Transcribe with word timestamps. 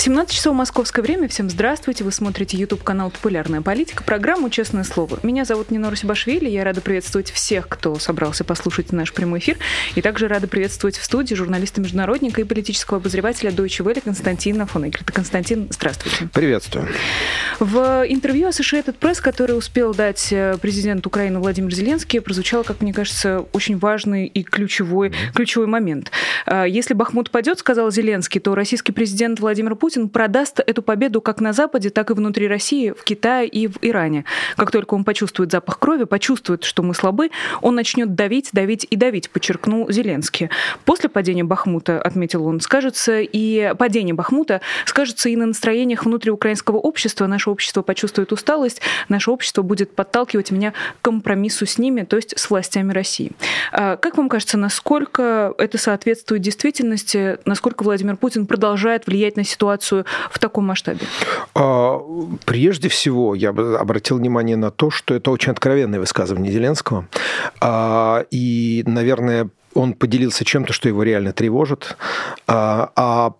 17 0.00 0.34
часов 0.34 0.54
московское 0.54 1.02
время. 1.02 1.28
Всем 1.28 1.50
здравствуйте. 1.50 2.04
Вы 2.04 2.10
смотрите 2.10 2.56
YouTube-канал 2.56 3.10
«Популярная 3.10 3.60
политика», 3.60 4.02
программу 4.02 4.48
«Честное 4.48 4.82
слово». 4.82 5.18
Меня 5.22 5.44
зовут 5.44 5.70
Нина 5.70 5.90
Русибашвили. 5.90 6.48
Я 6.48 6.64
рада 6.64 6.80
приветствовать 6.80 7.30
всех, 7.30 7.68
кто 7.68 7.98
собрался 7.98 8.42
послушать 8.42 8.92
наш 8.92 9.12
прямой 9.12 9.40
эфир. 9.40 9.58
И 9.96 10.00
также 10.00 10.26
рада 10.26 10.48
приветствовать 10.48 10.96
в 10.96 11.04
студии 11.04 11.34
журналиста-международника 11.34 12.40
и 12.40 12.44
политического 12.44 12.96
обозревателя 12.96 13.50
Deutsche 13.50 13.84
Welle 13.84 14.00
Константина 14.00 14.64
Фонегрита. 14.64 15.12
Константин, 15.12 15.68
здравствуйте. 15.68 16.30
Приветствую. 16.32 16.88
В 17.58 18.06
интервью 18.08 18.48
Associated 18.48 18.96
Press, 18.98 19.20
который 19.20 19.52
успел 19.52 19.92
дать 19.92 20.28
э, 20.32 20.56
президент 20.62 21.06
Украины 21.06 21.40
Владимир 21.40 21.74
Зеленский, 21.74 22.22
прозвучал, 22.22 22.64
как 22.64 22.80
мне 22.80 22.94
кажется, 22.94 23.44
очень 23.52 23.76
важный 23.76 24.26
и 24.28 24.44
ключевой, 24.44 25.12
ключевой 25.34 25.66
момент. 25.66 26.10
Э, 26.46 26.64
Если 26.66 26.94
Бахмут 26.94 27.30
падет, 27.30 27.58
сказал 27.58 27.90
Зеленский, 27.90 28.40
то 28.40 28.54
российский 28.54 28.92
президент 28.92 29.40
Владимир 29.40 29.76
Путин 29.76 29.89
Путин 29.90 30.08
продаст 30.08 30.60
эту 30.64 30.82
победу 30.82 31.20
как 31.20 31.40
на 31.40 31.52
Западе, 31.52 31.90
так 31.90 32.10
и 32.10 32.14
внутри 32.14 32.46
России, 32.46 32.92
в 32.96 33.02
Китае 33.02 33.48
и 33.48 33.66
в 33.66 33.78
Иране. 33.82 34.24
Как 34.56 34.70
только 34.70 34.94
он 34.94 35.02
почувствует 35.02 35.50
запах 35.50 35.80
крови, 35.80 36.04
почувствует, 36.04 36.62
что 36.62 36.84
мы 36.84 36.94
слабы, 36.94 37.32
он 37.60 37.74
начнет 37.74 38.14
давить, 38.14 38.50
давить 38.52 38.86
и 38.88 38.94
давить, 38.94 39.30
подчеркнул 39.30 39.90
Зеленский. 39.90 40.48
После 40.84 41.08
падения 41.08 41.42
Бахмута, 41.42 42.00
отметил 42.00 42.46
он, 42.46 42.60
скажется 42.60 43.18
и 43.18 43.74
падение 43.76 44.14
Бахмута 44.14 44.60
скажется 44.86 45.28
и 45.28 45.34
на 45.34 45.46
настроениях 45.46 46.04
внутриукраинского 46.04 46.76
общества. 46.76 47.26
Наше 47.26 47.50
общество 47.50 47.82
почувствует 47.82 48.30
усталость, 48.30 48.82
наше 49.08 49.32
общество 49.32 49.62
будет 49.62 49.96
подталкивать 49.96 50.52
меня 50.52 50.70
к 50.70 50.74
компромиссу 51.02 51.66
с 51.66 51.78
ними, 51.78 52.02
то 52.02 52.14
есть 52.14 52.38
с 52.38 52.48
властями 52.48 52.92
России. 52.92 53.32
А 53.72 53.96
как 53.96 54.18
вам 54.18 54.28
кажется, 54.28 54.56
насколько 54.56 55.52
это 55.58 55.78
соответствует 55.78 56.42
действительности, 56.42 57.38
насколько 57.44 57.82
Владимир 57.82 58.16
Путин 58.16 58.46
продолжает 58.46 59.08
влиять 59.08 59.36
на 59.36 59.42
ситуацию 59.42 59.79
ситуацию 59.80 60.04
в 60.30 60.38
таком 60.38 60.66
масштабе? 60.66 61.00
А, 61.54 62.00
прежде 62.44 62.88
всего, 62.88 63.34
я 63.34 63.52
бы 63.52 63.76
обратил 63.78 64.18
внимание 64.18 64.56
на 64.56 64.70
то, 64.70 64.90
что 64.90 65.14
это 65.14 65.30
очень 65.30 65.52
откровенное 65.52 65.98
высказывание 65.98 66.52
Зеленского. 66.52 67.06
А, 67.60 68.24
и, 68.30 68.84
наверное, 68.86 69.48
он 69.74 69.94
поделился 69.94 70.44
чем-то, 70.44 70.72
что 70.72 70.88
его 70.88 71.02
реально 71.02 71.32
тревожит. 71.32 71.96
А, 72.46 72.90
а 72.96 73.32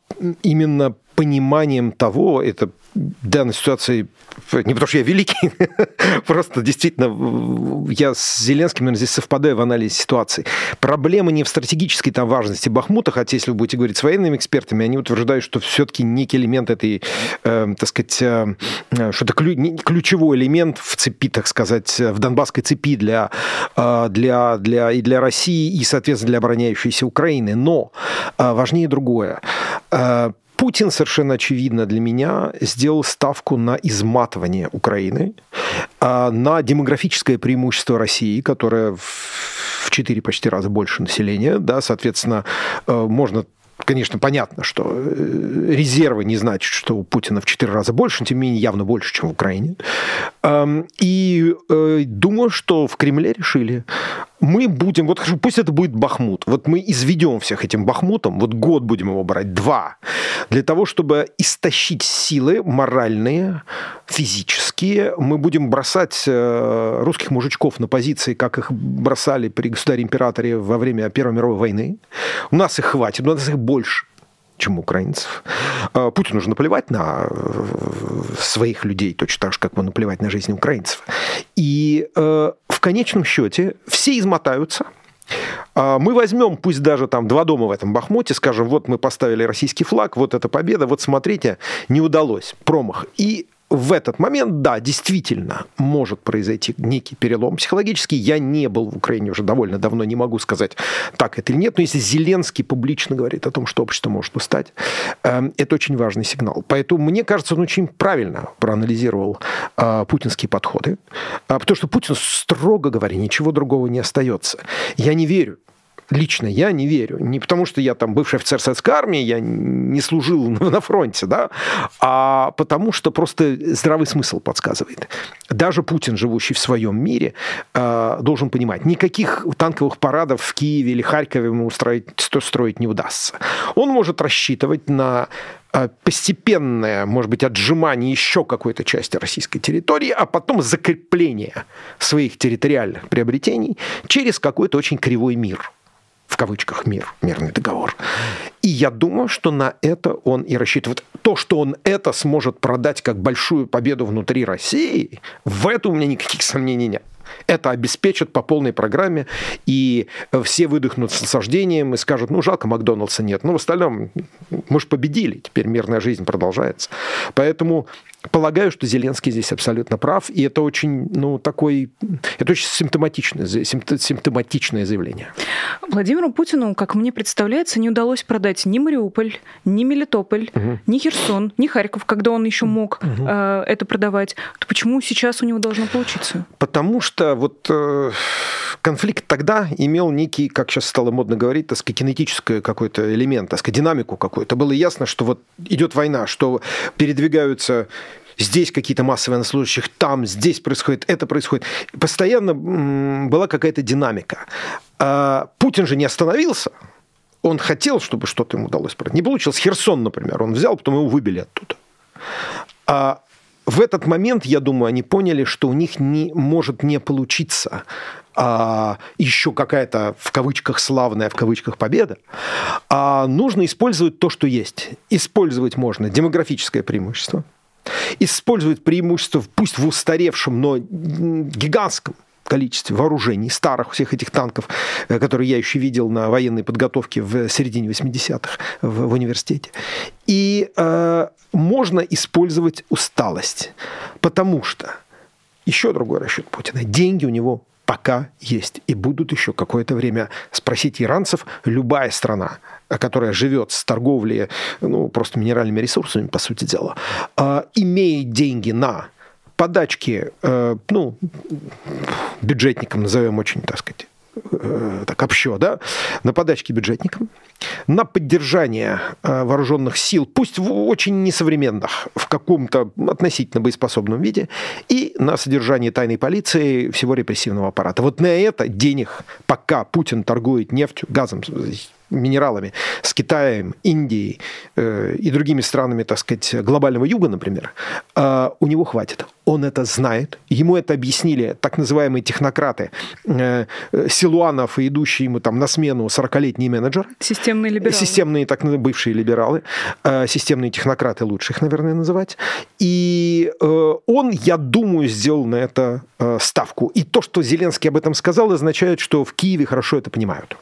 именно 0.43 0.95
пониманием 1.15 1.93
того, 1.93 2.43
это 2.43 2.71
данной 2.95 3.55
ситуации 3.55 4.09
не 4.53 4.75
потому 4.75 4.87
что 4.87 4.99
я 4.99 5.05
великий, 5.05 5.53
просто 6.27 6.63
действительно 6.63 7.87
я 7.91 8.15
с 8.15 8.39
Зеленским, 8.39 8.85
наверное, 8.85 8.99
здесь 8.99 9.11
совпадаю 9.11 9.57
в 9.57 9.61
анализе 9.61 9.95
ситуации. 9.95 10.45
Проблема 10.81 11.31
не 11.31 11.45
в 11.45 11.49
стратегической 11.49 12.13
там 12.13 12.29
важности 12.29 12.69
Бахмута, 12.69 13.11
хотя 13.11 13.37
если 13.37 13.51
вы 13.51 13.57
будете 13.57 13.77
говорить 13.77 13.97
с 13.97 14.03
военными 14.03 14.37
экспертами, 14.37 14.85
они 14.85 14.99
утверждают, 14.99 15.45
что 15.45 15.61
все-таки 15.61 16.03
некий 16.03 16.37
элемент 16.37 16.71
этой, 16.71 17.03
э, 17.45 17.75
так 17.79 17.89
сказать, 17.89 18.23
э, 18.23 18.55
что 19.13 19.25
это 19.25 19.33
ключевой 19.35 20.37
элемент 20.37 20.79
в 20.79 20.97
цепи, 20.97 21.29
так 21.29 21.47
сказать, 21.47 21.99
в 21.99 22.19
Донбасской 22.19 22.63
цепи 22.63 22.97
для, 22.97 23.31
э, 23.77 24.09
для, 24.11 24.57
для, 24.59 24.93
и 24.93 25.03
для 25.03 25.21
России, 25.21 25.73
и, 25.73 25.85
соответственно, 25.85 26.29
для 26.29 26.39
обороняющейся 26.39 27.07
Украины. 27.07 27.55
Но 27.55 27.93
э, 28.39 28.53
важнее 28.53 28.89
другое 28.89 29.41
э, 29.91 30.33
Путин 30.61 30.91
совершенно 30.91 31.35
очевидно 31.35 31.87
для 31.87 32.01
меня 32.01 32.53
сделал 32.61 33.03
ставку 33.03 33.57
на 33.57 33.79
изматывание 33.83 34.69
Украины, 34.73 35.33
а, 36.01 36.31
на 36.31 36.61
демографическое 36.61 37.39
преимущество 37.39 37.99
России, 37.99 38.43
которое 38.43 38.95
в 38.95 39.89
4 39.89 40.21
почти 40.21 40.51
раза 40.51 40.69
больше 40.69 41.01
населения, 41.01 41.59
да, 41.59 41.81
соответственно, 41.81 42.45
э, 42.87 42.93
можно 42.93 43.47
конечно, 43.87 44.19
понятно, 44.19 44.63
что 44.63 44.93
э, 44.95 45.65
резервы 45.71 46.27
не 46.27 46.37
значит, 46.37 46.71
что 46.71 46.95
у 46.95 47.05
Путина 47.05 47.41
в 47.41 47.47
четыре 47.47 47.73
раза 47.73 47.95
больше, 47.95 48.19
но 48.21 48.27
тем 48.27 48.39
не 48.39 48.49
менее 48.49 48.61
явно 48.61 48.85
больше, 48.85 49.15
чем 49.15 49.31
в 49.31 49.33
Украине. 49.33 49.77
И 50.99 51.55
э, 51.71 52.03
думаю, 52.05 52.51
что 52.51 52.87
в 52.87 52.97
Кремле 52.99 53.33
решили, 53.33 53.85
мы 54.41 54.69
будем, 54.69 55.07
вот 55.07 55.21
пусть 55.41 55.59
это 55.59 55.73
будет 55.73 55.95
Бахмут, 55.95 56.45
вот 56.47 56.67
мы 56.67 56.83
изведем 56.87 57.41
всех 57.41 57.65
этим 57.65 57.85
Бахмутом, 57.85 58.41
вот 58.41 58.55
год 58.55 58.83
будем 58.83 59.09
его 59.09 59.25
брать, 59.25 59.53
два, 59.53 59.97
для 60.51 60.63
того, 60.63 60.87
чтобы 60.87 61.27
истощить 61.39 62.03
силы 62.03 62.63
моральные, 62.63 63.63
физические, 64.07 65.15
мы 65.17 65.39
будем 65.39 65.71
бросать 65.71 66.25
э, 66.27 67.03
русских 67.03 67.31
мужичков 67.31 67.79
на 67.81 67.89
позиции, 67.89 68.35
как 68.35 68.59
их 68.59 68.73
бросали 68.73 69.49
при 69.49 69.69
государе-императоре 69.69 70.57
во 70.57 70.79
время 70.79 71.11
Первой 71.11 71.35
мировой 71.35 71.57
войны. 71.57 71.99
У 72.51 72.57
нас 72.57 72.79
их 72.79 72.87
хватит, 72.87 73.27
у 73.27 73.31
нас 73.31 73.49
их 73.49 73.59
больше 73.59 74.07
чем 74.61 74.79
украинцев. 74.79 75.43
А, 75.95 76.11
Путину 76.11 76.37
нужно 76.37 76.51
наплевать 76.51 76.91
на 76.91 77.27
э, 77.29 78.35
своих 78.39 78.85
людей, 78.85 79.15
точно 79.15 79.41
так 79.41 79.53
же, 79.55 79.59
как 79.59 79.73
ему 79.73 79.83
наплевать 79.83 80.23
на 80.23 80.31
жизнь 80.31 80.53
украинцев. 80.53 81.03
И 81.57 82.09
э, 82.15 82.53
в 82.81 82.83
конечном 82.83 83.25
счете 83.25 83.75
все 83.87 84.19
измотаются, 84.19 84.87
а, 85.75 85.99
мы 85.99 86.15
возьмем, 86.15 86.57
пусть 86.57 86.81
даже 86.81 87.09
там 87.09 87.29
два 87.29 87.45
дома 87.45 87.67
в 87.67 87.73
этом 87.73 87.93
Бахмуте, 87.93 88.33
скажем, 88.33 88.71
вот 88.71 88.89
мы 88.89 88.97
поставили 88.97 89.43
российский 89.43 89.85
флаг, 89.85 90.17
вот 90.17 90.33
эта 90.33 90.49
победа, 90.49 90.87
вот 90.87 91.03
смотрите, 91.03 91.59
не 91.91 92.01
удалось, 92.01 92.55
промах. 92.65 93.05
И 93.19 93.49
в 93.71 93.93
этот 93.93 94.19
момент, 94.19 94.63
да, 94.63 94.81
действительно 94.81 95.67
может 95.79 96.21
произойти 96.21 96.75
некий 96.77 97.15
перелом 97.15 97.57
психологический. 97.57 98.17
Я 98.17 98.41
не 98.41 98.69
был 98.69 98.91
в 98.91 98.97
Украине 98.97 99.31
уже 99.31 99.45
довольно 99.45 99.79
давно, 99.79 100.03
не 100.05 100.17
могу 100.17 100.41
сказать, 100.41 100.77
так 101.17 101.39
это 101.39 101.53
или 101.53 101.61
нет. 101.61 101.77
Но 101.77 101.83
если 101.83 102.01
Зеленский 102.01 102.65
публично 102.65 103.15
говорит 103.15 103.47
о 103.47 103.53
том, 103.53 103.67
что 103.67 103.85
общество 103.85 104.11
может 104.11 104.35
устать, 104.37 104.73
эм, 105.23 105.55
это 105.57 105.77
очень 105.77 105.97
важный 105.97 106.25
сигнал. 106.25 106.65
Поэтому, 106.67 107.05
мне 107.05 107.23
кажется, 107.23 107.55
он 107.55 107.61
очень 107.61 107.87
правильно 107.87 108.49
проанализировал 108.59 109.39
э, 109.77 110.05
путинские 110.09 110.49
подходы. 110.49 110.99
А, 111.47 111.61
потому 111.61 111.77
что 111.77 111.87
Путин, 111.87 112.17
строго 112.19 112.91
говоря, 112.91 113.17
ничего 113.17 113.53
другого 113.53 113.87
не 113.87 114.01
остается. 114.01 114.59
Я 114.97 115.15
не 115.15 115.27
верю, 115.27 115.59
лично 116.11 116.47
я 116.47 116.73
не 116.73 116.87
верю. 116.87 117.19
Не 117.21 117.41
потому, 117.41 117.67
что 117.67 117.81
я 117.81 117.95
там 117.95 118.15
бывший 118.15 118.37
офицер 118.37 118.61
советской 118.61 118.91
армии, 118.91 119.21
я 119.21 119.41
не 119.41 120.01
служил 120.01 120.51
на 120.51 120.81
фронте, 120.81 121.27
да, 121.27 121.51
а 122.01 122.51
потому 122.53 122.93
что 122.93 123.11
просто 123.11 123.57
здравый 123.75 124.07
смысл 124.07 124.41
подсказывает. 124.41 125.09
Даже 125.49 125.83
Путин, 125.83 126.17
живущий 126.17 126.55
в 126.55 126.59
своем 126.59 126.99
мире, 127.03 127.35
э, 127.75 128.19
должен 128.21 128.51
понимать, 128.51 128.85
никаких 128.85 129.47
танковых 129.57 129.99
парадов 129.99 130.43
в 130.43 130.55
Киеве 130.55 130.93
или 130.93 131.03
Харькове 131.03 131.47
ему 131.47 131.67
устроить, 131.67 132.09
строить 132.19 132.81
не 132.81 132.87
удастся. 132.87 133.35
Он 133.75 133.89
может 133.91 134.21
рассчитывать 134.21 134.89
на 134.89 135.29
э, 135.73 135.89
постепенное, 136.03 137.07
может 137.07 137.31
быть, 137.31 137.45
отжимание 137.45 138.11
еще 138.11 138.45
какой-то 138.45 138.85
части 138.85 139.17
российской 139.17 139.59
территории, 139.59 140.11
а 140.11 140.27
потом 140.27 140.63
закрепление 140.63 141.65
своих 141.99 142.39
территориальных 142.39 143.09
приобретений 143.09 143.79
через 144.07 144.39
какой-то 144.39 144.79
очень 144.79 144.99
кривой 144.99 145.37
мир 145.37 145.71
в 146.31 146.37
кавычках 146.37 146.87
мир, 146.87 147.13
мирный 147.23 147.51
договор. 147.51 147.97
И 148.63 148.69
я 148.69 148.91
думаю, 148.91 149.27
что 149.27 149.51
на 149.51 149.75
это 149.83 150.15
он 150.15 150.43
и 150.43 150.57
рассчитывает. 150.57 151.05
То, 151.23 151.35
что 151.35 151.59
он 151.59 151.77
это 151.83 152.13
сможет 152.13 152.61
продать 152.61 153.03
как 153.03 153.21
большую 153.21 153.67
победу 153.67 154.07
внутри 154.07 154.45
России, 154.45 155.21
в 155.45 155.67
это 155.67 155.89
у 155.89 155.95
меня 155.95 156.07
никаких 156.07 156.43
сомнений 156.43 156.87
нет. 156.87 157.03
Это 157.47 157.71
обеспечат 157.71 158.33
по 158.33 158.43
полной 158.43 158.73
программе, 158.73 159.27
и 159.67 160.07
все 160.45 160.67
выдохнут 160.67 161.13
с 161.13 161.21
наслаждением 161.21 161.95
и 161.95 161.97
скажут, 161.97 162.31
ну, 162.31 162.43
жалко, 162.43 162.69
Макдоналдса 162.69 163.23
нет. 163.23 163.45
Но 163.45 163.53
в 163.53 163.57
остальном 163.57 164.11
мы 164.69 164.81
же 164.81 164.87
победили, 164.87 165.39
теперь 165.39 165.67
мирная 165.67 166.01
жизнь 166.01 166.25
продолжается. 166.25 166.91
Поэтому 167.35 167.87
Полагаю, 168.31 168.71
что 168.71 168.87
Зеленский 168.87 169.33
здесь 169.33 169.51
абсолютно 169.51 169.97
прав, 169.97 170.29
и 170.29 170.43
это 170.43 170.61
очень, 170.61 171.09
ну, 171.15 171.39
такой, 171.39 171.91
это 172.39 172.53
очень 172.53 172.67
симптоматичное, 172.67 173.47
симптоматичное 173.47 174.85
заявление. 174.85 175.33
Владимиру 175.89 176.31
Путину, 176.31 176.75
как 176.75 176.95
мне 176.95 177.13
представляется, 177.13 177.81
не 177.81 177.89
удалось 177.89 178.23
продать 178.23 178.67
ни 178.67 178.79
Мариуполь, 178.79 179.39
ни 179.65 179.85
Мелитополь, 179.85 180.51
угу. 180.55 180.79
ни 180.87 180.99
Херсон, 180.99 181.55
ни 181.57 181.67
Харьков, 181.67 182.05
когда 182.05 182.31
он 182.31 182.45
еще 182.45 182.67
мог 182.67 183.01
угу. 183.03 183.27
э, 183.27 183.65
это 183.67 183.87
продавать. 183.87 184.37
То 184.59 184.67
почему 184.67 185.01
сейчас 185.01 185.43
у 185.43 185.47
него 185.47 185.59
должно 185.59 185.87
получиться? 185.87 186.45
Потому 186.59 187.01
что 187.01 187.35
вот 187.35 187.67
э, 187.71 188.11
конфликт 188.83 189.27
тогда 189.27 189.69
имел 189.77 190.11
некий, 190.11 190.49
как 190.49 190.71
сейчас 190.71 190.87
стало 190.87 191.11
модно 191.11 191.37
говорить, 191.37 191.67
так 191.69 191.79
сказать, 191.79 191.99
кинетический 191.99 192.61
какой-то 192.61 193.13
элемент, 193.15 193.51
так 193.51 193.59
сказать, 193.59 193.77
динамику 193.77 194.17
какую-то. 194.17 194.57
Было 194.57 194.73
ясно, 194.73 195.07
что 195.07 195.25
вот 195.25 195.41
идет 195.67 195.95
война, 195.95 196.27
что 196.27 196.61
передвигаются 196.97 197.89
здесь 198.39 198.73
какие-то 198.73 199.05
массовые 199.05 199.37
военнослужащих, 199.37 199.89
там, 199.89 200.27
здесь 200.27 200.61
происходит, 200.61 201.05
это 201.09 201.27
происходит. 201.27 201.65
Постоянно 201.99 202.55
была 202.55 203.47
какая-то 203.47 203.83
динамика. 203.83 204.47
А 204.99 205.51
Путин 205.59 205.87
же 205.87 205.97
не 205.97 206.05
остановился. 206.05 206.73
Он 207.43 207.59
хотел, 207.59 208.01
чтобы 208.01 208.27
что-то 208.27 208.57
ему 208.57 208.67
удалось. 208.67 208.97
Не 209.13 209.23
получилось. 209.23 209.59
Херсон, 209.59 210.03
например, 210.03 210.43
он 210.43 210.53
взял, 210.55 210.77
потом 210.77 210.95
его 210.95 211.07
выбили 211.07 211.41
оттуда. 211.41 211.77
А 212.87 213.23
в 213.67 213.81
этот 213.81 214.07
момент, 214.07 214.45
я 214.47 214.61
думаю, 214.61 214.89
они 214.89 215.03
поняли, 215.03 215.45
что 215.45 215.69
у 215.69 215.73
них 215.73 216.01
не, 216.01 216.33
может 216.35 216.83
не 216.83 216.99
получиться 216.99 217.85
а, 218.35 218.99
еще 219.19 219.53
какая-то 219.53 220.15
в 220.19 220.33
кавычках 220.33 220.79
славная, 220.79 221.29
в 221.29 221.35
кавычках 221.35 221.79
победа, 221.79 222.19
а 222.89 223.27
нужно 223.27 223.65
использовать 223.65 224.19
то, 224.19 224.31
что 224.31 224.47
есть. 224.47 224.91
Использовать 225.11 225.77
можно 225.77 226.09
демографическое 226.09 226.83
преимущество, 226.83 227.45
использовать 228.19 228.85
преимущество, 228.85 229.43
пусть 229.55 229.79
в 229.79 229.87
устаревшем, 229.87 230.61
но 230.61 230.79
гигантском 230.79 232.15
количестве 232.51 232.97
вооружений, 232.97 233.49
старых 233.49 233.93
всех 233.93 234.13
этих 234.13 234.31
танков, 234.31 234.69
э, 235.09 235.19
которые 235.21 235.49
я 235.49 235.57
еще 235.57 235.79
видел 235.79 236.11
на 236.11 236.29
военной 236.29 236.65
подготовке 236.65 237.23
в 237.23 237.49
середине 237.49 237.89
80-х 237.89 238.59
в, 238.83 239.07
в 239.07 239.13
университете. 239.13 239.71
И 240.27 240.69
э, 240.77 241.29
можно 241.53 242.01
использовать 242.01 242.85
усталость, 242.91 243.73
потому 244.21 244.65
что 244.65 244.97
еще 245.65 245.93
другой 245.93 246.19
расчет 246.19 246.49
Путина. 246.49 246.83
Деньги 246.83 247.25
у 247.25 247.29
него 247.29 247.63
пока 247.91 248.29
есть 248.39 248.83
и 248.87 248.95
будут 248.95 249.33
еще 249.33 249.53
какое-то 249.53 249.97
время. 249.97 250.29
Спросить 250.53 251.03
иранцев, 251.03 251.45
любая 251.65 252.11
страна, 252.11 252.59
которая 252.87 253.33
живет 253.33 253.73
с 253.73 253.85
торговлей, 253.85 254.47
ну, 254.81 255.09
просто 255.09 255.41
минеральными 255.41 255.81
ресурсами, 255.81 256.29
по 256.29 256.39
сути 256.39 256.65
дела, 256.65 256.95
э, 257.37 257.65
имеет 257.75 258.31
деньги 258.31 258.71
на 258.71 259.09
подачки, 259.57 260.31
э, 260.41 260.77
ну, 260.89 261.19
бюджетникам 262.43 263.03
назовем 263.03 263.41
очень, 263.41 263.61
так 263.61 263.79
сказать, 263.79 264.07
так 265.07 265.23
общо, 265.23 265.59
да, 265.59 265.79
на 266.25 266.33
подачки 266.33 266.73
бюджетникам, 266.73 267.29
на 267.87 268.05
поддержание 268.05 269.01
э, 269.23 269.45
вооруженных 269.45 269.97
сил, 269.97 270.27
пусть 270.27 270.59
в 270.59 270.73
очень 270.89 271.23
несовременных, 271.23 272.09
в 272.15 272.27
каком-то 272.27 272.91
относительно 273.09 273.61
боеспособном 273.61 274.23
виде, 274.23 274.49
и 274.89 275.15
на 275.19 275.37
содержание 275.37 275.91
тайной 275.91 276.19
полиции 276.19 276.91
всего 276.91 277.15
репрессивного 277.15 277.69
аппарата. 277.69 278.03
Вот 278.03 278.21
на 278.21 278.29
это 278.29 278.69
денег, 278.69 279.25
пока 279.47 279.85
Путин 279.85 280.25
торгует 280.25 280.73
нефтью, 280.73 281.09
газом, 281.11 281.43
минералами 282.11 282.73
с 283.03 283.15
Китаем, 283.15 283.75
Индией 283.83 284.41
э, 284.77 285.17
и 285.19 285.31
другими 285.31 285.61
странами, 285.61 286.03
так 286.03 286.19
сказать, 286.19 286.55
глобального 286.63 287.05
юга, 287.05 287.29
например, 287.29 287.73
э, 288.17 288.51
у 288.61 288.67
него 288.67 288.85
хватит. 288.85 289.27
Он 289.45 289.65
это 289.65 289.85
знает. 289.85 290.39
Ему 290.49 290.77
это 290.77 290.95
объяснили 290.95 291.57
так 291.61 291.79
называемые 291.79 292.23
технократы, 292.23 292.91
э, 293.25 293.67
Силуанов 294.09 294.79
и 294.79 294.89
идущие 294.89 295.25
ему 295.25 295.41
там 295.41 295.59
на 295.59 295.67
смену 295.67 296.07
40-летние 296.07 296.71
менеджеры. 296.71 297.09
Системные 297.21 297.73
либералы. 297.73 297.97
Системные, 297.97 298.47
так 298.47 298.65
бывшие 298.79 299.15
либералы. 299.15 299.63
Э, 300.05 300.27
системные 300.27 300.71
технократы 300.71 301.25
лучше 301.25 301.53
их, 301.53 301.63
наверное, 301.63 301.95
называть. 301.95 302.37
И 302.79 303.53
э, 303.61 303.95
он, 304.07 304.31
я 304.31 304.57
думаю, 304.57 305.09
сделал 305.09 305.47
на 305.47 305.57
это 305.57 306.03
э, 306.19 306.39
ставку. 306.41 306.89
И 306.95 307.03
то, 307.03 307.23
что 307.23 307.43
Зеленский 307.43 307.91
об 307.91 307.97
этом 307.97 308.15
сказал, 308.15 308.53
означает, 308.53 309.01
что 309.01 309.25
в 309.25 309.33
Киеве 309.33 309.67
хорошо 309.67 309.99
это 309.99 310.11
понимают. 310.11 310.57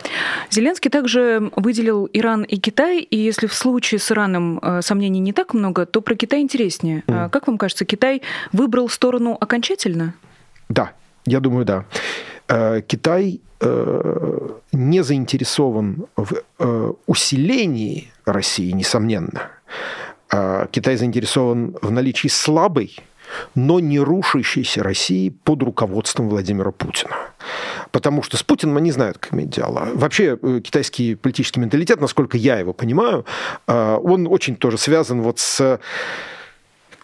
Зеленский 0.51 0.91
также 0.91 1.38
выделил 1.57 2.09
Иран 2.13 2.43
и 2.43 2.57
Китай, 2.57 3.01
и 3.01 3.17
если 3.17 3.47
в 3.47 3.55
случае 3.55 3.99
с 3.99 4.11
Ираном 4.11 4.59
э, 4.63 4.83
сомнений 4.83 5.21
не 5.21 5.33
так 5.33 5.55
много, 5.55 5.87
то 5.87 6.01
про 6.01 6.15
Китай 6.15 6.41
интереснее. 6.41 7.03
Mm. 7.07 7.31
Как 7.31 7.47
вам 7.47 7.59
кажется, 7.59 7.85
Китай 7.85 8.23
выбрал 8.53 8.89
сторону 8.89 9.37
окончательно? 9.41 10.15
Да, 10.69 10.93
я 11.27 11.41
думаю, 11.41 11.65
да. 11.65 11.85
Э, 12.49 12.81
Китай 12.87 13.41
э, 13.61 14.49
не 14.73 15.03
заинтересован 15.03 16.07
в 16.17 16.97
усилении 17.07 18.13
России, 18.25 18.71
несомненно. 18.73 19.51
Китай 20.71 20.97
заинтересован 20.97 21.75
в 21.81 21.91
наличии 21.91 22.29
слабой 22.29 22.99
но 23.55 23.81
не 23.81 23.99
рушащейся 23.99 24.83
России 24.83 25.31
под 25.31 25.63
руководством 25.63 26.29
Владимира 26.29 26.71
Путина. 26.71 27.17
Потому 27.93 28.23
что 28.23 28.37
с 28.37 28.43
Путиным 28.43 28.77
они 28.77 28.91
знают, 28.93 29.19
как 29.19 29.35
иметь 29.35 29.51
дело. 29.51 29.89
Вообще 29.95 30.39
э, 30.41 30.61
китайский 30.63 31.15
политический 31.15 31.61
менталитет, 31.61 32.01
насколько 32.01 32.37
я 32.37 32.59
его 32.59 32.73
понимаю, 32.73 33.25
э, 33.67 33.99
он 34.03 34.27
очень 34.27 34.57
тоже 34.57 34.79
связан 34.79 35.23
вот 35.23 35.39
с 35.39 35.81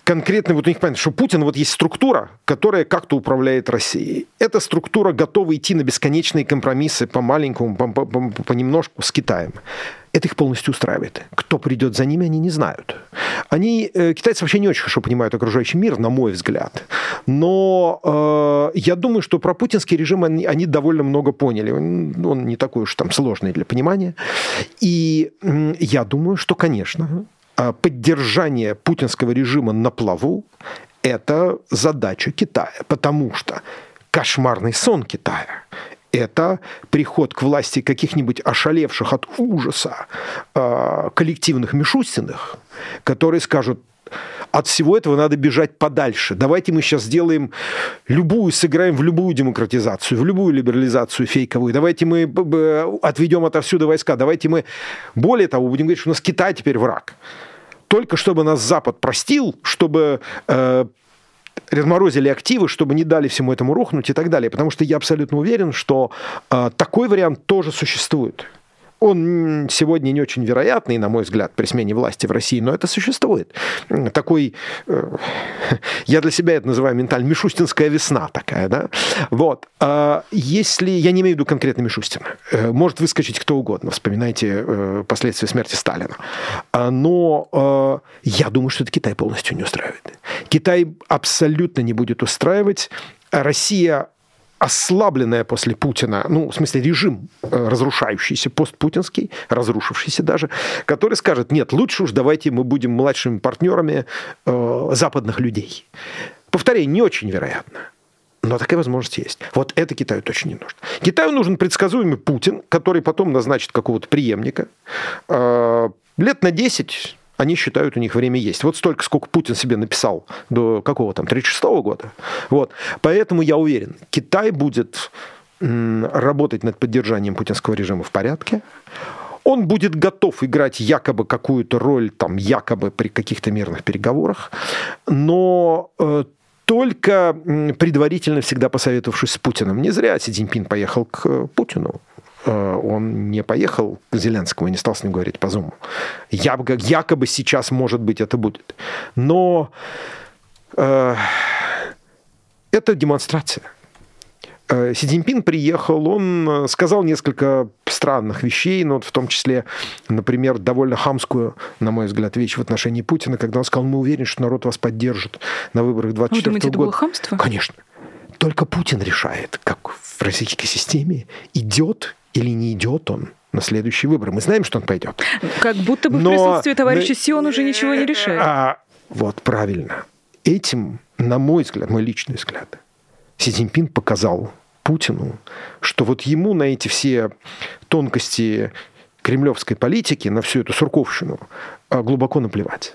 конкретно 0.05 0.55
вот 0.55 0.67
у 0.67 0.71
них 0.71 0.79
понятно, 0.79 1.01
что 1.01 1.11
Путин, 1.11 1.43
вот 1.45 1.57
есть 1.57 1.73
структура, 1.73 2.31
которая 2.45 2.85
как-то 2.85 3.17
управляет 3.17 3.71
Россией. 3.71 4.29
Эта 4.39 4.61
структура 4.61 5.13
готова 5.13 5.57
идти 5.57 5.75
на 5.75 5.83
бесконечные 5.83 6.45
компромиссы 6.45 7.07
по 7.07 7.21
маленькому, 7.21 7.75
по, 7.75 7.89
по, 7.89 8.05
по, 8.05 8.43
понемножку 8.43 9.03
с 9.03 9.11
Китаем. 9.11 9.53
Это 10.15 10.29
их 10.29 10.37
полностью 10.37 10.71
устраивает. 10.71 11.23
Кто 11.35 11.59
придет 11.59 11.97
за 11.97 12.05
ними, 12.05 12.27
они 12.27 12.39
не 12.39 12.51
знают. 12.51 12.97
Они, 13.51 13.91
э, 13.93 14.13
китайцы 14.15 14.45
вообще 14.45 14.61
не 14.61 14.69
очень 14.69 14.83
хорошо 14.83 15.01
понимают 15.01 15.35
окружающий 15.35 15.77
мир, 15.77 15.99
на 15.99 16.09
мой 16.09 16.33
взгляд. 16.33 16.85
Но 17.27 18.01
э, 18.05 18.79
я 18.79 18.95
думаю, 18.95 19.23
что 19.23 19.41
про 19.41 19.55
путинский 19.55 19.97
режим 19.97 20.23
они, 20.23 20.47
они 20.47 20.67
довольно 20.67 21.03
много 21.03 21.33
поняли. 21.33 21.73
Он, 21.73 22.15
он 22.25 22.47
не 22.47 22.57
такой 22.57 22.85
уж 22.85 22.95
там 22.95 23.11
сложный 23.11 23.53
для 23.53 23.65
понимания. 23.65 24.15
И 24.81 25.33
э, 25.43 25.75
я 25.81 26.05
думаю, 26.05 26.37
что, 26.37 26.55
конечно, 26.55 27.27
а 27.57 27.73
поддержание 27.73 28.77
путинского 28.77 29.33
режима 29.33 29.73
на 29.73 29.91
плаву– 29.91 30.45
это 31.03 31.59
задача 31.71 32.31
Китая, 32.31 32.73
потому 32.87 33.35
что 33.35 33.63
кошмарный 34.13 34.73
сон 34.73 35.03
Китая– 35.03 35.65
это 36.15 36.61
приход 36.91 37.35
к 37.35 37.43
власти 37.43 37.83
каких-нибудь 37.83 38.41
ошалевших 38.45 39.13
от 39.13 39.27
ужаса 39.39 40.07
э, 40.55 41.11
коллективных 41.15 41.73
Мишустиных, 41.73 42.57
которые 43.05 43.41
скажут, 43.41 43.81
от 44.51 44.67
всего 44.67 44.97
этого 44.97 45.17
надо 45.17 45.37
бежать 45.37 45.79
подальше. 45.79 46.35
Давайте 46.35 46.73
мы 46.73 46.83
сейчас 46.83 47.03
сделаем 47.03 47.51
любую, 48.07 48.53
сыграем 48.53 48.95
в 48.95 49.03
любую 49.03 49.35
демократизацию, 49.35 50.21
в 50.21 50.25
любую 50.25 50.55
либерализацию 50.55 51.27
фейковую. 51.27 51.73
Давайте 51.73 52.07
мы 52.07 52.23
отведем 53.03 53.45
отовсюду 53.45 53.89
войска. 53.89 54.17
Давайте 54.17 54.49
мы, 54.49 54.65
более 55.15 55.49
того, 55.49 55.69
будем 55.69 55.87
говорить, 55.87 55.99
что 55.99 56.11
у 56.11 56.13
нас 56.13 56.21
Китай 56.21 56.55
теперь 56.55 56.79
враг. 56.79 57.15
Только 57.89 58.17
чтобы 58.17 58.45
нас 58.45 58.61
Запад 58.61 59.01
простил, 59.01 59.57
чтобы 59.63 60.21
э, 60.47 60.85
разморозили 61.71 62.29
активы, 62.29 62.69
чтобы 62.69 62.95
не 62.95 63.05
дали 63.05 63.29
всему 63.29 63.53
этому 63.53 63.75
рухнуть 63.75 64.11
и 64.11 64.13
так 64.13 64.31
далее. 64.31 64.51
Потому 64.51 64.71
что 64.71 64.85
я 64.85 64.97
абсолютно 64.97 65.39
уверен, 65.39 65.73
что 65.73 66.11
э, 66.51 66.71
такой 66.77 67.09
вариант 67.09 67.47
тоже 67.47 67.73
существует. 67.73 68.47
Он 69.05 69.69
сегодня 69.71 70.13
не 70.13 70.23
очень 70.23 70.47
вероятный, 70.47 70.97
на 70.97 71.11
мой 71.11 71.25
взгляд, 71.25 71.53
при 71.55 71.67
смене 71.67 71.95
власти 71.95 72.27
в 72.27 72.31
России, 72.31 72.61
но 72.61 72.73
это 72.73 72.87
существует. 72.87 73.53
Такой, 74.15 74.55
э, 74.87 75.17
я 76.07 76.23
для 76.23 76.31
себя 76.31 76.55
это 76.55 76.67
называю 76.69 76.97
ментально, 76.97 77.27
Мишустинская 77.27 77.89
весна 77.89 78.29
такая, 78.29 78.71
да? 78.71 78.89
Вот. 79.29 79.69
А 79.79 80.25
если, 80.31 80.89
я 80.89 81.13
не 81.13 81.21
имею 81.21 81.35
в 81.35 81.39
виду 81.39 81.45
конкретно 81.45 81.83
Мишустина, 81.83 82.25
э, 82.51 82.73
может 82.73 82.99
выскочить 82.99 83.39
кто 83.39 83.59
угодно, 83.59 83.91
вспоминайте 83.91 84.65
э, 84.67 85.05
последствия 85.07 85.49
смерти 85.49 85.75
Сталина. 85.75 86.17
А, 86.73 86.91
но 86.91 88.01
я 88.23 88.49
думаю, 88.49 88.71
что 88.71 88.85
это 88.85 88.93
Китай 88.93 89.15
полностью 89.15 89.55
не 89.55 89.65
устраивает. 89.65 90.19
Китай 90.49 90.97
абсолютно 91.09 91.83
не 91.83 91.93
будет 91.93 92.23
устраивать. 92.23 92.89
Россия 93.31 94.09
ослабленная 94.65 95.45
после 95.45 95.77
Путина, 95.77 96.25
ну, 96.29 96.49
в 96.49 96.55
смысле, 96.55 96.81
режим 96.81 97.29
э, 97.43 97.69
разрушающийся, 97.69 98.49
постпутинский, 98.49 99.31
разрушившийся 99.51 100.23
даже, 100.23 100.49
который 100.87 101.15
скажет, 101.15 101.53
нет, 101.53 101.73
лучше 101.73 102.05
уж 102.05 102.13
давайте 102.13 102.51
мы 102.51 102.65
будем 102.65 102.93
младшими 102.93 103.39
партнерами 103.39 104.07
э, 104.47 104.89
западных 104.93 105.39
людей. 105.39 105.87
Повторяю, 106.51 106.89
не 106.89 107.03
очень 107.03 107.31
вероятно. 107.31 107.81
Но 108.43 108.57
такая 108.57 108.79
возможность 108.79 109.19
есть. 109.19 109.39
Вот 109.55 109.73
это 109.77 109.95
Китаю 109.95 110.23
точно 110.23 110.49
не 110.49 110.55
нужно. 110.55 110.79
Китаю 111.03 111.33
нужен 111.33 111.59
предсказуемый 111.59 112.17
Путин, 112.17 112.63
который 112.71 113.03
потом 113.03 113.33
назначит 113.33 113.71
какого-то 113.71 114.09
преемника. 114.09 114.69
Э, 115.29 115.91
лет 116.17 116.43
на 116.43 116.51
10 116.51 117.17
они 117.37 117.57
считают, 117.57 117.97
у 117.97 118.01
них 118.01 118.15
время 118.15 118.39
есть. 118.39 118.65
Вот 118.65 118.77
столько, 118.77 119.03
сколько 119.03 119.29
Путин 119.29 119.55
себе 119.55 119.77
написал 119.77 120.27
до 120.51 120.83
какого 120.83 121.13
там, 121.13 121.27
36 121.27 121.65
-го 121.65 121.83
года. 121.83 122.13
Вот. 122.51 122.71
Поэтому 123.01 123.43
я 123.43 123.57
уверен, 123.57 123.97
Китай 124.11 124.51
будет 124.51 125.11
работать 125.61 126.65
над 126.65 126.79
поддержанием 126.79 127.35
путинского 127.35 127.75
режима 127.75 128.03
в 128.03 128.11
порядке. 128.11 128.61
Он 129.45 129.67
будет 129.67 129.95
готов 129.95 130.43
играть 130.43 130.81
якобы 130.81 131.25
какую-то 131.25 131.79
роль, 131.79 132.11
там, 132.11 132.37
якобы 132.37 132.91
при 132.91 133.09
каких-то 133.09 133.51
мирных 133.51 133.83
переговорах, 133.83 134.51
но 135.07 135.91
э, 135.99 136.25
только 136.65 137.37
предварительно 137.79 138.41
всегда 138.41 138.69
посоветовавшись 138.69 139.33
с 139.33 139.39
Путиным. 139.39 139.83
Не 139.83 139.91
зря 139.91 140.19
Си 140.19 140.33
Цзиньпин 140.33 140.65
поехал 140.65 141.05
к 141.05 141.27
э, 141.27 141.47
Путину. 141.55 142.01
Э, 142.47 142.81
он 142.83 143.31
не 143.31 143.43
поехал 143.43 143.99
к 144.11 144.17
Зеленскому 144.17 144.69
и 144.69 144.71
не 144.71 144.77
стал 144.77 144.95
с 144.95 145.03
ним 145.03 145.13
говорить 145.13 145.39
по 145.39 145.49
Зуму. 145.49 145.75
Якобы 146.31 147.27
сейчас, 147.27 147.71
может 147.71 148.01
быть, 148.01 148.21
это 148.21 148.37
будет. 148.37 148.75
Но 149.17 149.71
э, 150.77 151.17
это 152.71 152.95
демонстрация. 152.95 153.65
Э, 154.69 154.93
Си 154.95 155.07
Цзиньпин 155.07 155.43
приехал, 155.43 156.07
он 156.09 156.67
сказал 156.69 157.03
несколько 157.03 157.69
странных 157.87 158.43
вещей, 158.43 158.85
но 158.85 158.95
вот 158.95 159.05
в 159.05 159.13
том 159.13 159.29
числе, 159.29 159.65
например, 160.09 160.59
довольно 160.59 160.97
хамскую, 160.97 161.57
на 161.81 161.91
мой 161.91 162.07
взгляд, 162.07 162.37
вещь 162.37 162.59
в 162.59 162.61
отношении 162.61 163.03
Путина, 163.03 163.39
когда 163.39 163.59
он 163.59 163.65
сказал, 163.65 163.85
мы 163.85 163.99
уверены, 163.99 164.27
что 164.27 164.43
народ 164.43 164.65
вас 164.67 164.77
поддержит 164.77 165.41
на 165.73 165.83
выборах 165.83 166.13
24 166.13 166.41
Вы 166.41 166.45
думаете, 166.45 166.67
года. 166.69 166.77
это 166.77 166.79
было 166.79 166.93
хамство? 166.93 167.37
Конечно. 167.37 167.75
Только 168.39 168.67
Путин 168.67 169.01
решает, 169.01 169.61
как 169.65 169.89
в 169.89 170.23
российской 170.23 170.67
системе, 170.67 171.27
идет 171.55 172.15
или 172.35 172.51
не 172.51 172.73
идет 172.73 173.11
он 173.11 173.31
на 173.53 173.61
следующие 173.61 174.11
выборы. 174.11 174.33
Мы 174.33 174.41
знаем, 174.41 174.65
что 174.65 174.79
он 174.79 174.85
пойдет. 174.85 175.23
Как 175.61 175.77
будто 175.77 176.11
бы 176.11 176.19
Но... 176.19 176.31
в 176.31 176.33
присутствии 176.35 176.75
товарища 176.75 177.15
Си 177.15 177.33
он 177.33 177.47
уже 177.47 177.63
ничего 177.63 177.95
не 177.95 178.05
решает. 178.05 178.41
А, 178.43 178.79
вот, 179.09 179.41
правильно. 179.43 180.05
Этим, 180.43 180.99
на 181.17 181.39
мой 181.39 181.63
взгляд, 181.63 181.89
мой 181.89 182.03
личный 182.03 182.35
взгляд, 182.35 182.79
Си 183.39 183.53
Цзиньпин 183.53 183.87
показал 183.87 184.53
Путину, 184.83 185.39
что 185.81 186.05
вот 186.05 186.23
ему 186.23 186.53
на 186.53 186.65
эти 186.65 186.89
все 186.89 187.31
тонкости 187.89 188.73
кремлевской 189.23 189.77
политики, 189.77 190.29
на 190.29 190.43
всю 190.43 190.61
эту 190.61 190.73
сурковщину 190.73 191.41
а, 191.89 192.03
глубоко 192.03 192.41
наплевать. 192.41 192.95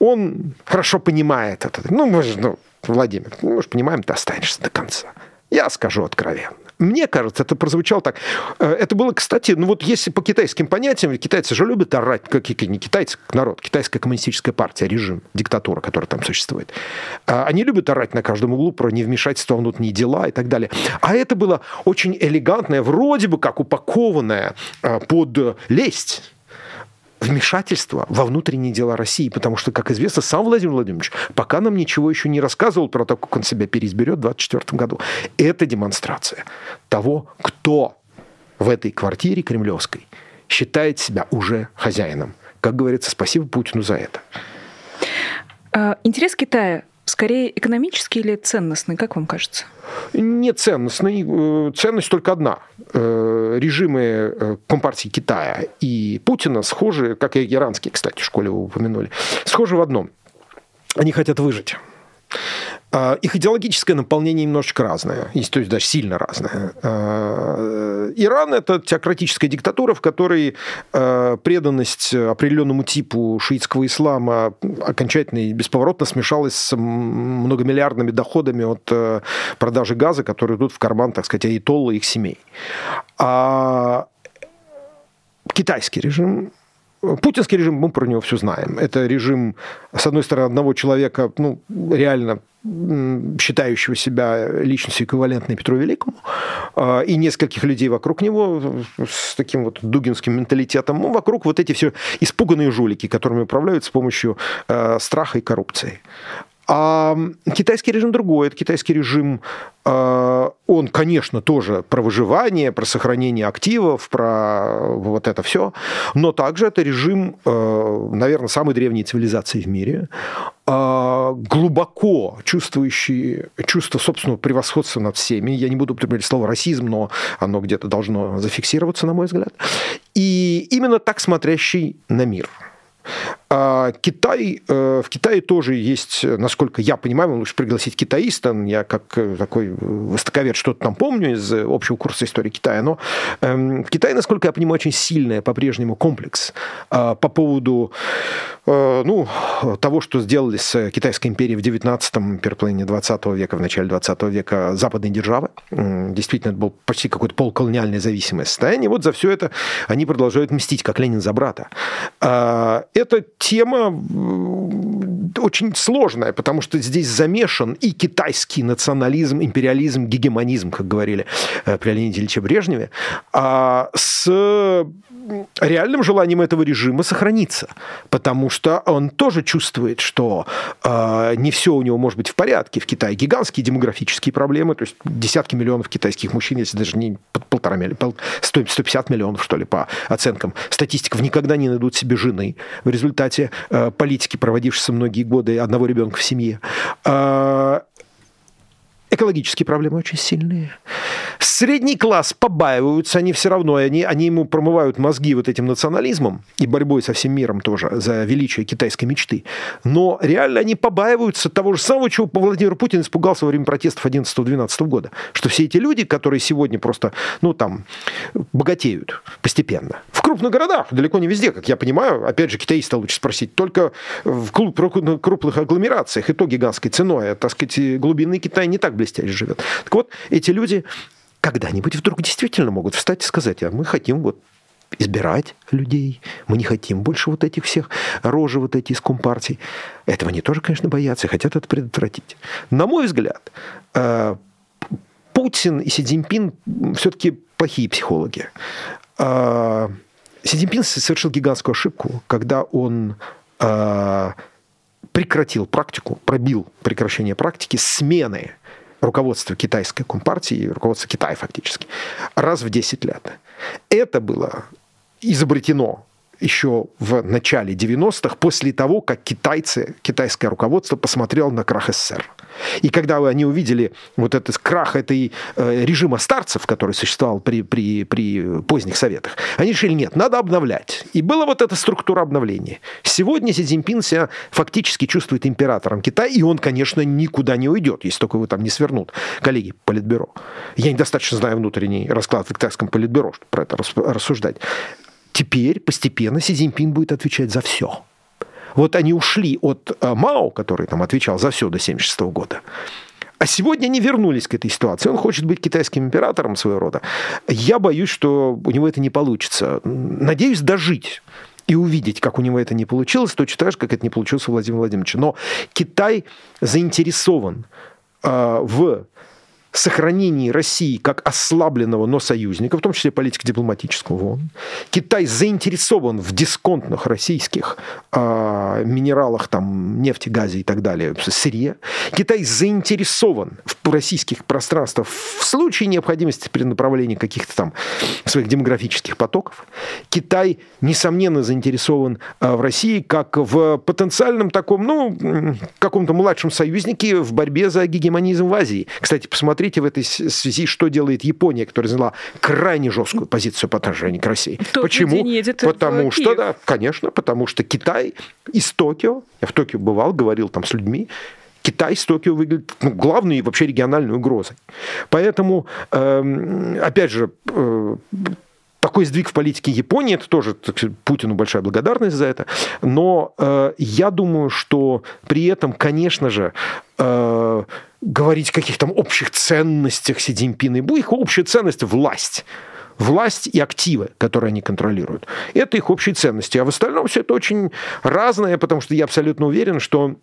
Он 0.00 0.54
хорошо 0.64 0.98
понимает 0.98 1.64
это. 1.64 1.82
Ну, 1.88 2.06
мы 2.06 2.22
же, 2.24 2.40
ну, 2.40 2.58
Владимир, 2.82 3.32
мы 3.42 3.62
же 3.62 3.68
понимаем, 3.68 4.02
ты 4.02 4.12
останешься 4.12 4.60
до 4.60 4.70
конца. 4.70 5.12
Я 5.50 5.70
скажу 5.70 6.02
откровенно. 6.02 6.56
Мне 6.82 7.06
кажется, 7.06 7.44
это 7.44 7.54
прозвучало 7.54 8.02
так. 8.02 8.16
Э, 8.58 8.72
это 8.72 8.96
было, 8.96 9.12
кстати, 9.12 9.52
ну 9.52 9.68
вот 9.68 9.84
если 9.84 10.10
по 10.10 10.20
китайским 10.20 10.66
понятиям, 10.66 11.16
китайцы 11.16 11.54
же 11.54 11.64
любят 11.64 11.94
орать, 11.94 12.22
как 12.28 12.48
не 12.48 12.78
китайцы, 12.78 13.18
народ, 13.32 13.60
китайская 13.60 14.00
коммунистическая 14.00 14.52
партия, 14.52 14.88
режим, 14.88 15.22
диктатура, 15.32 15.80
которая 15.80 16.08
там 16.08 16.24
существует. 16.24 16.72
А, 17.26 17.44
они 17.44 17.62
любят 17.62 17.88
орать 17.88 18.14
на 18.14 18.22
каждом 18.22 18.54
углу 18.54 18.72
про 18.72 18.90
невмешательство 18.90 19.56
внутренние 19.56 19.92
дела 19.92 20.26
и 20.26 20.32
так 20.32 20.48
далее. 20.48 20.70
А 21.00 21.14
это 21.14 21.36
было 21.36 21.60
очень 21.84 22.16
элегантное, 22.20 22.82
вроде 22.82 23.28
бы 23.28 23.38
как 23.38 23.60
упакованное 23.60 24.56
а, 24.82 24.98
под 24.98 25.58
лесть 25.68 26.32
вмешательство 27.22 28.06
во 28.08 28.24
внутренние 28.24 28.72
дела 28.72 28.96
России, 28.96 29.28
потому 29.28 29.56
что, 29.56 29.72
как 29.72 29.90
известно, 29.90 30.22
сам 30.22 30.44
Владимир 30.44 30.74
Владимирович 30.74 31.12
пока 31.34 31.60
нам 31.60 31.76
ничего 31.76 32.10
еще 32.10 32.28
не 32.28 32.40
рассказывал 32.40 32.88
про 32.88 33.04
то, 33.04 33.16
как 33.16 33.34
он 33.36 33.42
себя 33.42 33.66
переизберет 33.66 34.18
в 34.18 34.22
2024 34.22 34.78
году. 34.78 35.00
Это 35.36 35.66
демонстрация 35.66 36.44
того, 36.88 37.28
кто 37.40 37.98
в 38.58 38.68
этой 38.68 38.90
квартире 38.90 39.42
кремлевской 39.42 40.06
считает 40.48 40.98
себя 40.98 41.26
уже 41.30 41.68
хозяином. 41.74 42.34
Как 42.60 42.76
говорится, 42.76 43.10
спасибо 43.10 43.46
Путину 43.46 43.82
за 43.82 43.94
это. 43.94 44.20
А, 45.72 45.98
интерес 46.04 46.36
Китая 46.36 46.84
скорее 47.04 47.56
экономический 47.58 48.20
или 48.20 48.36
ценностный, 48.36 48.96
как 48.96 49.16
вам 49.16 49.26
кажется? 49.26 49.64
Не 50.12 50.52
ценностный. 50.52 51.24
Э, 51.26 51.72
ценность 51.74 52.08
только 52.08 52.32
одна. 52.32 52.58
Э, 52.92 53.58
режимы 53.60 54.00
э, 54.00 54.56
Компартии 54.66 55.08
Китая 55.08 55.64
и 55.80 56.20
Путина 56.24 56.62
схожи, 56.62 57.14
как 57.14 57.36
и 57.36 57.52
иранские, 57.52 57.92
кстати, 57.92 58.20
в 58.20 58.24
школе 58.24 58.50
вы 58.50 58.64
упомянули, 58.64 59.10
схожи 59.44 59.76
в 59.76 59.80
одном. 59.80 60.10
Они 60.96 61.12
хотят 61.12 61.40
выжить. 61.40 61.76
А, 62.92 63.14
их 63.22 63.34
идеологическое 63.34 63.96
наполнение 63.96 64.44
немножечко 64.44 64.82
разное, 64.82 65.30
то 65.50 65.58
есть 65.58 65.70
даже 65.70 65.84
сильно 65.86 66.18
разное. 66.18 66.72
А, 66.82 68.10
Иран– 68.16 68.52
это 68.54 68.80
теократическая 68.80 69.48
диктатура, 69.48 69.94
в 69.94 70.02
которой 70.02 70.56
а, 70.92 71.38
преданность 71.38 72.14
определенному 72.14 72.84
типу 72.84 73.38
шиитского 73.40 73.86
ислама 73.86 74.54
окончательно 74.82 75.38
и 75.38 75.52
бесповоротно 75.54 76.04
смешалась 76.04 76.54
с 76.54 76.76
многомиллиардными 76.76 78.10
доходами 78.10 78.64
от 78.64 79.24
продажи 79.58 79.94
газа, 79.94 80.22
которые 80.22 80.58
идут 80.58 80.72
в 80.72 80.78
карман, 80.78 81.12
так 81.12 81.24
сказать, 81.24 81.46
аитолла 81.46 81.92
и 81.92 81.96
их 81.96 82.04
семей. 82.04 82.38
А 83.16 84.06
китайский 85.54 86.00
режим 86.00 86.52
Путинский 87.02 87.58
режим, 87.58 87.74
мы 87.74 87.90
про 87.90 88.06
него 88.06 88.20
все 88.20 88.36
знаем. 88.36 88.78
Это 88.78 89.06
режим, 89.06 89.56
с 89.94 90.06
одной 90.06 90.22
стороны, 90.22 90.46
одного 90.46 90.72
человека, 90.72 91.32
ну, 91.36 91.58
реально 91.90 92.38
считающего 93.40 93.96
себя 93.96 94.48
личностью 94.48 95.04
эквивалентной 95.04 95.56
Петру 95.56 95.76
Великому, 95.76 96.14
а, 96.76 97.00
и 97.00 97.16
нескольких 97.16 97.64
людей 97.64 97.88
вокруг 97.88 98.22
него 98.22 98.84
с 98.98 99.34
таким 99.34 99.64
вот 99.64 99.80
дугинским 99.82 100.34
менталитетом, 100.34 101.00
ну, 101.02 101.12
вокруг 101.12 101.44
вот 101.44 101.58
эти 101.58 101.72
все 101.72 101.92
испуганные 102.20 102.70
жулики, 102.70 103.08
которыми 103.08 103.42
управляют 103.42 103.84
с 103.84 103.90
помощью 103.90 104.36
э, 104.68 104.98
страха 105.00 105.38
и 105.38 105.40
коррупции. 105.40 106.00
А 106.68 107.16
китайский 107.54 107.92
режим 107.92 108.12
другой. 108.12 108.46
Это 108.46 108.56
китайский 108.56 108.94
режим, 108.94 109.40
э, 109.84 110.50
он, 110.66 110.88
конечно, 110.88 111.42
тоже 111.42 111.82
про 111.88 112.02
выживание, 112.02 112.70
про 112.70 112.84
сохранение 112.84 113.46
активов, 113.46 114.08
про 114.08 114.94
вот 114.94 115.26
это 115.26 115.42
все. 115.42 115.72
Но 116.14 116.32
также 116.32 116.66
это 116.66 116.82
режим, 116.82 117.36
э, 117.44 118.08
наверное, 118.12 118.48
самой 118.48 118.74
древней 118.74 119.02
цивилизации 119.02 119.60
в 119.60 119.66
мире, 119.66 120.08
э, 120.66 121.34
глубоко 121.36 122.38
чувствующий 122.44 123.46
чувство 123.66 123.98
собственного 123.98 124.38
превосходства 124.38 125.00
над 125.00 125.16
всеми. 125.16 125.50
Я 125.50 125.68
не 125.68 125.76
буду 125.76 125.94
употреблять 125.94 126.24
слово 126.24 126.46
расизм, 126.46 126.86
но 126.86 127.10
оно 127.40 127.60
где-то 127.60 127.88
должно 127.88 128.38
зафиксироваться, 128.38 129.06
на 129.06 129.14
мой 129.14 129.26
взгляд. 129.26 129.52
И 130.14 130.68
именно 130.70 131.00
так 131.00 131.18
смотрящий 131.18 131.96
на 132.08 132.24
мир– 132.24 132.48
а 133.41 133.41
Китай, 134.00 134.62
э, 134.66 135.02
в 135.04 135.08
Китае 135.10 135.42
тоже 135.42 135.74
есть, 135.74 136.24
насколько 136.24 136.80
я 136.80 136.96
понимаю, 136.96 137.36
лучше 137.36 137.54
пригласить 137.54 137.96
китаиста, 137.96 138.54
я 138.66 138.82
как 138.82 139.18
э, 139.18 139.36
такой 139.36 139.74
востоковед 139.78 140.56
что-то 140.56 140.84
там 140.84 140.94
помню 140.94 141.34
из 141.34 141.52
общего 141.52 141.96
курса 141.96 142.24
истории 142.24 142.48
Китая, 142.48 142.82
но 142.82 142.98
эм, 143.42 143.84
в 143.84 143.90
Китае, 143.90 144.14
насколько 144.14 144.48
я 144.48 144.52
понимаю, 144.52 144.74
очень 144.74 144.92
сильный 144.92 145.42
по-прежнему 145.42 145.96
комплекс 145.96 146.54
а, 146.88 147.14
по 147.14 147.28
поводу 147.28 147.92
э, 148.66 149.02
ну, 149.04 149.28
того, 149.80 150.00
что 150.00 150.20
сделали 150.20 150.56
с 150.56 150.90
Китайской 150.90 151.26
империей 151.26 151.56
в 151.56 151.60
19-м, 151.60 152.38
первой 152.38 152.56
половине 152.56 152.84
20 152.84 153.26
века, 153.26 153.56
в 153.56 153.60
начале 153.60 153.88
20 153.88 154.22
века 154.24 154.76
западные 154.76 155.10
державы. 155.10 155.48
Действительно, 155.70 156.52
это 156.52 156.58
был 156.58 156.74
почти 156.86 157.08
какое-то 157.08 157.34
полуколониальное 157.34 158.00
зависимое 158.00 158.46
состояние. 158.46 158.88
Вот 158.88 159.04
за 159.04 159.12
все 159.12 159.30
это 159.30 159.50
они 159.88 160.06
продолжают 160.06 160.50
мстить, 160.50 160.82
как 160.82 160.98
Ленин 160.98 161.20
за 161.20 161.32
брата. 161.32 161.68
А, 162.20 162.84
эта 162.94 163.24
тема 163.42 163.90
очень 165.38 165.74
сложная, 165.74 166.32
потому 166.32 166.62
что 166.62 166.78
здесь 166.78 167.08
замешан 167.08 167.72
и 167.72 167.90
китайский 167.90 168.62
национализм, 168.62 169.42
империализм, 169.42 170.06
гегемонизм, 170.06 170.70
как 170.70 170.86
говорили 170.86 171.26
э, 171.66 171.76
при 171.78 171.90
Леониде 171.90 172.20
Ильиче 172.20 172.40
Брежневе, 172.40 172.90
а 173.32 173.90
с 173.94 174.86
реальным 175.60 176.02
желанием 176.02 176.40
этого 176.40 176.62
режима 176.62 177.02
сохраниться, 177.02 177.68
потому 178.10 178.50
что 178.50 178.80
он 178.86 179.10
тоже 179.10 179.42
чувствует, 179.42 180.00
что 180.00 180.46
э, 180.84 181.34
не 181.36 181.50
все 181.50 181.74
у 181.74 181.82
него 181.82 181.98
может 181.98 182.16
быть 182.16 182.28
в 182.28 182.34
порядке. 182.34 182.80
В 182.80 182.86
Китае 182.86 183.14
гигантские 183.14 183.64
демографические 183.64 184.32
проблемы, 184.32 184.74
то 184.74 184.82
есть 184.82 184.96
десятки 185.04 185.54
миллионов 185.54 185.88
китайских 185.88 186.32
мужчин, 186.32 186.58
если 186.58 186.76
даже 186.76 186.96
не 186.96 187.18
полтора 187.48 187.76
миллиона, 187.76 188.14
150 188.40 189.10
миллионов, 189.10 189.42
что 189.42 189.56
ли, 189.56 189.64
по 189.64 189.88
оценкам 190.08 190.54
статистиков, 190.70 191.20
никогда 191.20 191.56
не 191.56 191.68
найдут 191.68 191.94
себе 191.94 192.16
жены 192.16 192.56
в 192.84 192.88
результате 192.88 193.50
э, 193.70 193.90
политики, 193.90 194.36
проводившейся 194.36 194.92
многие 194.92 195.22
годы 195.22 195.58
одного 195.58 195.86
ребенка 195.86 196.18
в 196.18 196.22
семье. 196.22 196.60
Э, 197.04 197.80
экологические 199.12 199.66
проблемы 199.66 199.98
очень 199.98 200.18
сильные. 200.18 200.72
Средний 201.38 201.96
класс 201.96 202.32
побаиваются, 202.32 203.18
они 203.18 203.32
все 203.32 203.48
равно, 203.48 203.76
они, 203.76 204.02
они 204.02 204.26
ему 204.26 204.44
промывают 204.44 204.98
мозги 204.98 205.34
вот 205.34 205.48
этим 205.48 205.66
национализмом 205.66 206.44
и 206.58 206.66
борьбой 206.66 207.02
со 207.02 207.12
всем 207.12 207.32
миром 207.32 207.60
тоже 207.60 207.88
за 207.92 208.24
величие 208.24 208.64
китайской 208.64 209.04
мечты. 209.04 209.44
Но 209.84 210.18
реально 210.22 210.60
они 210.60 210.74
побаиваются 210.74 211.48
того 211.48 211.74
же 211.74 211.80
самого, 211.82 212.10
чего 212.10 212.28
Владимир 212.32 212.74
Путин 212.74 213.00
испугался 213.00 213.44
во 213.44 213.50
время 213.50 213.64
протестов 213.64 214.06
11-12 214.06 214.86
года. 214.86 215.10
Что 215.32 215.48
все 215.48 215.64
эти 215.64 215.76
люди, 215.76 216.04
которые 216.04 216.40
сегодня 216.40 216.78
просто, 216.78 217.12
ну 217.40 217.54
там, 217.54 217.84
богатеют 218.52 219.22
постепенно. 219.40 220.00
В 220.10 220.22
крупных 220.22 220.50
городах, 220.50 220.88
далеко 220.90 221.18
не 221.18 221.26
везде, 221.26 221.52
как 221.52 221.68
я 221.68 221.76
понимаю, 221.76 222.26
опять 222.26 222.50
же, 222.50 222.58
китаиста 222.58 222.96
лучше 222.96 223.16
спросить, 223.16 223.54
только 223.54 223.92
в 224.24 224.50
крупных 224.50 225.58
агломерациях 225.58 226.30
и 226.30 226.32
то 226.32 226.46
гигантской 226.46 226.90
ценой. 226.90 227.32
А, 227.32 227.34
так 227.34 227.50
сказать, 227.50 228.00
глубинный 228.00 228.38
Китай 228.38 228.66
не 228.66 228.78
так 228.78 228.94
блестяще 228.96 229.32
живет. 229.32 229.62
Так 229.84 229.94
вот, 229.94 230.10
эти 230.30 230.50
люди 230.50 230.84
когда-нибудь 231.42 231.96
вдруг 231.96 232.22
действительно 232.22 232.70
могут 232.70 232.94
встать 232.94 233.22
и 233.22 233.26
сказать, 233.26 233.62
а 233.62 233.70
мы 233.70 233.84
хотим 233.84 234.22
вот 234.22 234.38
избирать 234.98 235.54
людей, 235.70 236.20
мы 236.46 236.56
не 236.56 236.64
хотим 236.64 237.02
больше 237.02 237.30
вот 237.30 237.44
этих 237.44 237.64
всех 237.64 237.90
рожи 238.22 238.60
вот 238.60 238.76
эти 238.76 238.92
из 238.92 239.00
компартий. 239.00 239.58
Этого 240.06 240.30
они 240.30 240.40
тоже, 240.40 240.60
конечно, 240.60 240.88
боятся 240.88 241.26
и 241.26 241.30
хотят 241.30 241.56
это 241.56 241.66
предотвратить. 241.66 242.36
На 242.70 242.86
мой 242.86 243.06
взгляд, 243.06 243.50
э, 243.94 244.36
Путин 245.32 245.80
и 245.80 245.88
Си 245.88 246.04
Цзиньпин 246.04 246.52
все-таки 246.94 247.32
плохие 247.56 247.88
психологи. 247.88 248.48
Э, 249.18 249.88
Си 250.44 250.58
Цзиньпин 250.58 250.84
совершил 250.84 251.30
гигантскую 251.30 251.72
ошибку, 251.72 252.22
когда 252.28 252.62
он 252.62 253.16
э, 253.58 254.32
прекратил 255.10 255.66
практику, 255.66 256.20
пробил 256.24 256.68
прекращение 256.82 257.34
практики 257.34 257.76
смены 257.76 258.52
руководство 259.02 259.54
китайской 259.54 260.04
компартии, 260.04 260.68
руководство 260.68 261.08
Китая 261.08 261.34
фактически, 261.34 261.86
раз 262.34 262.62
в 262.62 262.70
10 262.70 263.04
лет. 263.04 263.32
Это 263.90 264.20
было 264.20 264.64
изобретено 265.20 266.06
еще 266.40 266.86
в 266.98 267.22
начале 267.22 267.74
90-х, 267.74 268.36
после 268.36 268.72
того, 268.72 269.00
как 269.00 269.22
китайцы, 269.22 269.94
китайское 270.02 270.48
руководство 270.50 270.96
посмотрело 270.96 271.50
на 271.50 271.64
крах 271.64 271.92
СССР. 271.92 272.28
И 272.82 272.88
когда 272.88 273.18
они 273.26 273.44
увидели 273.44 273.92
вот 274.16 274.34
этот 274.34 274.58
крах 274.58 274.96
этой 274.96 275.32
э, 275.56 275.84
режима 275.84 276.18
старцев, 276.18 276.66
который 276.66 276.92
существовал 276.92 277.40
при, 277.40 277.62
при, 277.62 278.04
при 278.04 278.60
поздних 278.62 278.96
советах, 278.96 279.36
они 279.56 279.70
решили, 279.70 279.92
нет, 279.92 280.16
надо 280.16 280.38
обновлять. 280.38 281.04
И 281.12 281.22
была 281.22 281.46
вот 281.46 281.62
эта 281.62 281.74
структура 281.74 282.22
обновления. 282.22 282.80
Сегодня 283.02 283.52
Си 283.52 283.64
Цзиньпин 283.64 284.02
себя 284.02 284.28
фактически 284.50 285.06
чувствует 285.06 285.46
императором 285.46 286.02
Китая, 286.02 286.28
и 286.28 286.42
он, 286.42 286.58
конечно, 286.58 287.00
никуда 287.02 287.56
не 287.56 287.68
уйдет, 287.68 288.04
если 288.04 288.18
только 288.18 288.36
его 288.36 288.46
там 288.46 288.62
не 288.62 288.70
свернут 288.70 289.12
коллеги 289.40 289.74
Политбюро. 289.84 290.34
Я 290.76 290.92
недостаточно 290.92 291.38
знаю 291.38 291.56
внутренний 291.56 292.08
расклад 292.08 292.48
в 292.48 292.54
китайском 292.54 292.88
Политбюро, 292.88 293.32
чтобы 293.32 293.48
про 293.50 293.62
это 293.62 293.76
рассуждать. 293.76 294.56
Теперь 295.32 295.80
постепенно 295.80 296.40
Си 296.40 296.54
Цзиньпин 296.54 296.92
будет 296.92 297.12
отвечать 297.12 297.50
за 297.50 297.60
все. 297.60 298.04
Вот 298.74 298.96
они 298.96 299.12
ушли 299.12 299.58
от 299.60 299.96
э, 300.00 300.14
Мао, 300.14 300.50
который 300.50 300.86
там 300.86 301.02
отвечал 301.02 301.38
за 301.38 301.50
все 301.50 301.66
до 301.66 301.76
1976 301.76 302.20
года, 302.32 302.60
а 303.38 303.46
сегодня 303.46 303.86
они 303.86 303.98
вернулись 303.98 304.46
к 304.46 304.54
этой 304.54 304.70
ситуации. 304.70 305.08
Он 305.10 305.16
хочет 305.16 305.44
быть 305.44 305.60
китайским 305.60 306.04
императором 306.04 306.54
своего 306.54 306.78
рода. 306.78 307.02
Я 307.48 307.80
боюсь, 307.80 308.08
что 308.08 308.58
у 308.64 308.70
него 308.70 308.86
это 308.86 309.00
не 309.00 309.10
получится. 309.10 309.80
Надеюсь 309.82 310.60
дожить 310.60 311.22
и 311.66 311.74
увидеть, 311.74 312.20
как 312.20 312.38
у 312.38 312.42
него 312.42 312.60
это 312.60 312.74
не 312.74 312.84
получилось, 312.84 313.34
точно 313.34 313.56
так 313.58 313.72
же, 313.72 313.78
как 313.78 313.92
это 313.92 314.04
не 314.04 314.10
получилось 314.10 314.46
у 314.46 314.52
Владимира 314.52 314.78
Владимировича. 314.78 315.18
Но 315.18 315.34
Китай 315.72 316.24
заинтересован 316.60 317.66
э, 318.22 318.58
в 318.62 319.06
сохранении 319.78 320.50
России 320.50 320.98
как 320.98 321.26
ослабленного, 321.26 322.06
но 322.06 322.20
союзника, 322.20 322.76
в 322.76 322.80
том 322.80 322.92
числе 322.92 323.10
политико-дипломатического 323.10 324.16
ВОН. 324.16 324.50
Китай 324.90 325.24
заинтересован 325.24 326.20
в 326.20 326.32
дисконтных 326.32 327.06
российских 327.06 327.78
э, 328.12 328.82
минералах, 328.84 329.48
там, 329.48 330.02
нефти, 330.02 330.28
газе 330.28 330.60
и 330.60 330.62
так 330.62 330.82
далее, 330.82 331.14
сырье. 331.18 331.76
Китай 332.14 332.44
заинтересован 332.44 333.52
в 333.82 333.90
российских 333.90 334.44
пространствах 334.44 335.08
в 335.08 335.42
случае 335.42 335.86
необходимости 335.86 336.50
перенаправления 336.50 337.16
каких-то 337.16 337.56
там 337.56 337.72
своих 338.26 338.48
демографических 338.48 339.16
потоков. 339.16 339.66
Китай, 340.10 340.58
несомненно, 340.82 341.42
заинтересован 341.42 342.18
э, 342.40 342.54
в 342.54 342.60
России 342.60 343.00
как 343.00 343.38
в 343.38 343.78
потенциальном 343.78 344.50
таком, 344.50 344.84
ну, 344.84 345.56
каком-то 345.78 346.12
младшем 346.12 346.50
союзнике 346.50 347.16
в 347.16 347.32
борьбе 347.32 347.70
за 347.70 347.86
гегемонизм 347.86 348.48
в 348.48 348.54
Азии. 348.54 348.86
Кстати, 349.00 349.26
посмотрите 349.26 349.61
Посмотрите 349.62 349.80
в 349.80 349.84
этой 349.84 350.02
связи, 350.02 350.66
что 350.66 350.88
делает 350.88 351.22
Япония, 351.22 351.66
которая 351.66 351.88
заняла 351.88 352.12
крайне 352.40 352.90
жесткую 352.90 353.26
позицию 353.26 353.70
по 353.70 353.76
отношению 353.76 354.20
к 354.20 354.26
России. 354.26 354.58
Тот 354.72 354.82
Почему? 354.82 355.24
Потому 355.62 356.10
что, 356.10 356.34
да, 356.34 356.56
конечно, 356.64 357.12
потому 357.12 357.46
что 357.46 357.62
Китай 357.62 358.14
из 358.52 358.72
Токио, 358.72 359.22
я 359.40 359.46
в 359.46 359.52
Токио 359.52 359.78
бывал, 359.78 360.12
говорил 360.14 360.48
там 360.48 360.64
с 360.64 360.72
людьми, 360.72 361.06
Китай 361.62 361.94
с 361.94 362.04
Токио 362.04 362.34
выглядит 362.34 362.72
ну, 362.80 362.90
главной 362.90 363.38
и 363.38 363.42
вообще 363.42 363.68
региональной 363.68 364.16
угрозой. 364.16 364.56
Поэтому, 365.10 365.66
э, 365.92 366.78
опять 366.82 367.12
же, 367.12 367.30
э, 367.46 367.96
такой 368.92 369.06
сдвиг 369.06 369.30
в 369.30 369.32
политике 369.32 369.70
Японии, 369.70 370.16
это 370.16 370.28
тоже 370.28 370.54
Путину 371.04 371.34
большая 371.34 371.62
благодарность 371.62 372.14
за 372.14 372.26
это. 372.26 372.44
Но 372.82 373.32
э, 373.38 373.72
я 373.78 374.10
думаю, 374.10 374.50
что 374.50 375.02
при 375.26 375.46
этом, 375.46 375.72
конечно 375.72 376.28
же, 376.28 376.52
э, 376.98 377.64
говорить 378.02 378.50
о 378.50 378.52
каких-то 378.52 378.84
общих 378.86 379.30
ценностях 379.30 380.20
Си 380.20 380.34
Цзиньпина. 380.34 380.76
Их 380.98 381.10
общая 381.10 381.44
ценность– 381.44 381.82
власть 381.84 382.44
власть 382.98 383.46
и 383.46 383.58
активы, 383.58 384.10
которые 384.18 384.48
они 384.48 384.60
контролируют. 384.60 385.26
Это 385.54 385.76
их 385.78 385.88
общие 385.88 386.14
ценности. 386.14 386.58
А 386.58 386.64
в 386.64 386.68
остальном 386.68 387.06
все 387.06 387.20
это 387.20 387.34
очень 387.34 387.70
разное, 388.02 388.58
потому 388.58 388.82
что 388.82 388.94
я 388.94 389.04
абсолютно 389.04 389.46
уверен, 389.46 389.80
что 389.80 390.16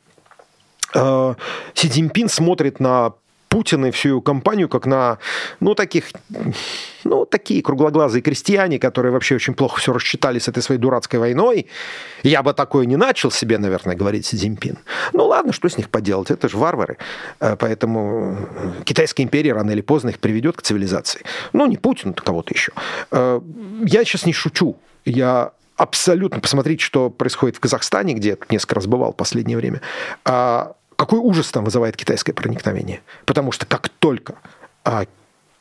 э, 0.93 1.33
Си 1.73 1.89
Цзиньпин 1.89 2.29
смотрит 2.29 2.79
на 2.79 3.13
Путина 3.49 3.87
и 3.87 3.91
всю 3.91 4.09
его 4.09 4.21
компанию 4.21 4.69
как 4.69 4.85
на, 4.85 5.17
ну, 5.59 5.75
таких, 5.75 6.05
ну, 7.03 7.25
такие 7.25 7.61
круглоглазые 7.61 8.21
крестьяне, 8.21 8.79
которые 8.79 9.11
вообще 9.11 9.35
очень 9.35 9.55
плохо 9.55 9.79
все 9.79 9.91
рассчитали 9.91 10.39
с 10.39 10.47
этой 10.47 10.61
своей 10.61 10.79
дурацкой 10.79 11.19
войной. 11.19 11.67
Я 12.23 12.43
бы 12.43 12.53
такое 12.53 12.85
не 12.85 12.95
начал 12.95 13.31
себе, 13.31 13.57
наверное, 13.57 13.95
говорить 13.95 14.27
Си 14.27 14.37
Цзиньпин. 14.37 14.77
Ну, 15.13 15.25
ладно, 15.25 15.51
что 15.51 15.67
с 15.67 15.77
них 15.77 15.89
поделать, 15.89 16.31
это 16.31 16.47
же 16.47 16.57
варвары. 16.57 16.97
Э, 17.39 17.55
поэтому 17.57 18.37
Китайская 18.85 19.23
империя 19.23 19.53
рано 19.53 19.71
или 19.71 19.81
поздно 19.81 20.09
их 20.09 20.19
приведет 20.19 20.55
к 20.55 20.61
цивилизации. 20.61 21.21
Ну, 21.51 21.65
не 21.65 21.77
Путин, 21.77 22.13
то 22.13 22.23
кого-то 22.23 22.53
еще. 22.53 22.71
Э, 23.11 23.41
я 23.83 24.03
сейчас 24.05 24.25
не 24.25 24.33
шучу. 24.33 24.77
Я 25.05 25.53
абсолютно... 25.75 26.39
Посмотрите, 26.39 26.83
что 26.83 27.09
происходит 27.09 27.57
в 27.57 27.59
Казахстане, 27.59 28.13
где 28.13 28.29
я 28.29 28.37
несколько 28.49 28.75
раз 28.75 28.85
бывал 28.85 29.13
в 29.13 29.15
последнее 29.15 29.57
время. 29.57 29.81
А, 30.25 30.73
какой 30.99 31.19
ужас 31.19 31.49
там 31.49 31.63
вызывает 31.63 31.95
китайское 31.95 32.35
проникновение. 32.35 32.99
Потому 33.23 33.53
что 33.53 33.65
как 33.65 33.87
только 33.87 34.35
а, 34.83 35.05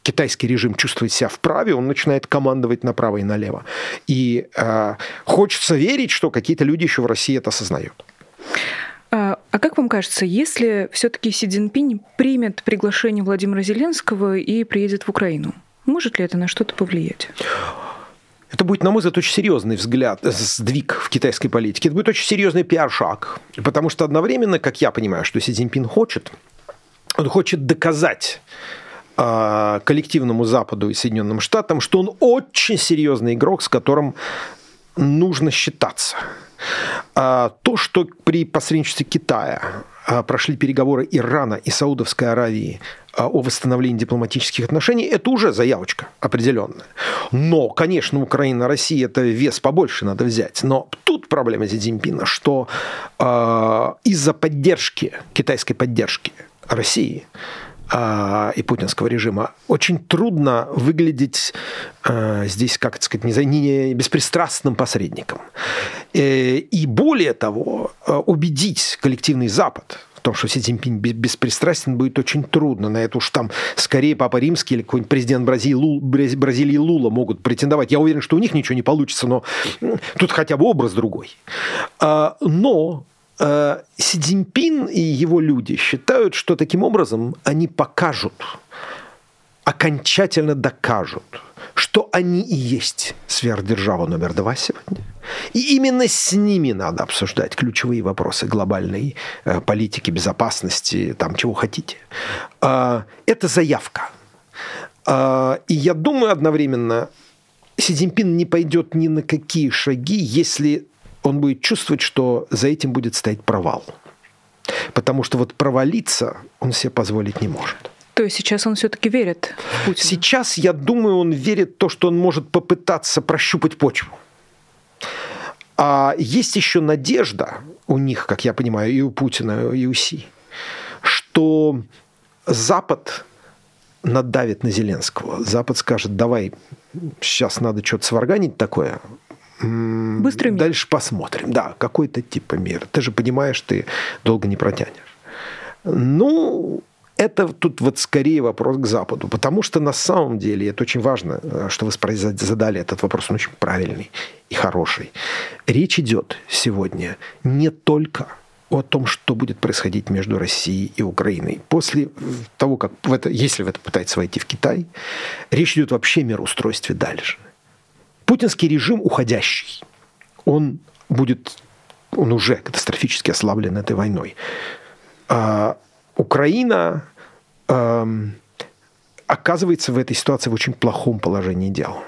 китайский 0.02 0.48
режим 0.48 0.74
чувствует 0.74 1.12
себя 1.12 1.28
вправе, 1.28 1.76
он 1.76 1.86
начинает 1.86 2.26
командовать 2.26 2.82
направо 2.82 3.18
и 3.18 3.22
налево. 3.22 3.64
И 4.08 4.48
а, 4.56 4.96
хочется 5.24 5.76
верить, 5.76 6.10
что 6.10 6.32
какие-то 6.32 6.64
люди 6.64 6.82
еще 6.82 7.02
в 7.02 7.06
России 7.06 7.38
это 7.38 7.50
осознают. 7.50 8.04
А, 9.12 9.38
а 9.52 9.58
как 9.60 9.78
вам 9.78 9.88
кажется, 9.88 10.24
если 10.24 10.88
все-таки 10.90 11.30
Си 11.30 11.46
Цзиньпинь 11.46 12.00
примет 12.16 12.64
приглашение 12.64 13.22
Владимира 13.22 13.62
Зеленского 13.62 14.36
и 14.36 14.64
приедет 14.64 15.04
в 15.04 15.08
Украину, 15.08 15.54
может 15.86 16.18
ли 16.18 16.24
это 16.24 16.36
на 16.36 16.48
что-то 16.48 16.74
повлиять? 16.74 17.28
Это 18.50 18.64
будет, 18.64 18.82
на 18.82 18.90
мой 18.90 19.00
взгляд, 19.00 19.18
очень 19.18 19.32
серьезный 19.32 19.76
взгляд, 19.76 20.24
э, 20.24 20.30
сдвиг 20.30 20.94
в 20.94 21.08
китайской 21.10 21.48
политике. 21.48 21.88
Это 21.88 21.96
будет 21.96 22.08
очень 22.08 22.26
серьезный 22.26 22.64
пиар-шаг. 22.64 23.40
Потому 23.62 23.90
что 23.90 24.04
одновременно, 24.04 24.58
как 24.58 24.80
я 24.80 24.90
понимаю, 24.90 25.24
что 25.24 25.40
Си 25.40 25.52
Цзиньпин 25.52 25.84
хочет, 25.84 26.32
он 27.16 27.28
хочет 27.28 27.66
доказать 27.66 28.40
а, 29.16 29.80
коллективному 29.80 30.44
Западу 30.44 30.88
и 30.88 30.94
Соединенным 30.94 31.40
Штатам, 31.40 31.80
что 31.80 32.00
он 32.00 32.16
очень 32.20 32.78
серьезный 32.78 33.34
игрок, 33.34 33.62
с 33.62 33.68
которым 33.68 34.14
нужно 34.96 35.50
считаться. 35.50 36.16
А, 37.14 37.52
то, 37.62 37.76
что 37.76 38.06
при 38.24 38.44
посредничестве 38.44 39.04
Китая 39.04 39.84
прошли 40.22 40.56
переговоры 40.56 41.06
Ирана 41.10 41.54
и 41.54 41.70
Саудовской 41.70 42.32
Аравии 42.32 42.80
а, 43.12 43.26
о 43.26 43.42
восстановлении 43.42 43.98
дипломатических 43.98 44.64
отношений, 44.64 45.04
это 45.04 45.28
уже 45.30 45.52
заявочка 45.52 46.08
определенная. 46.20 46.86
Но, 47.30 47.68
конечно, 47.68 48.22
Украина, 48.22 48.68
Россия, 48.68 49.06
это 49.06 49.20
вес 49.20 49.60
побольше 49.60 50.04
надо 50.04 50.24
взять. 50.24 50.62
Но 50.62 50.88
тут 51.04 51.28
проблема 51.28 51.66
Си 51.66 51.78
Цзиньпина, 51.78 52.26
что 52.26 52.68
э, 53.18 53.92
из-за 54.04 54.32
поддержки, 54.32 55.12
китайской 55.34 55.74
поддержки 55.74 56.32
России, 56.68 57.26
а, 57.90 58.52
и 58.54 58.62
путинского 58.62 59.06
режима, 59.06 59.52
очень 59.66 59.98
трудно 59.98 60.68
выглядеть 60.72 61.54
э, 62.04 62.44
здесь, 62.46 62.78
как 62.78 63.02
сказать, 63.02 63.24
не, 63.24 63.44
не 63.44 63.94
беспристрастным 63.94 64.74
посредником. 64.74 65.40
Э, 66.12 66.56
и 66.56 66.86
более 66.86 67.32
того, 67.32 67.92
э, 68.06 68.12
убедить 68.12 68.98
коллективный 69.00 69.48
Запад 69.48 69.98
в 70.18 70.20
том, 70.20 70.34
что 70.34 70.48
Си 70.48 70.60
Цзиньпинь 70.60 70.98
беспристрастен, 70.98 71.96
будет 71.96 72.18
очень 72.18 72.42
трудно. 72.42 72.88
На 72.88 72.98
это 72.98 73.18
уж 73.18 73.30
там 73.30 73.50
скорее 73.76 74.16
Папа 74.16 74.38
Римский 74.38 74.74
или 74.74 74.82
какой-нибудь 74.82 75.08
президент 75.08 75.46
Бразилии, 75.46 75.74
Лул, 75.74 76.00
Бразилии 76.00 76.76
Лула 76.76 77.08
могут 77.08 77.42
претендовать. 77.42 77.92
Я 77.92 78.00
уверен, 78.00 78.20
что 78.20 78.36
у 78.36 78.38
них 78.38 78.52
ничего 78.52 78.74
не 78.74 78.82
получится, 78.82 79.26
но 79.28 79.44
тут 80.18 80.32
хотя 80.32 80.56
бы 80.56 80.66
образ 80.66 80.92
другой. 80.92 81.36
А, 82.00 82.36
но 82.40 83.04
Си 83.38 84.18
Цзиньпин 84.18 84.86
и 84.86 85.00
его 85.00 85.40
люди 85.40 85.76
считают, 85.76 86.34
что 86.34 86.56
таким 86.56 86.82
образом 86.82 87.36
они 87.44 87.68
покажут, 87.68 88.32
окончательно 89.64 90.54
докажут, 90.54 91.40
что 91.74 92.08
они 92.12 92.40
и 92.40 92.54
есть 92.54 93.14
сверхдержава 93.28 94.06
номер 94.06 94.34
два 94.34 94.56
сегодня. 94.56 95.04
И 95.52 95.76
именно 95.76 96.08
с 96.08 96.32
ними 96.32 96.72
надо 96.72 97.04
обсуждать 97.04 97.54
ключевые 97.54 98.02
вопросы 98.02 98.46
глобальной 98.46 99.14
э, 99.44 99.60
политики, 99.60 100.10
безопасности, 100.10 101.14
там 101.16 101.36
чего 101.36 101.52
хотите. 101.54 101.96
Э, 102.60 103.02
это 103.26 103.48
заявка. 103.48 104.10
И 105.68 105.74
я 105.74 105.94
думаю 105.94 106.32
одновременно, 106.32 107.08
Си 107.78 107.94
Цзиньпин 107.94 108.36
не 108.36 108.44
пойдет 108.44 108.94
ни 108.94 109.08
на 109.08 109.22
какие 109.22 109.70
шаги, 109.70 110.16
если 110.16 110.86
он 111.28 111.40
будет 111.40 111.60
чувствовать, 111.60 112.00
что 112.00 112.46
за 112.50 112.68
этим 112.68 112.92
будет 112.92 113.14
стоять 113.14 113.42
провал. 113.42 113.84
Потому 114.92 115.22
что 115.22 115.38
вот 115.38 115.54
провалиться 115.54 116.36
он 116.60 116.72
себе 116.72 116.90
позволить 116.90 117.40
не 117.40 117.48
может. 117.48 117.76
То 118.14 118.24
есть 118.24 118.36
сейчас 118.36 118.66
он 118.66 118.74
все-таки 118.74 119.08
верит 119.08 119.54
в 119.56 119.86
Путина? 119.86 120.04
Сейчас, 120.04 120.58
я 120.58 120.72
думаю, 120.72 121.18
он 121.18 121.30
верит 121.32 121.74
в 121.74 121.76
то, 121.76 121.88
что 121.88 122.08
он 122.08 122.18
может 122.18 122.50
попытаться 122.50 123.22
прощупать 123.22 123.78
почву. 123.78 124.12
А 125.76 126.14
есть 126.18 126.56
еще 126.56 126.80
надежда 126.80 127.58
у 127.86 127.98
них, 127.98 128.26
как 128.26 128.44
я 128.44 128.52
понимаю, 128.52 128.92
и 128.92 129.00
у 129.00 129.12
Путина, 129.12 129.70
и 129.70 129.86
у 129.86 129.94
Си, 129.94 130.26
что 131.00 131.82
Запад 132.46 133.24
надавит 134.02 134.64
на 134.64 134.70
Зеленского. 134.70 135.44
Запад 135.44 135.76
скажет, 135.76 136.16
давай, 136.16 136.52
сейчас 137.20 137.60
надо 137.60 137.84
что-то 137.84 138.04
сварганить 138.04 138.56
такое, 138.56 139.00
Быстрый 139.60 140.50
мир. 140.50 140.60
Дальше 140.60 140.88
посмотрим. 140.88 141.52
Да, 141.52 141.74
какой-то 141.78 142.22
типа 142.22 142.54
мир. 142.54 142.86
Ты 142.90 143.00
же 143.00 143.10
понимаешь, 143.10 143.60
ты 143.60 143.86
долго 144.24 144.48
не 144.48 144.56
протянешь. 144.56 145.16
Ну, 145.84 146.82
это 147.18 147.48
тут 147.48 147.80
вот 147.80 147.98
скорее 147.98 148.40
вопрос 148.40 148.76
к 148.78 148.86
Западу, 148.86 149.28
потому 149.28 149.62
что 149.62 149.80
на 149.80 149.92
самом 149.92 150.38
деле, 150.38 150.68
это 150.68 150.84
очень 150.84 151.00
важно, 151.00 151.40
э, 151.42 151.66
что 151.68 151.86
вы 151.86 151.92
задали 151.92 152.80
этот 152.80 153.02
вопрос, 153.02 153.30
он 153.30 153.34
очень 153.34 153.50
правильный 153.58 154.10
и 154.50 154.54
хороший. 154.54 155.10
Речь 155.66 155.98
идет 155.98 156.36
сегодня 156.48 157.16
не 157.42 157.70
только 157.70 158.28
о 158.70 158.82
том, 158.82 159.06
что 159.06 159.34
будет 159.34 159.58
происходить 159.58 160.10
между 160.10 160.38
Россией 160.38 160.92
и 160.96 161.02
Украиной. 161.02 161.60
После 161.68 162.08
того, 162.56 162.76
как 162.76 162.92
в 163.02 163.12
это, 163.12 163.30
если 163.30 163.64
в 163.64 163.68
это 163.68 163.80
пытается 163.80 164.20
войти 164.20 164.38
в 164.38 164.44
Китай, 164.44 164.86
речь 165.50 165.76
идет 165.76 165.90
вообще 165.90 166.20
о 166.20 166.24
мироустройстве 166.24 166.94
дальше. 166.94 167.38
Путинский 168.28 168.68
режим 168.68 169.00
уходящий, 169.00 169.82
он 170.44 170.80
будет, 171.08 171.56
он 172.14 172.30
уже 172.30 172.56
катастрофически 172.56 173.30
ослаблен 173.30 173.78
этой 173.78 173.96
войной. 173.96 174.36
А 175.30 175.78
Украина 176.14 177.04
а, 177.68 178.06
оказывается 179.26 179.94
в 179.94 179.98
этой 179.98 180.14
ситуации 180.14 180.50
в 180.50 180.52
очень 180.52 180.74
плохом 180.74 181.20
положении 181.20 181.70
дел. 181.70 182.02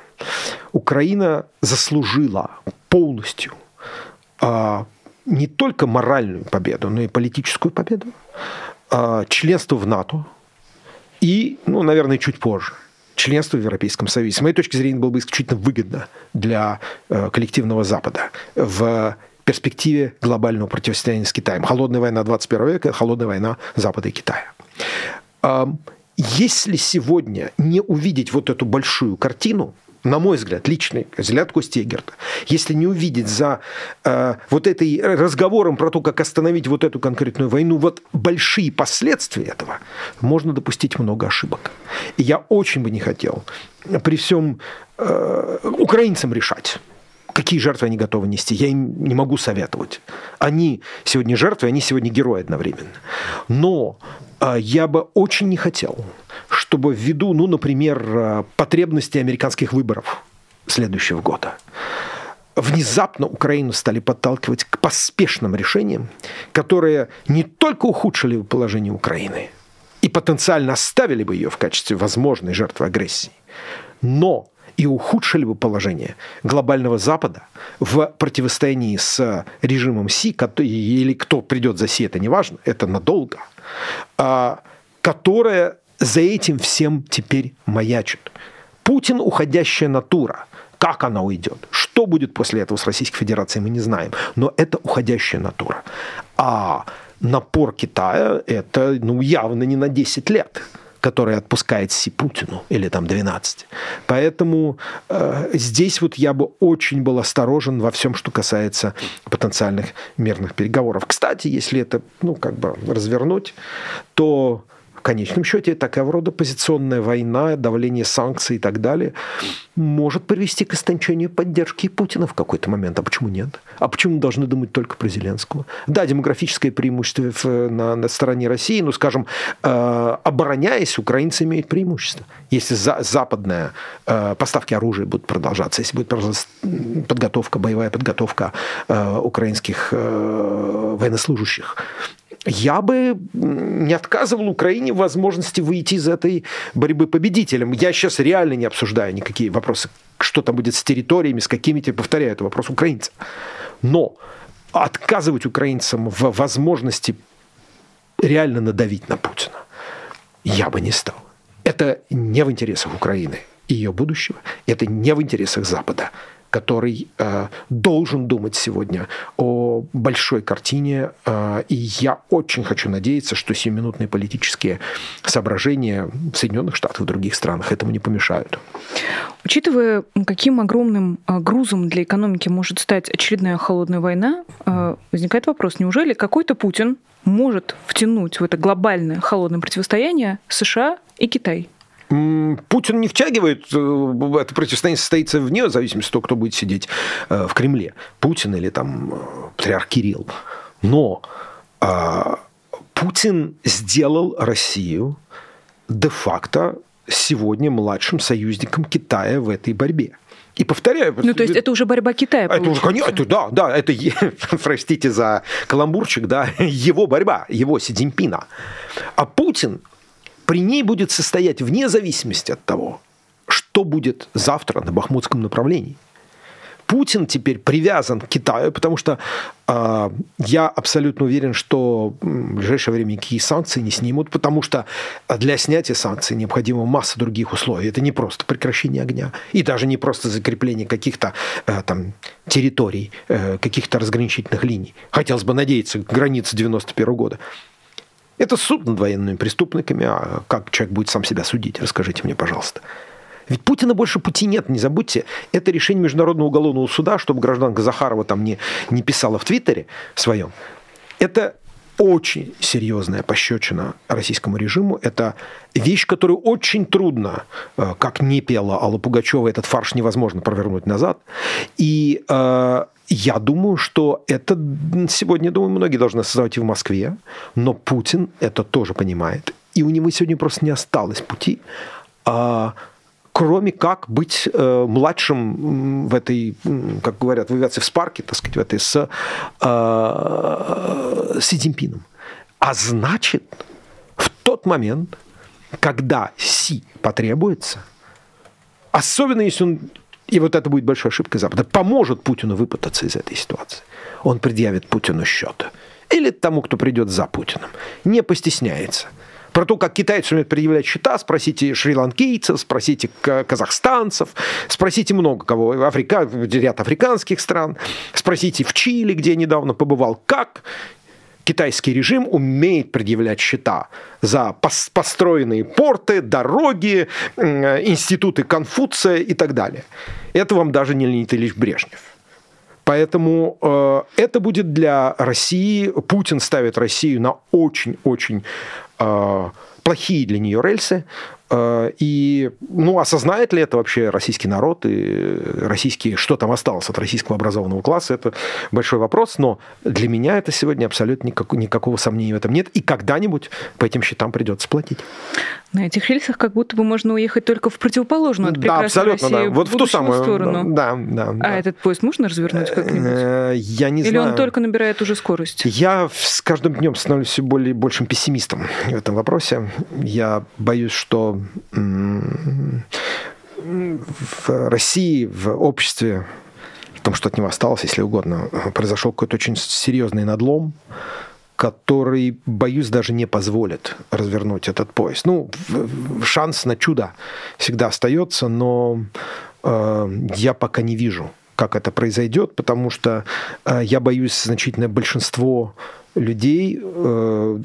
Украина 0.72 1.46
заслужила 1.62 2.50
полностью 2.90 3.54
а, 4.42 4.84
не 5.24 5.46
только 5.46 5.86
моральную 5.86 6.44
победу, 6.44 6.90
но 6.90 7.00
и 7.00 7.08
политическую 7.08 7.72
победу, 7.72 8.08
а, 8.90 9.24
членство 9.24 9.76
в 9.76 9.86
НАТО 9.86 10.26
и, 11.22 11.58
ну, 11.64 11.82
наверное, 11.82 12.18
чуть 12.18 12.38
позже– 12.38 12.74
членство 13.20 13.58
в 13.58 13.60
Европейском 13.60 14.08
Союзе, 14.08 14.36
с 14.36 14.40
моей 14.40 14.54
точки 14.54 14.76
зрения, 14.76 14.98
было 14.98 15.10
бы 15.10 15.18
исключительно 15.18 15.60
выгодно 15.60 16.08
для 16.32 16.80
э, 17.10 17.28
коллективного 17.30 17.84
Запада 17.84 18.30
в 18.54 19.16
перспективе 19.44 20.14
глобального 20.22 20.68
противостояния 20.68 21.26
с 21.26 21.32
Китаем. 21.32 21.62
Холодная 21.62 22.00
война 22.00 22.24
21 22.24 22.68
века, 22.68 22.92
холодная 22.92 23.26
война 23.26 23.56
Запада 23.76 24.08
и 24.08 24.12
Китая. 24.12 24.52
Если 26.16 26.76
сегодня 26.76 27.50
не 27.58 27.80
увидеть 27.80 28.32
вот 28.32 28.48
эту 28.48 28.64
большую 28.64 29.16
картину, 29.16 29.74
на 30.04 30.18
мой 30.18 30.36
взгляд, 30.36 30.68
личный 30.68 31.06
взгляд 31.16 31.52
Кости 31.52 31.80
Эгерта, 31.80 32.12
если 32.46 32.74
не 32.74 32.86
увидеть 32.86 33.28
за 33.28 33.60
э, 34.04 34.34
вот 34.50 34.66
этой 34.66 35.00
разговором 35.00 35.76
про 35.76 35.90
то, 35.90 36.00
как 36.00 36.20
остановить 36.20 36.66
вот 36.66 36.84
эту 36.84 36.98
конкретную 36.98 37.48
войну, 37.48 37.76
вот 37.76 38.02
большие 38.12 38.72
последствия 38.72 39.44
этого, 39.44 39.78
можно 40.20 40.52
допустить 40.52 40.98
много 40.98 41.26
ошибок. 41.26 41.70
И 42.16 42.22
я 42.22 42.38
очень 42.48 42.82
бы 42.82 42.90
не 42.90 43.00
хотел 43.00 43.44
при 44.02 44.16
всем 44.16 44.60
э, 44.98 45.58
украинцам 45.62 46.32
решать, 46.32 46.78
какие 47.32 47.58
жертвы 47.58 47.86
они 47.86 47.96
готовы 47.96 48.26
нести. 48.26 48.54
Я 48.54 48.68
им 48.68 49.04
не 49.04 49.14
могу 49.14 49.36
советовать. 49.36 50.00
Они 50.38 50.82
сегодня 51.04 51.36
жертвы, 51.36 51.68
они 51.68 51.80
сегодня 51.80 52.10
герои 52.10 52.40
одновременно. 52.40 52.90
Но 53.48 53.98
э, 54.40 54.56
я 54.58 54.86
бы 54.86 55.08
очень 55.14 55.48
не 55.48 55.56
хотел, 55.56 56.04
чтобы 56.70 56.94
ввиду, 56.94 57.34
ну, 57.34 57.48
например, 57.48 58.00
э, 58.16 58.44
потребностей 58.54 59.18
американских 59.18 59.72
выборов 59.72 60.22
следующего 60.68 61.20
года, 61.20 61.54
внезапно 62.54 63.26
Украину 63.26 63.72
стали 63.72 63.98
подталкивать 63.98 64.62
к 64.62 64.78
поспешным 64.78 65.56
решениям, 65.56 66.08
которые 66.52 67.08
не 67.26 67.42
только 67.42 67.86
ухудшили 67.86 68.40
положение 68.42 68.92
Украины 68.92 69.50
и 70.00 70.08
потенциально 70.08 70.74
оставили 70.74 71.24
бы 71.24 71.34
ее 71.34 71.50
в 71.50 71.56
качестве 71.56 71.96
возможной 71.96 72.54
жертвы 72.54 72.86
агрессии, 72.86 73.32
но 74.00 74.46
и 74.76 74.86
ухудшили 74.86 75.44
бы 75.44 75.56
положение 75.56 76.14
глобального 76.44 76.98
Запада 76.98 77.48
в 77.80 78.14
противостоянии 78.16 78.96
с 78.96 79.44
режимом 79.60 80.08
Си, 80.08 80.36
или 80.58 81.14
кто 81.14 81.42
придет 81.42 81.78
за 81.78 81.88
Си, 81.88 82.04
это 82.04 82.20
не 82.20 82.28
важно, 82.28 82.58
это 82.64 82.86
надолго, 82.86 83.38
а, 84.16 84.60
которая 85.02 85.79
за 86.00 86.20
этим 86.20 86.58
всем 86.58 87.04
теперь 87.08 87.54
маячит. 87.66 88.32
Путин– 88.82 89.20
уходящая 89.20 89.88
натура. 89.88 90.46
Как 90.78 91.04
она 91.04 91.22
уйдет? 91.22 91.68
Что 91.70 92.06
будет 92.06 92.32
после 92.32 92.62
этого 92.62 92.78
с 92.78 92.86
Российской 92.86 93.18
Федерацией, 93.18 93.62
мы 93.62 93.70
не 93.70 93.80
знаем. 93.80 94.12
Но 94.34 94.52
это 94.56 94.78
уходящая 94.78 95.40
натура. 95.40 95.84
А 96.38 96.86
напор 97.20 97.72
Китая– 97.72 98.42
это 98.46 98.98
ну, 99.00 99.20
явно 99.20 99.64
не 99.64 99.76
на 99.76 99.88
10 99.88 100.30
лет 100.30 100.62
который 101.00 101.36
отпускает 101.36 101.92
Си 101.92 102.10
Путину, 102.10 102.62
или 102.68 102.88
там 102.88 103.06
12. 103.06 103.66
Поэтому 104.06 104.76
э, 105.08 105.50
здесь 105.54 106.02
вот 106.02 106.16
я 106.16 106.34
бы 106.34 106.50
очень 106.60 107.02
был 107.02 107.18
осторожен 107.18 107.80
во 107.80 107.90
всем, 107.90 108.14
что 108.14 108.30
касается 108.30 108.94
потенциальных 109.24 109.86
мирных 110.18 110.54
переговоров. 110.54 111.04
Кстати, 111.06 111.48
если 111.48 111.80
это, 111.80 112.02
ну, 112.20 112.34
как 112.34 112.58
бы 112.58 112.76
развернуть, 112.86 113.54
то 114.14 114.64
в 115.00 115.02
конечном 115.02 115.44
счете 115.44 115.74
такого 115.74 116.12
рода 116.12 116.30
позиционная 116.30 117.00
война, 117.00 117.56
давление 117.56 118.04
санкций 118.04 118.56
и 118.56 118.58
так 118.58 118.82
далее 118.82 119.14
может 119.76 120.24
привести 120.24 120.66
к 120.66 120.74
истончению 120.74 121.30
поддержки 121.30 121.88
Путина 121.88 122.26
в 122.26 122.34
какой-то 122.34 122.68
момент. 122.68 122.98
А 122.98 123.02
почему 123.02 123.30
нет? 123.30 123.60
А 123.78 123.88
почему 123.88 124.18
должны 124.18 124.46
думать 124.46 124.72
только 124.72 124.96
про 124.96 125.08
Зеленского? 125.08 125.64
Да, 125.86 126.04
демографическое 126.04 126.70
преимущество 126.70 127.48
на, 127.70 127.96
на 127.96 128.08
стороне 128.08 128.46
России, 128.48 128.82
ну, 128.82 128.92
скажем, 128.92 129.26
э, 129.62 130.16
обороняясь, 130.22 130.98
украинцы 130.98 131.44
имеют 131.44 131.66
преимущество. 131.66 132.26
Если 132.50 132.74
за, 132.74 132.98
западная 133.00 133.72
э, 134.04 134.34
поставки 134.34 134.74
оружия 134.74 135.06
будут 135.06 135.26
продолжаться, 135.26 135.80
если 135.80 135.96
будет 135.96 136.08
продолжаться 136.08 136.46
подготовка, 137.08 137.58
боевая 137.58 137.88
подготовка 137.88 138.52
э, 138.88 139.16
украинских 139.16 139.88
э, 139.92 140.96
военнослужащих, 140.98 141.76
я 142.46 142.80
бы 142.80 143.18
не 143.32 143.92
отказывал 143.92 144.48
Украине 144.48 144.92
в 144.92 144.96
возможности 144.96 145.60
выйти 145.60 145.94
из 145.94 146.08
этой 146.08 146.44
борьбы 146.74 147.06
победителем. 147.06 147.72
Я 147.72 147.92
сейчас 147.92 148.18
реально 148.18 148.54
не 148.54 148.64
обсуждаю 148.64 149.14
никакие 149.14 149.50
вопросы, 149.50 149.90
что 150.18 150.40
там 150.42 150.56
будет 150.56 150.74
с 150.74 150.82
территориями, 150.82 151.40
с 151.40 151.48
какими-то, 151.48 151.92
повторяю, 151.92 152.32
это 152.32 152.44
вопрос 152.44 152.70
украинцев. 152.70 153.12
Но 153.82 154.16
отказывать 154.72 155.46
украинцам 155.46 156.08
в 156.08 156.36
возможности 156.36 157.14
реально 158.22 158.60
надавить 158.60 159.08
на 159.08 159.16
Путина 159.16 159.56
я 160.44 160.70
бы 160.70 160.80
не 160.80 160.92
стал. 160.92 161.16
Это 161.64 162.00
не 162.08 162.44
в 162.44 162.50
интересах 162.50 162.94
Украины 162.94 163.40
и 163.68 163.74
ее 163.74 163.92
будущего, 163.92 164.38
это 164.66 164.86
не 164.86 165.14
в 165.14 165.22
интересах 165.22 165.66
Запада 165.66 166.10
который 166.50 167.08
э, 167.18 167.46
должен 167.70 168.26
думать 168.26 168.54
сегодня 168.54 169.08
о 169.36 169.84
большой 169.92 170.42
картине. 170.42 171.10
Э, 171.24 171.62
и 171.68 171.74
я 171.74 172.18
очень 172.30 172.64
хочу 172.64 172.90
надеяться, 172.90 173.34
что 173.34 173.54
сиюминутные 173.54 174.08
политические 174.08 174.80
соображения 175.24 176.10
в 176.32 176.36
Соединенных 176.36 176.76
Штатах 176.76 177.00
и 177.00 177.04
других 177.04 177.34
странах 177.34 177.72
этому 177.72 177.92
не 177.92 177.98
помешают. 177.98 178.58
Учитывая, 179.44 180.04
каким 180.26 180.60
огромным 180.60 181.18
э, 181.26 181.38
грузом 181.38 181.88
для 181.88 182.02
экономики 182.02 182.48
может 182.48 182.78
стать 182.78 183.08
очередная 183.08 183.56
холодная 183.56 184.00
война, 184.00 184.44
э, 184.66 184.96
возникает 185.12 185.46
вопрос, 185.46 185.78
неужели 185.78 186.14
какой-то 186.14 186.54
Путин 186.54 186.96
может 187.24 187.76
втянуть 187.86 188.40
в 188.40 188.44
это 188.44 188.56
глобальное 188.56 189.20
холодное 189.20 189.60
противостояние 189.60 190.38
США 190.48 190.98
и 191.18 191.26
Китай? 191.26 191.68
Путин 192.68 193.00
не 193.00 193.06
втягивает, 193.06 193.66
э, 193.72 194.38
это 194.40 194.52
противостояние 194.52 194.98
состоится 194.98 195.38
вне 195.38 195.70
зависимости 195.70 196.08
от 196.08 196.12
того, 196.12 196.22
кто 196.22 196.34
будет 196.34 196.54
сидеть 196.54 196.88
э, 197.28 197.46
в 197.46 197.54
Кремле, 197.54 197.94
Путин 198.18 198.54
или 198.56 198.68
там 198.68 199.14
э, 199.14 199.16
патриарх 199.56 199.86
Кирилл. 199.86 200.26
Но 200.82 201.22
а, 201.80 202.40
Путин 202.94 203.54
сделал 203.64 204.34
Россию 204.38 205.16
де-факто 205.88 206.78
сегодня 207.06 207.70
младшим 207.70 208.18
союзником 208.18 208.84
Китая 208.84 209.40
в 209.40 209.48
этой 209.48 209.72
борьбе. 209.72 210.16
И 210.56 210.64
повторяю... 210.64 211.14
Ну, 211.22 211.32
то 211.32 211.44
есть 211.44 211.54
это 211.54 211.70
уже 211.70 211.86
борьба 211.86 212.12
Китая, 212.12 212.46
Это 212.46 212.70
уже, 212.70 212.80
конечно, 212.80 213.10
это, 213.10 213.24
да, 213.24 213.48
да, 213.50 213.76
это, 213.76 213.92
простите 214.62 215.10
за 215.10 215.42
каламбурчик, 215.68 216.26
да, 216.26 216.48
его 216.58 217.06
борьба, 217.06 217.46
его 217.48 217.78
Си 217.78 217.94
Цзиньпина. 217.94 218.46
А 219.14 219.26
Путин 219.26 219.80
при 220.50 220.58
ней 220.58 220.82
будет 220.82 221.12
состоять 221.12 221.62
вне 221.62 221.88
зависимости 221.88 222.50
от 222.50 222.64
того, 222.64 223.00
что 223.46 223.84
будет 223.84 224.28
завтра 224.34 224.80
на 224.80 224.90
Бахмутском 224.90 225.40
направлении. 225.40 225.96
Путин 226.86 227.26
теперь 227.26 227.60
привязан 227.60 228.20
к 228.20 228.26
Китаю, 228.26 228.72
потому 228.72 228.96
что 228.96 229.20
э, 229.68 230.10
я 230.38 230.66
абсолютно 230.66 231.26
уверен, 231.26 231.54
что 231.54 232.14
в 232.20 232.54
ближайшее 232.56 232.94
время 232.94 233.12
никакие 233.12 233.40
санкции 233.40 233.80
не 233.80 233.92
снимут, 233.92 234.30
потому 234.30 234.60
что 234.60 234.86
для 235.28 235.56
снятия 235.56 235.94
санкций 235.94 236.36
необходима 236.36 236.84
масса 236.84 237.16
других 237.16 237.52
условий. 237.52 237.88
Это 237.88 238.00
не 238.00 238.10
просто 238.10 238.44
прекращение 238.44 239.02
огня, 239.04 239.32
и 239.52 239.62
даже 239.62 239.86
не 239.86 239.98
просто 239.98 240.28
закрепление 240.28 240.88
каких-то 240.88 241.32
э, 241.66 241.80
там 241.86 242.12
территорий, 242.48 243.12
э, 243.28 243.56
каких-то 243.58 244.00
разграничительных 244.00 244.64
линий. 244.64 244.94
Хотелось 245.12 245.44
бы 245.44 245.54
надеяться, 245.54 246.00
границы 246.00 246.56
91 246.56 247.14
года 247.14 247.38
Это 248.40 248.56
суд 248.56 248.86
над 248.86 248.98
военными 248.98 249.36
преступниками. 249.36 250.06
А 250.06 250.42
как 250.48 250.70
человек 250.70 250.94
будет 250.94 251.10
сам 251.10 251.24
себя 251.24 251.44
судить? 251.44 251.78
Расскажите 251.78 252.22
мне, 252.24 252.34
пожалуйста. 252.34 252.80
Ведь 253.50 253.62
Путина 253.62 253.92
больше 253.92 254.18
пути 254.18 254.46
нет, 254.46 254.70
не 254.70 254.78
забудьте. 254.78 255.24
Это 255.52 255.70
решение 255.70 256.02
Международного 256.04 256.48
уголовного 256.48 256.86
суда, 256.86 257.18
чтобы 257.18 257.40
гражданка 257.40 257.82
Захарова 257.82 258.24
там 258.24 258.42
не, 258.42 258.56
не 258.88 259.02
писала 259.02 259.38
в 259.38 259.44
Твиттере 259.44 259.86
своем. 260.14 260.52
Это 261.18 261.56
очень 261.98 262.54
серьезная 262.60 263.22
пощечина 263.22 263.92
российскому 264.08 264.56
режиму. 264.56 264.98
Это 265.02 265.34
вещь, 265.74 266.06
которую 266.06 266.38
очень 266.38 266.86
трудно, 266.86 267.44
э, 267.76 267.94
как 267.98 268.22
не 268.22 268.40
пела 268.40 268.80
Алла 268.80 268.96
Пугачева, 268.96 269.48
этот 269.48 269.66
фарш 269.66 269.94
невозможно 269.94 270.40
провернуть 270.40 270.86
назад. 270.86 271.18
И 271.76 272.24
э, 272.26 272.84
я 273.10 273.38
думаю, 273.38 273.76
что 273.76 274.24
это 274.28 274.56
сегодня, 275.08 275.50
думаю, 275.50 275.70
многие 275.70 275.98
должны 275.98 276.20
осознавать 276.20 276.56
и 276.56 276.60
в 276.60 276.64
Москве, 276.64 277.16
но 277.54 277.74
Путин 277.74 278.30
это 278.40 278.62
тоже 278.62 278.94
понимает. 278.94 279.54
И 279.74 279.82
у 279.82 279.90
него 279.90 280.10
сегодня 280.10 280.36
просто 280.36 280.64
не 280.64 280.70
осталось 280.70 281.20
пути 281.20 281.60
а, 282.24 282.74
кроме 283.32 283.72
как 283.72 284.04
быть 284.08 284.48
э, 284.52 284.86
младшим 284.88 286.08
в 286.08 286.14
этой, 286.14 286.56
как 287.02 287.18
говорят 287.18 287.50
в 287.50 287.54
авиации, 287.54 287.80
в 287.80 287.84
спарке, 287.84 288.22
так 288.22 288.36
сказать, 288.36 288.56
в 288.56 288.60
этой 288.60 288.78
с 288.78 289.08
э, 289.60 291.40
Си 291.40 291.58
Цзиньпином. 291.58 292.04
А 292.58 292.74
значит, 292.74 293.42
в 294.16 294.28
тот 294.42 294.66
момент, 294.66 295.16
когда 295.80 296.32
Си 296.36 296.84
потребуется, 297.00 297.78
особенно 298.92 299.40
если 299.40 299.64
он, 299.64 299.78
и 300.30 300.40
вот 300.40 300.54
это 300.54 300.70
будет 300.70 300.84
большой 300.84 301.10
ошибкой 301.10 301.40
Запада, 301.40 301.64
поможет 301.64 302.22
Путину 302.22 302.56
выпутаться 302.56 303.06
из 303.06 303.16
этой 303.16 303.36
ситуации, 303.36 303.82
он 304.22 304.38
предъявит 304.38 304.86
Путину 304.86 305.24
счет. 305.24 305.66
Или 306.10 306.30
тому, 306.30 306.62
кто 306.62 306.76
придет 306.76 307.08
за 307.08 307.26
Путиным. 307.26 307.70
Не 308.04 308.22
постесняется– 308.22 309.08
про 309.52 309.64
то, 309.64 309.76
как 309.76 309.92
китайцы 309.92 310.34
умеют 310.34 310.48
предъявлять 310.48 310.86
счета, 310.86 311.18
спросите 311.18 311.74
шри-ланкийцев, 311.74 312.60
спросите 312.60 313.10
казахстанцев, 313.22 314.30
спросите 314.68 315.14
много 315.14 315.44
кого, 315.44 315.72
Африка, 315.82 316.28
ряд 316.32 316.80
африканских 316.80 317.40
стран, 317.40 317.76
спросите 318.12 318.64
в 318.64 318.72
Чили, 318.72 319.14
где 319.14 319.30
я 319.30 319.36
недавно 319.36 319.74
побывал, 319.74 320.20
как 320.26 320.62
китайский 321.44 321.92
режим 321.92 322.28
умеет 322.30 322.92
предъявлять 322.92 323.40
счета 323.40 323.88
за 324.22 324.54
построенные 324.92 325.64
порты, 325.64 326.20
дороги, 326.20 327.08
институты 327.36 328.44
Конфуция 328.44 329.16
и 329.16 329.34
так 329.34 329.54
далее. 329.54 329.84
Это 330.32 330.54
вам 330.54 330.72
даже 330.72 330.94
не 330.94 331.06
Леонид 331.06 331.32
Ильич 331.34 331.54
Брежнев. 331.54 332.00
Поэтому 332.84 333.58
э, 333.62 334.02
это 334.16 334.40
будет 334.40 334.72
для 334.72 335.14
России, 335.18 335.88
Путин 335.88 336.40
ставит 336.40 336.76
Россию 336.76 337.20
на 337.20 337.36
очень-очень 337.52 338.42
э, 338.98 339.50
плохие 339.82 340.26
для 340.26 340.38
нее 340.38 340.60
рельсы. 340.62 341.04
Э, 341.50 341.90
и 341.98 342.50
ну, 342.68 342.98
осознает 342.98 343.52
ли 343.52 343.62
это 343.62 343.76
вообще 343.76 344.10
российский 344.10 344.46
народ 344.46 344.86
и 344.86 345.36
российский, 345.56 346.14
что 346.14 346.36
там 346.36 346.52
осталось 346.52 346.88
от 346.88 346.98
российского 346.98 347.36
образованного 347.36 347.82
класса, 347.82 348.14
это 348.14 348.32
большой 348.70 348.98
вопрос. 348.98 349.38
Но 349.38 349.58
для 349.84 350.08
меня 350.08 350.38
это 350.38 350.52
сегодня 350.52 350.86
абсолютно 350.86 351.26
никак, 351.26 351.52
никакого 351.52 351.96
сомнения 351.96 352.34
в 352.34 352.36
этом 352.36 352.52
нет. 352.52 352.68
И 352.68 352.80
когда-нибудь 352.80 353.50
по 353.78 353.84
этим 353.84 354.02
счетам 354.02 354.30
придется 354.30 354.68
платить. 354.68 354.98
На 355.72 355.86
этих 355.86 356.08
рельсах 356.08 356.38
как 356.38 356.52
будто 356.52 356.76
бы 356.76 356.84
можно 356.84 357.14
уехать 357.14 357.44
только 357.44 357.70
в 357.70 357.78
противоположную 357.78 358.52
от 358.52 358.60
да, 358.60 358.80
абсолютно, 358.80 359.28
России, 359.28 359.48
да. 359.48 359.50
Вот 359.50 359.68
в 359.68 359.76
ту 359.76 359.86
самую 359.86 360.22
сторону. 360.22 360.74
Да, 360.74 360.96
да, 360.96 361.30
а 361.30 361.34
да. 361.34 361.58
этот 361.58 361.76
поезд 361.78 362.02
можно 362.02 362.28
развернуть 362.28 362.70
как-нибудь? 362.70 363.06
Э, 363.06 363.52
я 363.56 363.90
не 363.90 364.02
Или 364.02 364.10
знаю. 364.10 364.30
он 364.30 364.36
только 364.36 364.60
набирает 364.60 365.02
уже 365.02 365.14
скорость? 365.14 365.62
Я 365.64 366.08
с 366.12 366.42
каждым 366.42 366.74
днем 366.74 366.94
становлюсь 366.94 367.28
все 367.28 367.42
более 367.42 367.74
большим 367.74 368.06
пессимистом 368.06 368.66
в 368.86 368.94
этом 368.94 369.14
вопросе. 369.14 369.70
Я 370.02 370.44
боюсь, 370.58 370.92
что 370.92 371.39
в 371.72 372.82
России, 374.48 375.26
в 375.26 375.48
обществе, 375.48 376.26
в 376.94 377.00
том, 377.00 377.14
что 377.14 377.28
от 377.28 377.36
него 377.36 377.48
осталось, 377.48 377.84
если 377.84 378.02
угодно, 378.02 378.48
произошел 378.74 379.12
какой-то 379.12 379.36
очень 379.36 379.56
серьезный 379.56 380.24
надлом, 380.24 380.72
который, 381.56 382.38
боюсь, 382.46 382.88
даже 382.88 383.12
не 383.12 383.26
позволит 383.26 383.96
развернуть 384.10 384.68
этот 384.68 384.94
поезд. 384.94 385.26
Ну, 385.26 385.50
шанс 386.22 386.64
на 386.64 386.74
чудо 386.74 387.12
всегда 387.58 387.88
остается, 387.88 388.48
но 388.48 389.04
э, 389.62 390.10
я 390.36 390.54
пока 390.54 390.80
не 390.80 390.96
вижу, 390.96 391.30
как 391.56 391.76
это 391.76 391.90
произойдет, 391.90 392.56
потому 392.56 392.88
что 392.88 393.24
э, 393.66 393.82
я 393.84 394.00
боюсь 394.00 394.42
значительное 394.42 394.88
большинство 394.88 395.74
людей, 396.14 396.80
э, 396.82 397.58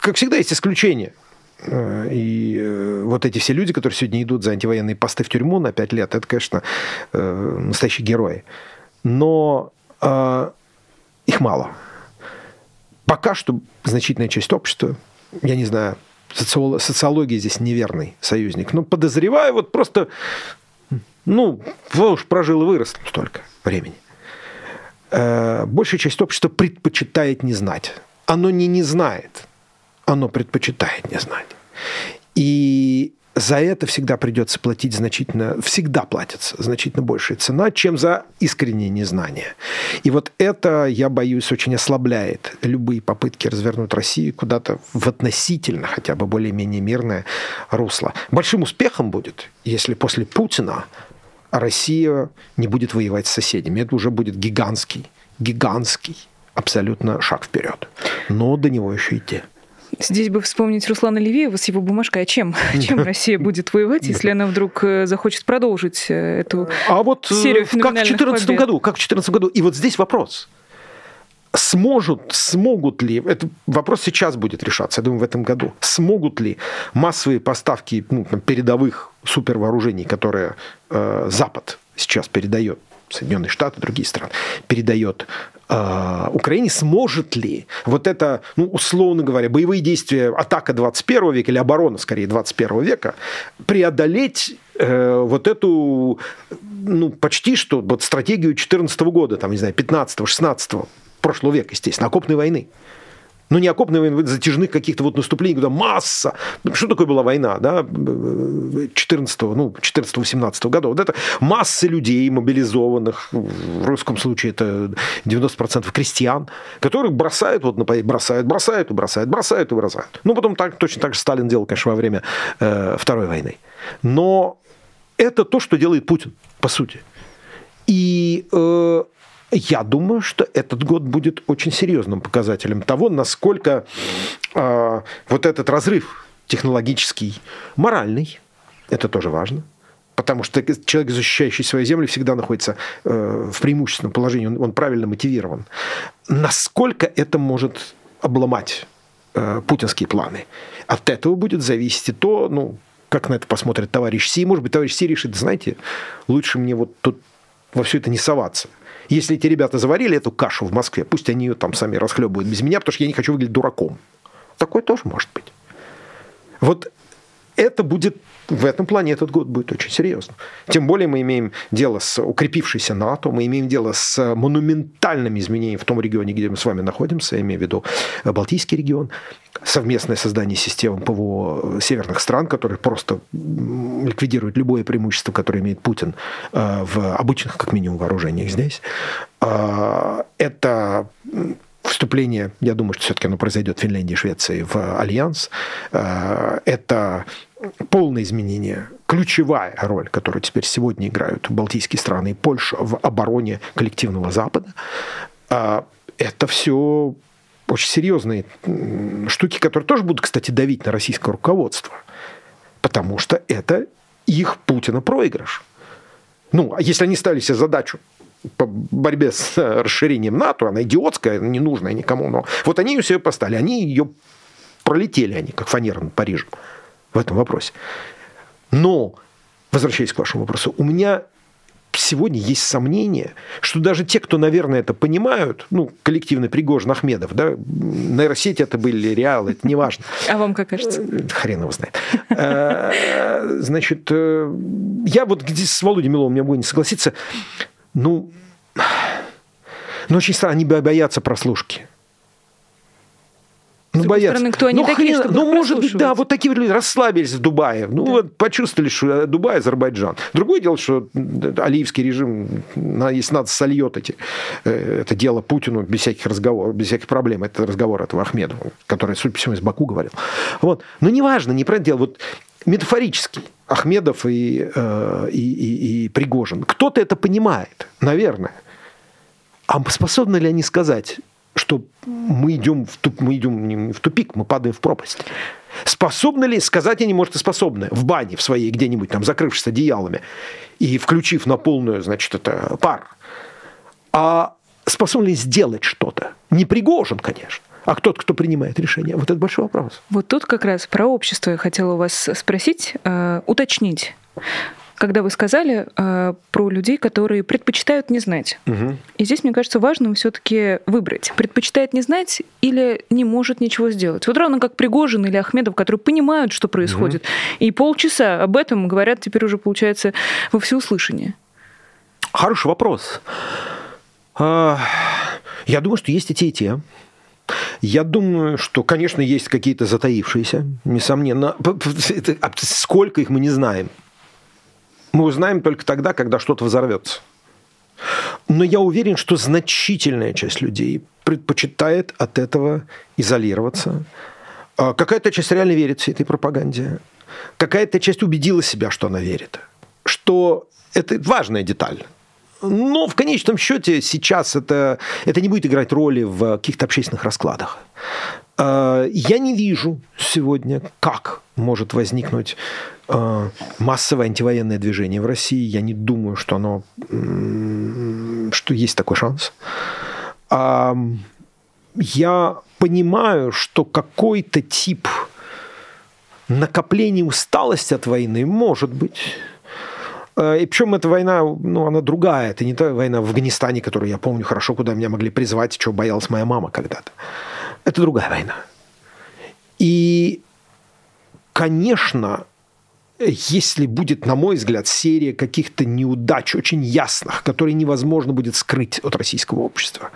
как 0.00 0.16
всегда, 0.16 0.36
есть 0.36 0.52
исключения. 0.52 1.12
Э, 1.60 2.08
и 2.10 2.56
э, 2.58 3.02
вот 3.04 3.24
эти 3.24 3.38
все 3.38 3.52
люди, 3.52 3.72
которые 3.72 3.96
сегодня 3.96 4.22
идут 4.22 4.44
за 4.44 4.52
антивоенные 4.52 4.96
посты 4.96 5.24
в 5.24 5.28
тюрьму 5.28 5.58
на 5.58 5.72
5 5.72 5.92
лет, 5.92 6.14
это, 6.14 6.26
конечно, 6.26 6.62
э, 7.12 7.58
настоящие 7.58 8.04
герои. 8.04 8.44
Но 9.04 9.72
их 10.00 11.40
мало 11.40 11.72
пока 13.04 13.34
что 13.34 13.58
значительная 13.82 14.28
часть 14.28 14.52
общества, 14.52 14.94
я 15.42 15.56
не 15.56 15.64
знаю, 15.64 15.96
социология 16.32 17.38
здесь 17.38 17.58
неверный 17.58 18.14
союзник, 18.20 18.72
но 18.72 18.84
подозреваю, 18.84 19.54
вот 19.54 19.72
просто, 19.72 20.06
ну, 21.24 21.60
уж 21.96 22.26
прожил 22.26 22.62
и 22.62 22.66
вырос 22.66 22.94
столько 23.08 23.40
времени. 23.64 23.94
Большая 25.10 25.98
часть 25.98 26.20
общества 26.22 26.48
предпочитает 26.48 27.42
не 27.42 27.54
знать. 27.54 27.94
Оно 28.26 28.50
не 28.50 28.68
не 28.68 28.82
знает, 28.82 29.48
оно 30.08 30.28
предпочитает 30.28 31.10
не 31.12 31.18
знать. 31.20 31.46
И 32.34 33.12
за 33.34 33.60
это 33.60 33.86
всегда 33.86 34.16
придется 34.16 34.58
платить 34.58 34.94
значительно, 34.94 35.60
всегда 35.60 36.02
платится 36.02 36.60
значительно 36.60 37.02
большая 37.02 37.36
цена, 37.36 37.70
чем 37.70 37.98
за 37.98 38.24
искреннее 38.40 38.88
незнание. 38.88 39.54
И 40.02 40.10
вот 40.10 40.32
это, 40.38 40.86
я 40.86 41.08
боюсь, 41.08 41.52
очень 41.52 41.74
ослабляет 41.74 42.56
любые 42.62 43.02
попытки 43.02 43.48
развернуть 43.48 43.92
Россию 43.92 44.34
куда-то 44.34 44.78
в 44.92 45.06
относительно 45.06 45.86
хотя 45.86 46.16
бы 46.16 46.26
более-менее 46.26 46.80
мирное 46.80 47.26
русло. 47.70 48.14
Большим 48.30 48.62
успехом 48.62 49.10
будет, 49.10 49.50
если 49.64 49.94
после 49.94 50.24
Путина 50.24 50.86
Россия 51.50 52.30
не 52.56 52.66
будет 52.66 52.94
воевать 52.94 53.26
с 53.26 53.30
соседями. 53.30 53.80
Это 53.82 53.94
уже 53.94 54.10
будет 54.10 54.36
гигантский, 54.36 55.08
гигантский 55.38 56.16
абсолютно 56.54 57.20
шаг 57.20 57.44
вперед. 57.44 57.88
Но 58.28 58.56
до 58.56 58.70
него 58.70 58.92
еще 58.92 59.18
идти. 59.18 59.42
Здесь 59.98 60.30
бы 60.30 60.40
вспомнить 60.40 60.88
Руслана 60.88 61.18
Левиева 61.18 61.56
с 61.56 61.64
его 61.66 61.80
бумажкой. 61.80 62.22
А 62.22 62.26
чем? 62.26 62.54
Чем 62.80 63.02
Россия 63.02 63.38
будет 63.38 63.72
воевать, 63.72 64.06
если 64.06 64.30
она 64.30 64.46
вдруг 64.46 64.84
э, 64.84 65.06
захочет 65.06 65.44
продолжить 65.44 66.06
э, 66.08 66.40
эту 66.40 66.68
а 66.88 67.02
вот 67.02 67.28
э, 67.30 67.34
серию 67.34 67.66
как 67.66 67.92
в 67.92 67.94
2014 67.94 68.50
году, 68.50 68.80
как 68.80 68.94
в 68.94 68.98
2014 68.98 69.30
году. 69.30 69.48
И 69.48 69.62
вот 69.62 69.74
здесь 69.74 69.98
вопрос. 69.98 70.48
Сможут, 71.54 72.22
смогут 72.30 73.02
ли, 73.02 73.22
это 73.24 73.48
вопрос 73.66 74.02
сейчас 74.02 74.36
будет 74.36 74.62
решаться, 74.62 75.00
я 75.00 75.04
думаю, 75.04 75.20
в 75.20 75.22
этом 75.22 75.42
году, 75.42 75.72
смогут 75.80 76.40
ли 76.40 76.58
массовые 76.92 77.40
поставки 77.40 78.04
ну, 78.10 78.24
передовых 78.24 79.12
супервооружений, 79.24 80.04
которые 80.04 80.56
э, 80.90 81.28
Запад 81.30 81.78
сейчас 81.96 82.28
передает 82.28 82.78
Соединенные 83.08 83.48
Штаты, 83.48 83.80
другие 83.80 84.06
страны, 84.06 84.30
передает 84.66 85.26
э, 85.68 86.28
Украине, 86.32 86.70
сможет 86.70 87.36
ли 87.36 87.66
вот 87.84 88.06
это, 88.06 88.42
ну, 88.56 88.66
условно 88.66 89.22
говоря, 89.22 89.48
боевые 89.48 89.80
действия, 89.80 90.28
атака 90.28 90.72
21 90.72 91.32
века 91.32 91.50
или 91.50 91.58
оборона, 91.58 91.98
скорее, 91.98 92.26
21 92.26 92.80
века, 92.80 93.14
преодолеть 93.66 94.56
э, 94.78 95.20
вот 95.20 95.46
эту, 95.46 96.18
ну, 96.60 97.10
почти 97.10 97.56
что 97.56 97.80
вот 97.80 98.02
стратегию 98.02 98.54
14 98.54 99.00
года, 99.02 99.36
там, 99.36 99.50
не 99.50 99.56
знаю, 99.58 99.74
15 99.74 100.26
16 100.26 100.72
прошлого 101.20 101.52
века, 101.52 101.70
естественно, 101.72 102.08
окопной 102.08 102.36
войны. 102.36 102.68
Ну, 103.50 103.58
не 103.58 103.68
окопные 103.68 104.00
войны, 104.00 104.26
затяжных 104.26 104.70
каких-то 104.70 105.04
вот 105.04 105.16
наступлений, 105.16 105.54
когда 105.54 105.70
масса. 105.70 106.34
Ну, 106.64 106.74
что 106.74 106.86
такое 106.86 107.06
была 107.06 107.22
война, 107.22 107.58
да, 107.58 107.82
14 107.82 109.42
ну, 109.42 109.74
14-18 109.80 110.68
года. 110.68 110.88
Вот 110.88 111.00
это 111.00 111.14
масса 111.40 111.86
людей 111.86 112.28
мобилизованных, 112.30 113.28
в 113.32 113.86
русском 113.86 114.16
случае 114.16 114.50
это 114.50 114.92
90% 115.24 115.90
крестьян, 115.92 116.48
которых 116.80 117.12
бросают 117.12 117.64
вот 117.64 117.76
бросают, 117.76 118.46
бросают 118.46 118.90
и 118.90 118.94
бросают, 118.94 119.30
бросают 119.30 119.72
и 119.72 119.74
бросают. 119.74 120.20
Ну, 120.24 120.34
потом 120.34 120.56
так, 120.56 120.76
точно 120.76 121.02
так 121.02 121.14
же 121.14 121.20
Сталин 121.20 121.48
делал, 121.48 121.66
конечно, 121.66 121.90
во 121.90 121.96
время 121.96 122.22
э, 122.60 122.96
Второй 122.98 123.26
войны. 123.26 123.56
Но 124.02 124.58
это 125.16 125.44
то, 125.44 125.60
что 125.60 125.76
делает 125.76 126.06
Путин, 126.06 126.32
по 126.60 126.68
сути. 126.68 127.00
И 127.86 128.46
э, 128.52 129.04
я 129.50 129.82
думаю, 129.82 130.20
что 130.20 130.46
этот 130.54 130.84
год 130.84 131.02
будет 131.02 131.42
очень 131.46 131.72
серьезным 131.72 132.20
показателем 132.20 132.82
того, 132.82 133.08
насколько 133.08 133.84
э, 134.54 135.00
вот 135.28 135.46
этот 135.46 135.70
разрыв 135.70 136.26
технологический, 136.46 137.40
моральный, 137.76 138.40
это 138.90 139.08
тоже 139.08 139.30
важно, 139.30 139.62
потому 140.14 140.42
что 140.42 140.62
человек, 140.84 141.10
защищающий 141.10 141.64
свою 141.64 141.84
землю, 141.84 142.06
всегда 142.06 142.34
находится 142.34 142.76
э, 143.04 143.50
в 143.52 143.60
преимущественном 143.60 144.12
положении, 144.12 144.46
он, 144.46 144.60
он 144.60 144.72
правильно 144.72 145.06
мотивирован. 145.06 145.64
Насколько 146.28 147.06
это 147.06 147.38
может 147.38 147.94
обломать 148.20 148.86
э, 149.34 149.62
путинские 149.66 150.08
планы. 150.08 150.46
От 150.86 151.08
этого 151.10 151.34
будет 151.34 151.62
зависеть 151.62 152.08
и 152.08 152.12
то, 152.12 152.48
ну, 152.48 152.78
как 153.08 153.28
на 153.28 153.34
это 153.34 153.46
посмотрит 153.46 153.90
товарищ 153.90 154.28
Си. 154.28 154.44
Может 154.44 154.62
быть, 154.62 154.72
товарищ 154.72 154.92
Си 154.92 155.06
решит, 155.06 155.36
знаете, 155.36 155.76
лучше 156.26 156.58
мне 156.58 156.74
вот 156.74 156.98
тут 157.00 157.20
во 157.74 157.82
все 157.82 157.98
это 157.98 158.10
не 158.10 158.18
соваться. 158.18 158.68
Если 159.08 159.36
эти 159.36 159.46
ребята 159.46 159.78
заварили 159.78 160.16
эту 160.16 160.30
кашу 160.30 160.66
в 160.66 160.72
Москве, 160.72 161.04
пусть 161.04 161.30
они 161.30 161.46
ее 161.46 161.54
там 161.54 161.72
сами 161.72 161.96
расхлебывают 161.96 162.48
без 162.48 162.60
меня, 162.60 162.80
потому 162.80 162.92
что 162.92 163.04
я 163.04 163.08
не 163.08 163.14
хочу 163.14 163.32
выглядеть 163.32 163.52
дураком. 163.52 163.98
Такое 164.58 164.82
тоже 164.82 165.02
может 165.04 165.30
быть. 165.34 165.52
Вот 166.60 166.92
это 167.56 167.82
будет 167.82 168.16
в 168.48 168.64
этом 168.64 168.86
плане 168.86 169.12
этот 169.12 169.30
год 169.30 169.46
будет 169.46 169.72
очень 169.72 169.90
серьезным. 169.90 170.36
Тем 170.68 170.86
более 170.86 171.06
мы 171.06 171.20
имеем 171.20 171.52
дело 171.70 171.98
с 171.98 172.20
укрепившейся 172.22 172.94
НАТО, 172.94 173.30
мы 173.30 173.46
имеем 173.46 173.68
дело 173.68 173.92
с 173.92 174.34
монументальными 174.34 175.38
изменениями 175.38 175.76
в 175.78 175.84
том 175.84 176.00
регионе, 176.00 176.32
где 176.32 176.48
мы 176.48 176.56
с 176.56 176.64
вами 176.64 176.80
находимся, 176.80 177.36
я 177.36 177.42
имею 177.42 177.58
в 177.58 177.62
виду 177.62 177.84
Балтийский 178.24 178.78
регион, 178.78 179.10
совместное 179.62 180.16
создание 180.16 180.56
систем 180.56 181.00
ПВО 181.00 181.80
северных 181.80 182.20
стран, 182.20 182.46
которые 182.46 182.78
просто 182.78 183.20
ликвидируют 183.32 184.56
любое 184.56 184.84
преимущество, 184.84 185.32
которое 185.32 185.60
имеет 185.60 185.80
Путин 185.80 186.14
э, 186.52 186.84
в 186.84 187.16
обычных, 187.16 187.56
как 187.56 187.72
минимум, 187.72 187.98
вооружениях 187.98 188.50
здесь. 188.50 188.80
Э, 189.40 190.22
это 190.38 191.08
вступление, 191.82 192.50
я 192.60 192.74
думаю, 192.74 192.94
что 192.94 193.02
все-таки 193.02 193.26
оно 193.26 193.36
произойдет 193.36 193.78
в 193.78 193.82
Финляндии 193.82 194.12
и 194.12 194.16
Швеции 194.16 194.62
в 194.62 195.00
альянс. 195.00 195.50
Э, 195.92 196.60
это 196.64 197.24
полное 197.90 198.22
изменение, 198.22 198.88
ключевая 199.06 199.74
роль, 199.82 200.08
которую 200.08 200.42
теперь 200.42 200.64
сегодня 200.64 201.08
играют 201.08 201.50
балтийские 201.50 201.98
страны 201.98 202.32
и 202.32 202.34
Польша 202.34 202.76
в 202.78 202.98
обороне 203.02 203.60
коллективного 203.74 204.30
Запада, 204.30 204.72
а, 205.50 205.84
это 206.18 206.46
все 206.46 207.14
очень 207.68 207.88
серьезные 207.88 208.44
штуки, 209.28 209.58
которые 209.58 209.86
тоже 209.86 210.02
будут, 210.02 210.22
кстати, 210.22 210.50
давить 210.50 210.86
на 210.86 210.92
российское 210.92 211.32
руководство. 211.32 211.94
Потому 212.80 213.18
что 213.18 213.42
это 213.48 213.86
их 214.26 214.58
Путина 214.58 215.00
проигрыш. 215.00 215.62
Ну, 216.52 216.74
а 216.74 216.80
если 216.80 217.04
они 217.04 217.16
ставили 217.16 217.40
себе 217.40 217.56
задачу 217.56 217.98
по 218.56 218.66
борьбе 218.66 219.32
с 219.32 219.56
расширением 219.56 220.38
НАТО, 220.38 220.68
она 220.68 220.82
идиотская, 220.82 221.38
ненужная 221.40 221.92
никому, 221.92 222.28
но 222.28 222.44
вот 222.64 222.78
они 222.78 222.94
ее 222.94 223.02
себе 223.02 223.18
поставили, 223.18 223.56
они 223.56 223.84
ее 223.84 224.10
пролетели, 224.84 225.34
они 225.34 225.52
как 225.52 225.68
фанера 225.68 226.00
над 226.00 226.14
Парижем 226.14 226.48
в 227.12 227.18
этом 227.18 227.36
вопросе. 227.36 227.72
Но, 228.70 229.14
возвращаясь 229.72 230.12
к 230.12 230.18
вашему 230.18 230.44
вопросу, 230.44 230.74
у 230.76 230.84
меня 230.84 231.22
сегодня 231.92 232.38
есть 232.40 232.62
сомнение, 232.62 233.32
что 233.60 233.80
даже 233.80 234.04
те, 234.04 234.20
кто, 234.20 234.38
наверное, 234.38 234.80
это 234.80 234.94
понимают, 234.94 235.66
ну, 235.70 235.90
коллективный 236.02 236.48
Пригожин 236.48 236.90
Ахмедов, 236.90 237.34
да, 237.34 237.54
нейросети 237.56 238.62
это 238.62 238.78
были 238.78 239.08
реалы, 239.08 239.52
это 239.52 239.66
не 239.66 239.74
важно. 239.74 240.04
А 240.28 240.38
вам 240.38 240.54
как 240.54 240.68
кажется? 240.68 241.02
Э, 241.02 241.28
хрен 241.30 241.60
его 241.60 241.70
знает. 241.70 241.98
Э, 242.30 243.58
значит, 243.60 244.08
э, 244.10 244.54
я 245.06 245.26
вот 245.26 245.42
с 245.48 245.82
Володей 245.82 246.08
Миловым 246.08 246.34
не 246.34 246.40
могу 246.40 246.54
не 246.54 246.62
согласиться, 246.62 247.12
ну, 247.94 248.30
ну, 250.08 250.16
очень 250.16 250.34
странно, 250.34 250.54
они 250.54 250.64
боятся 250.64 251.20
прослушки. 251.20 251.86
Ну, 253.94 254.04
боятся. 254.04 254.36
Стороны, 254.36 254.52
кто 254.52 254.66
они 254.66 254.80
ну, 254.80 254.86
такие, 254.86 255.16
хрен, 255.16 255.32
ну, 255.32 255.52
может 255.52 255.80
быть, 255.80 255.96
да, 255.96 256.14
вот 256.14 256.28
такие 256.28 256.54
люди 256.54 256.70
расслабились 256.70 257.32
в 257.32 257.40
Дубае. 257.40 257.86
Ну, 257.86 258.04
да. 258.04 258.10
вот 258.12 258.36
почувствовали, 258.36 258.90
что 258.90 259.26
Дубай, 259.26 259.58
Азербайджан. 259.58 260.16
Другое 260.34 260.60
дело, 260.60 260.76
что 260.76 261.08
Алиевский 261.14 262.04
режим, 262.04 262.62
если 262.76 263.34
надо, 263.34 263.48
сольет 263.48 263.96
эти, 263.96 264.16
э, 264.64 265.00
это 265.00 265.14
дело 265.14 265.40
Путину 265.40 265.82
без 265.82 266.00
всяких 266.00 266.26
разговоров, 266.26 266.74
без 266.74 266.86
всяких 266.88 267.06
проблем. 267.06 267.44
Это 267.44 267.66
разговор 267.66 268.02
этого 268.02 268.22
Ахмедова, 268.22 268.72
который, 268.86 269.16
судя 269.16 269.32
по 269.32 269.38
всему, 269.38 269.54
из 269.54 269.60
Баку 269.60 269.86
говорил. 269.86 270.12
Вот. 270.60 270.82
Но 271.00 271.08
неважно, 271.08 271.52
не 271.52 271.64
про 271.64 271.76
это 271.76 271.84
дело. 271.84 271.98
Вот 271.98 272.18
метафорически 272.66 273.40
Ахмедов 273.68 274.24
и, 274.26 274.70
э, 274.74 275.28
и, 275.30 275.52
и, 275.52 276.04
и 276.04 276.08
Пригожин. 276.08 276.64
Кто-то 276.64 277.00
это 277.00 277.16
понимает, 277.16 277.86
наверное. 278.00 278.54
А 279.66 279.82
способны 279.90 280.38
ли 280.38 280.48
они 280.48 280.62
сказать, 280.62 281.20
что 281.54 281.82
мы 282.06 282.54
идем 282.54 282.86
в, 282.86 282.96
туп, 282.96 283.20
мы 283.20 283.36
идем 283.36 283.92
в 283.92 284.00
тупик, 284.00 284.34
мы 284.34 284.44
падаем 284.44 284.74
в 284.74 284.80
пропасть. 284.80 285.18
Способны 285.84 286.46
ли, 286.46 286.60
сказать 286.60 287.02
они, 287.02 287.12
может, 287.12 287.34
и 287.36 287.38
способны, 287.38 287.88
в 287.90 288.04
бане 288.04 288.36
в 288.36 288.42
своей 288.42 288.70
где-нибудь 288.70 289.10
там, 289.10 289.22
закрывшись 289.22 289.66
одеялами 289.66 290.22
и 290.78 290.96
включив 290.96 291.44
на 291.44 291.58
полную, 291.58 292.02
значит, 292.02 292.34
это 292.34 292.78
пар, 292.80 293.08
а 294.12 294.54
способны 294.86 295.28
ли 295.28 295.34
сделать 295.34 295.84
что-то? 295.84 296.32
Не 296.50 296.64
Пригожин, 296.64 297.18
конечно, 297.18 297.64
а 297.88 297.94
кто-то, 297.94 298.20
кто 298.20 298.34
принимает 298.34 298.78
решение? 298.78 299.16
Вот 299.16 299.30
это 299.30 299.36
большой 299.36 299.64
вопрос. 299.64 300.02
Вот 300.10 300.28
тут 300.28 300.44
как 300.44 300.66
раз 300.66 300.86
про 300.86 301.06
общество 301.06 301.52
я 301.52 301.56
хотела 301.56 301.94
у 301.94 301.96
вас 301.96 302.28
спросить, 302.34 302.94
э, 303.02 303.40
уточнить 303.46 304.14
когда 304.96 305.22
вы 305.22 305.30
сказали 305.30 305.86
э, 305.96 306.34
про 306.50 306.70
людей, 306.70 306.98
которые 306.98 307.44
предпочитают 307.44 308.10
не 308.10 308.18
знать. 308.18 308.58
Угу. 308.66 308.96
И 309.18 309.24
здесь, 309.24 309.44
мне 309.44 309.52
кажется, 309.52 309.78
важно 309.78 310.12
все-таки 310.14 310.80
выбрать. 310.86 311.32
Предпочитает 311.36 311.92
не 311.92 312.02
знать 312.02 312.42
или 312.62 313.04
не 313.08 313.22
может 313.22 313.60
ничего 313.60 313.90
сделать. 313.90 314.26
Вот 314.26 314.36
равно 314.36 314.58
как 314.58 314.74
Пригожин 314.74 315.24
или 315.24 315.36
Ахмедов, 315.36 315.76
которые 315.76 316.00
понимают, 316.00 316.50
что 316.50 316.66
происходит. 316.66 317.22
Угу. 317.22 317.30
И 317.60 317.70
полчаса 317.70 318.42
об 318.42 318.56
этом 318.56 318.88
говорят 318.88 319.20
теперь 319.20 319.44
уже, 319.44 319.56
получается, 319.56 320.12
во 320.50 320.58
всеуслышание. 320.58 321.34
Хороший 322.32 322.66
вопрос. 322.66 323.20
А, 324.34 324.80
я 325.66 325.80
думаю, 325.80 325.96
что 325.96 326.10
есть 326.10 326.32
и 326.32 326.34
те, 326.34 326.48
и 326.48 326.52
те. 326.52 326.80
Я 327.80 328.04
думаю, 328.04 328.58
что, 328.58 328.82
конечно, 328.82 329.20
есть 329.20 329.48
какие-то 329.48 329.86
затаившиеся, 329.86 330.66
несомненно. 330.84 331.56
Сколько 332.56 333.20
их 333.20 333.30
мы 333.30 333.40
не 333.40 333.50
знаем 333.50 333.88
мы 335.12 335.24
узнаем 335.24 335.60
только 335.60 335.84
тогда, 335.84 336.12
когда 336.12 336.38
что-то 336.38 336.64
взорвется. 336.64 337.20
Но 338.48 338.64
я 338.64 338.80
уверен, 338.80 339.16
что 339.16 339.36
значительная 339.36 340.32
часть 340.32 340.60
людей 340.60 341.02
предпочитает 341.24 342.14
от 342.18 342.38
этого 342.38 342.82
изолироваться. 343.16 344.04
А 344.76 344.94
какая-то 344.94 345.30
часть 345.32 345.50
реально 345.50 345.72
верит 345.72 346.00
всей 346.00 346.12
этой 346.12 346.24
пропаганде. 346.24 347.00
Какая-то 347.56 347.98
часть 347.98 348.22
убедила 348.22 348.62
себя, 348.62 348.90
что 348.90 349.08
она 349.08 349.20
верит. 349.20 349.58
Что 350.04 350.68
это 350.94 351.20
важная 351.20 351.62
деталь. 351.62 352.04
Но 352.62 353.06
в 353.06 353.14
конечном 353.14 353.56
счете 353.56 354.00
сейчас 354.02 354.56
это, 354.56 354.98
это 355.24 355.40
не 355.40 355.48
будет 355.48 355.66
играть 355.66 355.92
роли 355.92 356.22
в 356.22 356.56
каких-то 356.56 356.86
общественных 356.86 357.24
раскладах. 357.24 357.78
А, 358.56 359.06
я 359.10 359.38
не 359.38 359.54
вижу 359.54 360.00
сегодня, 360.18 360.82
как 361.00 361.42
может 361.56 361.94
возникнуть 361.94 362.56
а, 363.06 363.50
массовое 363.78 364.26
антивоенное 364.26 364.78
движение 364.78 365.20
в 365.20 365.26
России. 365.26 365.64
Я 365.64 365.80
не 365.80 365.94
думаю, 365.94 366.36
что 366.36 366.56
оно, 366.56 366.82
что 368.52 368.74
есть 368.74 368.96
такой 368.96 369.16
шанс. 369.16 369.52
А, 370.50 370.96
я 371.94 372.56
понимаю, 372.78 373.52
что 373.52 373.84
какой-то 373.84 374.62
тип 374.62 375.08
накопления 376.48 377.24
усталости 377.24 377.94
от 377.94 378.06
войны 378.06 378.46
может 378.46 378.90
быть. 378.90 379.36
И 380.38 380.66
причем 380.66 380.94
эта 380.94 381.08
война, 381.08 381.42
ну, 381.42 381.86
она 381.86 382.00
другая. 382.00 382.50
Это 382.50 382.64
не 382.64 382.74
та 382.74 382.92
война 382.92 383.20
в 383.20 383.24
Афганистане, 383.24 383.80
которую 383.80 384.08
я 384.08 384.18
помню 384.18 384.44
хорошо, 384.44 384.74
куда 384.74 384.94
меня 384.94 385.08
могли 385.08 385.30
призвать, 385.30 385.76
чего 385.76 385.92
боялась 385.92 386.30
моя 386.30 386.44
мама 386.44 386.70
когда-то. 386.70 387.10
Это 387.84 388.00
другая 388.00 388.30
война. 388.30 388.54
И, 389.80 390.42
конечно, 391.52 392.44
если 393.18 393.86
будет, 393.86 394.26
на 394.26 394.36
мой 394.36 394.54
взгляд, 394.54 394.86
серия 394.86 395.32
каких-то 395.32 395.84
неудач 395.84 396.54
очень 396.54 396.84
ясных, 396.84 397.42
которые 397.42 397.74
невозможно 397.74 398.32
будет 398.32 398.54
скрыть 398.54 399.00
от 399.00 399.16
российского 399.16 399.60
общества, 399.60 400.10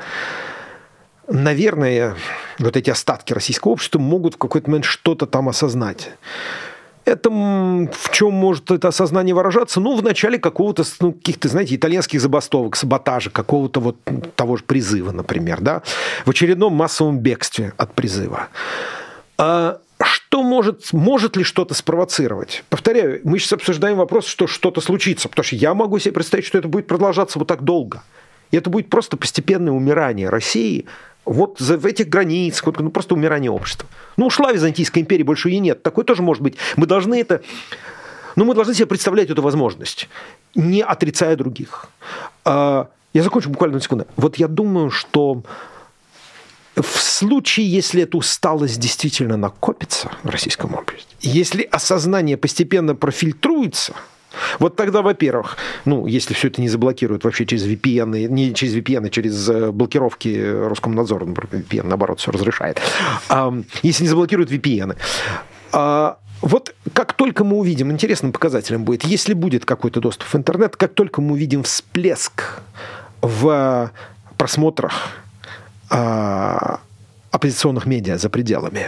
наверное, 1.27 2.15
вот 2.61 2.77
эти 2.77 2.91
остатки 2.91 3.33
российского 3.33 3.73
общества 3.73 3.99
могут 3.99 4.35
в 4.35 4.39
какой-то 4.39 4.71
момент 4.71 4.85
что-то 4.85 5.27
там 5.27 5.49
осознать. 5.49 6.11
Это 7.05 7.31
в 7.31 8.11
чем 8.13 8.33
может 8.33 8.71
это 8.71 8.89
осознание 8.89 9.35
выражаться? 9.35 9.81
Ну, 9.81 9.97
в 9.97 10.03
начале 10.05 10.39
какого-то, 10.39 10.85
ну, 11.01 11.13
каких-то, 11.13 11.49
знаете, 11.49 11.75
итальянских 11.75 12.21
забастовок, 12.21 12.77
саботажа, 12.77 13.31
какого-то 13.31 13.81
вот 13.81 13.97
того 14.37 14.57
же 14.57 14.65
призыва, 14.65 15.11
например, 15.11 15.61
да, 15.61 15.83
в 16.25 16.31
очередном 16.31 16.75
массовом 16.75 17.19
бегстве 17.19 17.73
от 17.77 17.95
призыва. 17.95 18.49
А 19.37 19.79
что 20.03 20.43
может, 20.43 20.93
может 20.93 21.37
ли 21.37 21.45
что-то 21.45 21.75
спровоцировать? 21.75 22.65
Повторяю, 22.69 23.21
мы 23.25 23.39
сейчас 23.39 23.55
обсуждаем 23.55 23.97
вопрос, 23.97 24.27
что 24.27 24.47
что-то 24.47 24.81
случится, 24.81 25.29
потому 25.29 25.45
что 25.45 25.57
я 25.57 25.75
могу 25.75 25.99
себе 25.99 26.13
представить, 26.13 26.47
что 26.47 26.59
это 26.59 26.69
будет 26.69 26.87
продолжаться 26.87 27.39
вот 27.39 27.49
так 27.49 27.63
долго. 27.63 28.03
И 28.53 28.57
это 28.57 28.71
будет 28.71 28.89
просто 28.89 29.17
постепенное 29.17 29.73
умирание 29.73 30.29
России 30.29 30.87
вот 31.25 31.61
в 31.61 31.87
этих 31.87 32.09
границах, 32.09 32.79
ну 32.79 32.91
просто 32.91 33.15
умирание 33.15 33.51
общества. 33.51 33.89
Ну, 34.17 34.27
ушла 34.27 34.53
Византийская 34.53 35.03
империя, 35.03 35.25
больше 35.25 35.49
ее 35.49 35.61
нет. 35.61 35.83
Такое 35.83 36.05
тоже 36.05 36.23
может 36.23 36.43
быть. 36.43 36.57
Мы 36.77 36.87
должны 36.87 37.21
это... 37.21 37.43
Ну, 38.35 38.45
мы 38.45 38.55
должны 38.55 38.75
себе 38.75 38.87
представлять 38.87 39.31
эту 39.31 39.43
возможность, 39.43 40.09
не 40.55 40.83
отрицая 40.83 41.37
других. 41.37 41.87
А, 42.45 42.89
я 43.13 43.23
закончу 43.23 43.51
буквально 43.51 43.77
на 43.77 43.83
секунду. 43.83 44.07
Вот 44.17 44.37
я 44.37 44.49
думаю, 44.49 44.91
что 44.91 45.43
в 46.75 46.99
случае, 46.99 47.71
если 47.71 48.03
эта 48.03 48.17
усталость 48.17 48.81
действительно 48.81 49.37
накопится 49.37 50.11
в 50.23 50.31
российском 50.31 50.75
обществе, 50.75 51.15
если 51.21 51.63
осознание 51.63 52.39
постепенно 52.39 52.95
профильтруется, 52.95 53.95
вот 54.59 54.77
тогда, 54.77 55.03
во-первых, 55.03 55.57
ну, 55.85 56.07
если 56.07 56.35
все 56.35 56.49
это 56.49 56.61
не 56.61 56.69
заблокируют 56.69 57.25
вообще 57.25 57.47
через 57.47 57.67
VPN, 57.67 58.29
не 58.29 58.55
через 58.55 58.75
VPN, 58.77 59.07
а 59.07 59.11
через 59.11 59.49
э, 59.49 59.71
блокировки 59.71 60.69
Роскомнадзора, 60.69 61.25
VPN, 61.25 61.87
наоборот, 61.87 62.21
все 62.21 62.31
разрешает. 62.31 62.81
Если 63.83 64.05
не 64.05 64.09
заблокируют 64.09 64.51
VPN, 64.51 64.97
а, 65.73 66.19
вот 66.43 66.75
как 66.93 67.13
только 67.15 67.45
мы 67.45 67.57
увидим, 67.57 67.91
интересным 67.91 68.33
показателем 68.33 68.85
будет, 68.85 69.05
если 69.05 69.33
будет 69.33 69.65
какой-то 69.65 70.01
доступ 70.01 70.29
в 70.29 70.35
интернет, 70.35 70.77
как 70.77 70.93
только 70.95 71.21
мы 71.21 71.33
увидим 71.33 71.63
всплеск 71.63 72.61
в 73.21 73.91
просмотрах 74.37 74.93
а, 75.89 76.81
оппозиционных 77.31 77.87
медиа 77.87 78.19
за 78.19 78.29
пределами 78.29 78.87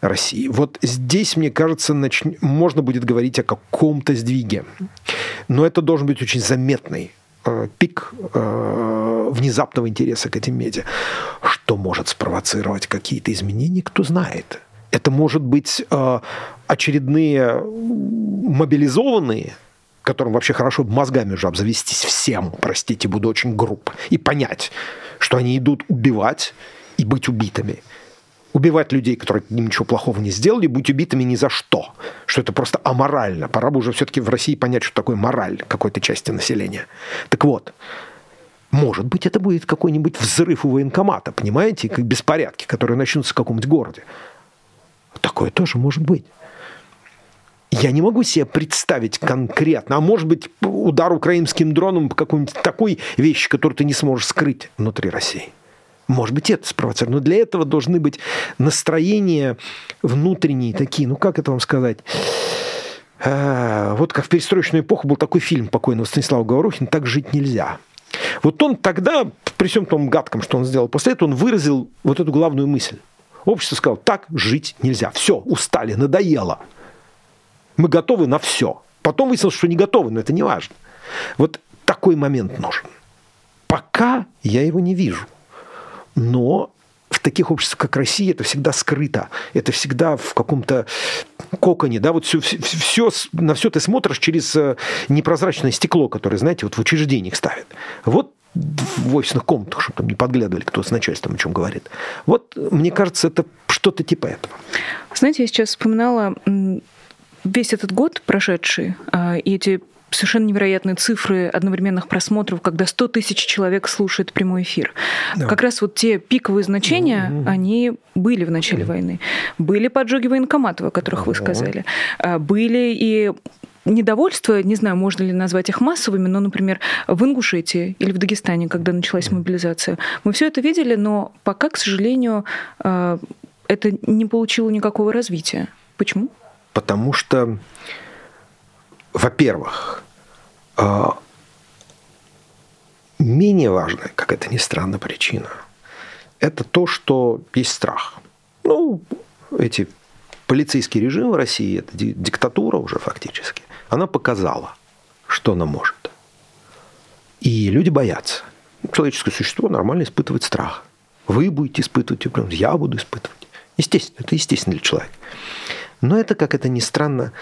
России. 0.00 0.48
Вот 0.48 0.78
здесь, 0.82 1.36
мне 1.36 1.50
кажется, 1.50 1.94
нач... 1.94 2.22
можно 2.40 2.82
будет 2.82 3.04
говорить 3.04 3.38
о 3.38 3.42
каком-то 3.42 4.14
сдвиге. 4.14 4.64
Но 5.48 5.66
это 5.66 5.82
должен 5.82 6.06
быть 6.06 6.22
очень 6.22 6.40
заметный 6.40 7.10
э, 7.44 7.68
пик 7.78 8.12
э, 8.34 9.28
внезапного 9.32 9.88
интереса 9.88 10.30
к 10.30 10.36
этим 10.36 10.56
медиа. 10.56 10.84
Что 11.42 11.76
может 11.76 12.08
спровоцировать 12.08 12.86
какие-то 12.86 13.32
изменения, 13.32 13.82
кто 13.82 14.02
знает. 14.02 14.60
Это 14.90 15.10
может 15.10 15.42
быть 15.42 15.84
э, 15.90 16.20
очередные 16.66 17.62
мобилизованные 17.62 19.54
которым 20.02 20.32
вообще 20.32 20.54
хорошо 20.54 20.82
мозгами 20.82 21.34
уже 21.34 21.46
обзавестись 21.46 22.04
всем, 22.04 22.52
простите, 22.60 23.06
буду 23.06 23.28
очень 23.28 23.54
груб, 23.54 23.90
и 24.08 24.18
понять, 24.18 24.72
что 25.18 25.36
они 25.36 25.56
идут 25.56 25.84
убивать 25.88 26.54
и 26.96 27.04
быть 27.04 27.28
убитыми. 27.28 27.82
Убивать 28.52 28.92
людей, 28.92 29.14
которые 29.14 29.44
ничего 29.48 29.84
плохого 29.84 30.18
не 30.18 30.30
сделали, 30.30 30.66
быть 30.66 30.90
убитыми 30.90 31.22
ни 31.22 31.36
за 31.36 31.48
что. 31.48 31.92
Что 32.26 32.40
это 32.40 32.52
просто 32.52 32.80
аморально. 32.82 33.48
Пора 33.48 33.70
бы 33.70 33.78
уже 33.78 33.92
все-таки 33.92 34.20
в 34.20 34.28
России 34.28 34.56
понять, 34.56 34.82
что 34.82 34.94
такое 34.94 35.16
мораль 35.16 35.62
какой-то 35.68 36.00
части 36.00 36.32
населения. 36.32 36.86
Так 37.28 37.44
вот, 37.44 37.72
может 38.72 39.06
быть, 39.06 39.26
это 39.26 39.38
будет 39.38 39.66
какой-нибудь 39.66 40.18
взрыв 40.20 40.64
у 40.64 40.70
военкомата, 40.70 41.32
понимаете, 41.32 41.88
как 41.88 42.04
беспорядки, 42.04 42.66
которые 42.66 42.96
начнутся 42.96 43.32
в 43.32 43.36
каком-нибудь 43.36 43.68
городе. 43.68 44.04
Такое 45.20 45.50
тоже 45.50 45.78
может 45.78 46.02
быть. 46.02 46.24
Я 47.70 47.92
не 47.92 48.02
могу 48.02 48.24
себе 48.24 48.46
представить 48.46 49.18
конкретно, 49.18 49.96
а 49.96 50.00
может 50.00 50.26
быть 50.26 50.50
удар 50.60 51.12
украинским 51.12 51.72
дроном 51.72 52.08
по 52.08 52.16
какой-нибудь 52.16 52.54
такой 52.54 52.98
вещи, 53.16 53.48
которую 53.48 53.76
ты 53.76 53.84
не 53.84 53.92
сможешь 53.92 54.26
скрыть 54.26 54.70
внутри 54.76 55.08
России. 55.08 55.50
Может 56.10 56.34
быть, 56.34 56.50
это 56.50 56.66
спровоцирует. 56.66 57.14
Но 57.14 57.20
для 57.20 57.36
этого 57.36 57.64
должны 57.64 58.00
быть 58.00 58.18
настроения 58.58 59.56
внутренние 60.02 60.74
такие, 60.74 61.06
ну 61.06 61.16
как 61.16 61.38
это 61.38 61.52
вам 61.52 61.60
сказать, 61.60 61.98
а, 63.22 63.94
вот 63.94 64.12
как 64.12 64.24
в 64.24 64.28
перестроечную 64.28 64.82
эпоху 64.82 65.06
был 65.06 65.16
такой 65.16 65.40
фильм 65.40 65.68
покойного 65.68 66.06
Станислава 66.06 66.42
Говорухина 66.42 66.88
«Так 66.88 67.06
жить 67.06 67.32
нельзя». 67.32 67.78
Вот 68.42 68.60
он 68.62 68.76
тогда, 68.76 69.30
при 69.56 69.68
всем 69.68 69.86
том 69.86 70.08
гадком, 70.08 70.42
что 70.42 70.58
он 70.58 70.64
сделал, 70.64 70.88
после 70.88 71.12
этого 71.12 71.28
он 71.28 71.34
выразил 71.36 71.88
вот 72.02 72.18
эту 72.18 72.32
главную 72.32 72.66
мысль. 72.66 72.96
Общество 73.44 73.76
сказало, 73.76 73.96
так 73.98 74.26
жить 74.34 74.74
нельзя. 74.82 75.10
Все, 75.10 75.36
устали, 75.36 75.94
надоело 75.94 76.58
мы 77.76 77.88
готовы 77.88 78.26
на 78.26 78.38
все. 78.38 78.82
Потом 79.02 79.28
выяснилось, 79.28 79.54
что 79.54 79.66
не 79.66 79.76
готовы, 79.76 80.10
но 80.10 80.20
это 80.20 80.32
не 80.32 80.42
важно. 80.42 80.74
Вот 81.38 81.60
такой 81.84 82.16
момент 82.16 82.58
нужен. 82.58 82.84
Пока 83.66 84.26
я 84.42 84.62
его 84.62 84.80
не 84.80 84.94
вижу. 84.94 85.26
Но 86.14 86.72
в 87.10 87.18
таких 87.18 87.50
обществах, 87.50 87.78
как 87.78 87.96
Россия, 87.96 88.30
это 88.30 88.44
всегда 88.44 88.72
скрыто. 88.72 89.28
Это 89.52 89.72
всегда 89.72 90.16
в 90.16 90.32
каком-то 90.32 90.86
коконе. 91.58 91.98
Да? 92.00 92.12
Вот 92.12 92.24
все, 92.24 92.40
все, 92.40 93.10
на 93.32 93.54
все 93.54 93.70
ты 93.70 93.80
смотришь 93.80 94.18
через 94.18 94.54
э, 94.54 94.76
непрозрачное 95.08 95.72
стекло, 95.72 96.08
которое, 96.08 96.38
знаете, 96.38 96.66
вот 96.66 96.76
в 96.76 96.78
учреждениях 96.78 97.34
ставят. 97.34 97.66
Вот 98.04 98.32
в 98.54 99.16
офисных 99.16 99.44
комнатах, 99.44 99.80
чтобы 99.80 99.98
там 99.98 100.08
не 100.08 100.14
подглядывали, 100.14 100.64
кто 100.64 100.82
с 100.82 100.90
начальством 100.90 101.34
о 101.34 101.38
чем 101.38 101.52
говорит. 101.52 101.88
Вот, 102.26 102.56
мне 102.56 102.90
кажется, 102.90 103.28
это 103.28 103.44
что-то 103.68 104.02
типа 104.02 104.26
этого. 104.26 104.54
Знаете, 105.14 105.42
я 105.44 105.46
сейчас 105.46 105.70
вспоминала 105.70 106.34
весь 107.44 107.72
этот 107.72 107.92
год 107.92 108.22
прошедший 108.26 108.96
а, 109.12 109.36
и 109.36 109.54
эти 109.54 109.80
совершенно 110.10 110.46
невероятные 110.46 110.96
цифры 110.96 111.46
одновременных 111.46 112.08
просмотров, 112.08 112.60
когда 112.60 112.86
100 112.86 113.08
тысяч 113.08 113.38
человек 113.38 113.88
слушают 113.88 114.32
прямой 114.32 114.62
эфир. 114.62 114.92
Да. 115.36 115.46
Как 115.46 115.62
раз 115.62 115.80
вот 115.82 115.94
те 115.94 116.18
пиковые 116.18 116.64
значения, 116.64 117.30
mm-hmm. 117.30 117.48
они 117.48 117.92
были 118.14 118.44
в 118.44 118.50
начале 118.50 118.82
mm-hmm. 118.82 118.86
войны. 118.86 119.20
Были 119.58 119.88
поджоги 119.88 120.26
военкоматов, 120.26 120.88
о 120.88 120.90
которых 120.90 121.22
mm-hmm. 121.22 121.26
вы 121.26 121.34
сказали. 121.34 121.84
А, 122.18 122.38
были 122.38 122.92
и 122.94 123.32
недовольство, 123.84 124.62
не 124.62 124.74
знаю, 124.74 124.96
можно 124.96 125.22
ли 125.22 125.32
назвать 125.32 125.68
их 125.68 125.80
массовыми, 125.80 126.28
но, 126.28 126.40
например, 126.40 126.80
в 127.06 127.24
Ингушетии 127.24 127.96
или 127.98 128.12
в 128.12 128.18
Дагестане, 128.18 128.68
когда 128.68 128.92
началась 128.92 129.30
мобилизация. 129.30 129.98
Мы 130.24 130.32
все 130.32 130.46
это 130.46 130.60
видели, 130.60 130.94
но 130.96 131.32
пока, 131.44 131.70
к 131.70 131.76
сожалению, 131.76 132.44
а, 132.78 133.18
это 133.68 133.92
не 134.06 134.26
получило 134.26 134.68
никакого 134.70 135.12
развития. 135.12 135.68
Почему? 135.96 136.30
Потому 136.72 137.12
что, 137.12 137.58
во-первых, 139.12 140.02
а, 140.76 141.18
менее 143.18 143.70
важная, 143.70 144.10
как 144.14 144.32
это 144.32 144.48
ни 144.48 144.56
странно, 144.56 144.98
причина– 144.98 145.48
это 146.40 146.64
то, 146.64 146.86
что 146.86 147.40
есть 147.54 147.70
страх. 147.70 148.14
Ну, 148.64 149.02
эти 149.56 149.86
полицейский 150.46 151.00
режим 151.00 151.30
в 151.30 151.36
России, 151.36 151.78
это 151.78 151.92
диктатура 151.94 152.78
уже 152.78 152.98
фактически, 152.98 153.62
она 153.88 154.06
показала, 154.06 154.74
что 155.26 155.52
она 155.52 155.66
может. 155.66 155.94
И 157.40 157.70
люди 157.70 157.90
боятся. 157.90 158.42
Человеческое 158.92 159.30
существо 159.30 159.68
нормально 159.68 160.02
испытывает 160.02 160.42
страх. 160.42 160.84
Вы 161.26 161.50
будете 161.50 161.82
испытывать, 161.82 162.26
я 162.52 162.76
буду 162.76 162.96
испытывать. 162.96 163.36
Естественно, 163.76 164.24
это 164.24 164.34
естественно 164.34 164.72
для 164.72 164.82
человека. 164.82 165.12
Но 166.00 166.18
это, 166.18 166.34
как 166.34 166.54
это 166.54 166.68
ни 166.68 166.80
странно, 166.80 167.32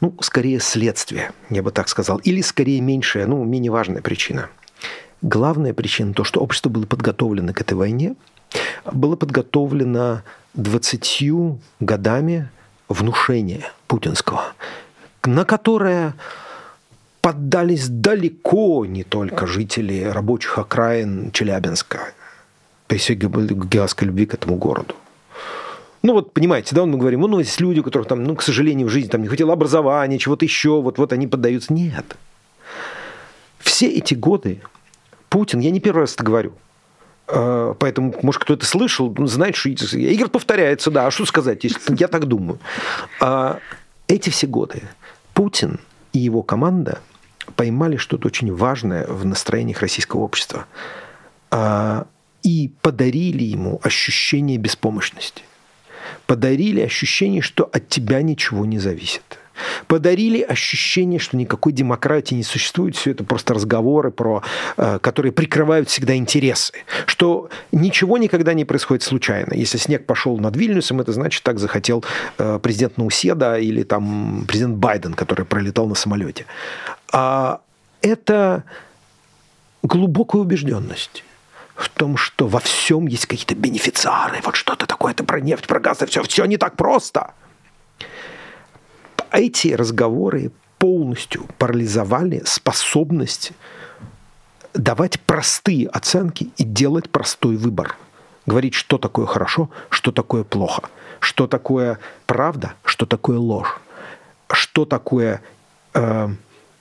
ну, 0.00 0.14
скорее 0.20 0.60
следствие, 0.60 1.32
я 1.50 1.62
бы 1.62 1.70
так 1.70 1.88
сказал, 1.88 2.18
или 2.18 2.40
скорее 2.40 2.80
меньшая, 2.80 3.26
ну, 3.26 3.44
менее 3.44 3.70
важная 3.70 4.00
причина. 4.00 4.48
Главная 5.22 5.74
причина 5.74 6.14
то, 6.14 6.24
что 6.24 6.40
общество 6.40 6.70
было 6.70 6.86
подготовлено 6.86 7.52
к 7.52 7.60
этой 7.60 7.74
войне, 7.74 8.16
было 8.90 9.16
подготовлено 9.16 10.22
20 10.54 11.22
годами 11.80 12.48
внушения 12.88 13.70
путинского, 13.86 14.54
на 15.24 15.44
которое 15.44 16.14
поддались 17.20 17.88
далеко 17.88 18.86
не 18.86 19.02
только 19.02 19.46
жители 19.46 20.04
рабочих 20.04 20.58
окраин 20.58 21.32
Челябинска 21.32 22.12
при 22.86 22.98
всей 22.98 23.16
гигантской 23.16 24.06
любви 24.06 24.26
к 24.26 24.34
этому 24.34 24.56
городу. 24.56 24.94
Ну 26.06 26.12
вот, 26.12 26.32
понимаете, 26.32 26.72
да, 26.72 26.86
мы 26.86 26.98
говорим, 26.98 27.22
ну, 27.22 27.40
есть 27.40 27.60
люди, 27.60 27.80
у 27.80 27.82
которых 27.82 28.06
там, 28.06 28.22
ну, 28.22 28.36
к 28.36 28.42
сожалению, 28.42 28.86
в 28.86 28.90
жизни 28.90 29.08
там 29.08 29.22
не 29.22 29.26
хватило 29.26 29.52
образования, 29.52 30.20
чего-то 30.20 30.44
еще, 30.44 30.80
вот, 30.80 30.98
вот 30.98 31.12
они 31.12 31.26
поддаются. 31.26 31.72
Нет. 31.72 32.16
Все 33.58 33.88
эти 33.88 34.14
годы 34.14 34.60
Путин, 35.30 35.58
я 35.58 35.72
не 35.72 35.80
первый 35.80 36.02
раз 36.02 36.14
это 36.14 36.22
говорю, 36.22 36.52
а, 37.26 37.74
Поэтому, 37.74 38.14
может, 38.22 38.40
кто-то 38.40 38.64
слышал, 38.64 39.12
знает, 39.26 39.56
что 39.56 39.68
Игорь 39.68 40.28
повторяется, 40.28 40.92
да, 40.92 41.08
а 41.08 41.10
что 41.10 41.26
сказать, 41.26 41.64
если 41.64 41.80
я 41.98 42.06
так 42.06 42.26
думаю. 42.26 42.60
А 43.20 43.58
эти 44.06 44.30
все 44.30 44.46
годы 44.46 44.84
Путин 45.34 45.80
и 46.12 46.20
его 46.20 46.44
команда 46.44 47.00
поймали 47.56 47.96
что-то 47.96 48.28
очень 48.28 48.54
важное 48.54 49.08
в 49.08 49.26
настроениях 49.26 49.80
российского 49.80 50.20
общества 50.20 50.66
а, 51.50 52.06
и 52.44 52.70
подарили 52.80 53.42
ему 53.42 53.80
ощущение 53.82 54.56
беспомощности– 54.56 55.42
подарили 56.26 56.80
ощущение, 56.80 57.42
что 57.42 57.64
от 57.64 57.88
тебя 57.88 58.22
ничего 58.22 58.64
не 58.64 58.78
зависит. 58.78 59.38
Подарили 59.86 60.42
ощущение, 60.42 61.18
что 61.18 61.36
никакой 61.36 61.72
демократии 61.72 62.34
не 62.34 62.42
существует, 62.42 62.96
все 62.96 63.12
это 63.12 63.24
просто 63.24 63.54
разговоры, 63.54 64.10
про, 64.10 64.42
э, 64.76 64.98
которые 65.00 65.32
прикрывают 65.32 65.88
всегда 65.88 66.14
интересы, 66.14 66.72
что 67.06 67.48
ничего 67.72 68.18
никогда 68.18 68.54
не 68.54 68.64
происходит 68.64 69.02
случайно. 69.02 69.54
Если 69.54 69.78
снег 69.78 70.06
пошел 70.06 70.38
над 70.38 70.56
Вильнюсом, 70.56 71.00
это 71.00 71.12
значит, 71.12 71.42
так 71.42 71.58
захотел 71.58 72.04
э, 72.38 72.58
президент 72.62 72.98
Науседа 72.98 73.58
или 73.58 73.82
там 73.82 74.44
президент 74.46 74.76
Байден, 74.76 75.14
который 75.14 75.46
пролетал 75.46 75.86
на 75.86 75.94
самолете. 75.94 76.44
А 77.12 77.60
это 78.02 78.64
глубокая 79.82 80.42
убежденность 80.42 81.24
в 81.76 81.88
том, 81.90 82.16
что 82.16 82.48
во 82.48 82.58
всем 82.58 83.06
есть 83.06 83.26
какие-то 83.26 83.54
бенефициары, 83.54 84.40
вот 84.42 84.56
что-то 84.56 84.86
такое, 84.86 85.12
это 85.12 85.24
про 85.24 85.40
нефть, 85.40 85.66
про 85.66 85.78
газ, 85.78 86.02
и 86.02 86.06
все, 86.06 86.22
все 86.22 86.44
не 86.46 86.56
так 86.56 86.76
просто. 86.76 87.34
Эти 89.30 89.68
разговоры 89.68 90.50
полностью 90.78 91.46
парализовали 91.58 92.42
способность 92.44 93.52
давать 94.72 95.20
простые 95.20 95.88
оценки 95.88 96.50
и 96.56 96.64
делать 96.64 97.10
простой 97.10 97.56
выбор. 97.56 97.96
говорить, 98.46 98.74
что 98.74 98.96
такое 98.96 99.26
хорошо, 99.26 99.70
что 99.90 100.12
такое 100.12 100.44
плохо, 100.44 100.82
что 101.18 101.48
такое 101.48 101.98
правда, 102.26 102.74
что 102.84 103.04
такое 103.04 103.38
ложь, 103.38 103.80
что 104.52 104.84
такое, 104.84 105.42
э, 105.94 106.28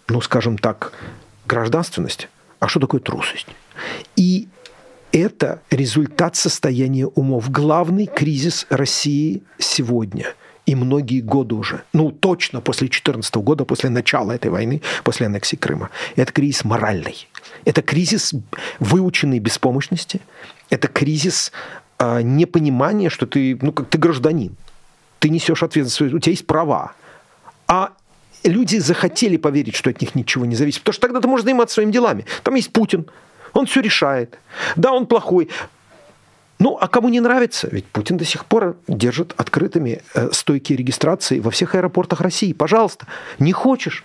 ну, 0.08 0.22
скажем 0.22 0.60
так, 0.60 0.93
гражданственность, 1.48 2.30
а 2.60 2.68
что 2.68 2.80
такое 2.80 3.02
трусость. 3.02 3.48
И 4.16 4.48
это 5.16 5.61
результат 5.72 6.36
состояния 6.36 7.07
умов. 7.07 7.49
Главный 7.49 8.05
кризис 8.05 8.68
России 8.70 9.43
сегодня 9.57 10.34
и 10.66 10.76
многие 10.76 11.22
годы 11.22 11.55
уже, 11.55 11.84
ну 11.93 12.11
точно 12.11 12.59
после 12.59 12.88
2014 12.88 13.36
года, 13.36 13.66
после 13.66 13.89
начала 13.89 14.34
этой 14.34 14.51
войны, 14.51 14.82
после 15.03 15.28
аннексии 15.28 15.55
Крыма, 15.55 15.89
это 16.18 16.34
кризис 16.34 16.66
моральный. 16.66 17.30
Это 17.63 17.82
кризис 17.82 18.34
выученной 18.80 19.39
беспомощности, 19.39 20.20
это 20.70 20.88
кризис 20.89 21.53
э, 21.99 22.22
непонимания, 22.22 23.09
что 23.09 23.26
ты, 23.26 23.57
ну 23.61 23.72
как 23.72 23.89
ты 23.89 23.97
гражданин, 23.97 24.57
ты 25.20 25.30
несешь 25.30 25.63
ответственность, 25.63 26.16
у 26.16 26.20
тебя 26.20 26.32
есть 26.32 26.47
права. 26.47 26.91
А 27.68 27.93
люди 28.43 28.80
захотели 28.80 29.38
поверить, 29.38 29.76
что 29.76 29.91
от 29.91 30.01
них 30.01 30.13
ничего 30.13 30.45
не 30.45 30.55
зависит, 30.55 30.82
потому 30.82 30.93
что 30.93 31.01
тогда 31.03 31.22
ты 31.22 31.28
можешь 31.28 31.45
заниматься 31.45 31.76
своими 31.76 31.91
делами. 31.91 32.26
Там 32.43 32.55
есть 32.55 32.74
Путин, 32.74 33.05
он 33.56 33.66
все 33.66 33.82
решает. 33.82 34.38
Да, 34.76 34.91
он 34.91 35.08
плохой. 35.08 35.49
Ну, 36.60 36.78
а 36.80 36.88
кому 36.88 37.10
не 37.10 37.20
нравится? 37.20 37.68
Ведь 37.72 37.86
Путин 37.86 38.18
до 38.18 38.26
сих 38.26 38.45
пор 38.45 38.78
держит 38.88 39.34
открытыми 39.38 40.01
э, 40.14 40.30
стойки 40.32 40.74
регистрации 40.74 41.39
во 41.39 41.51
всех 41.51 41.76
аэропортах 41.76 42.22
России. 42.22 42.53
Пожалуйста, 42.53 43.08
не 43.39 43.51
хочешь? 43.51 44.03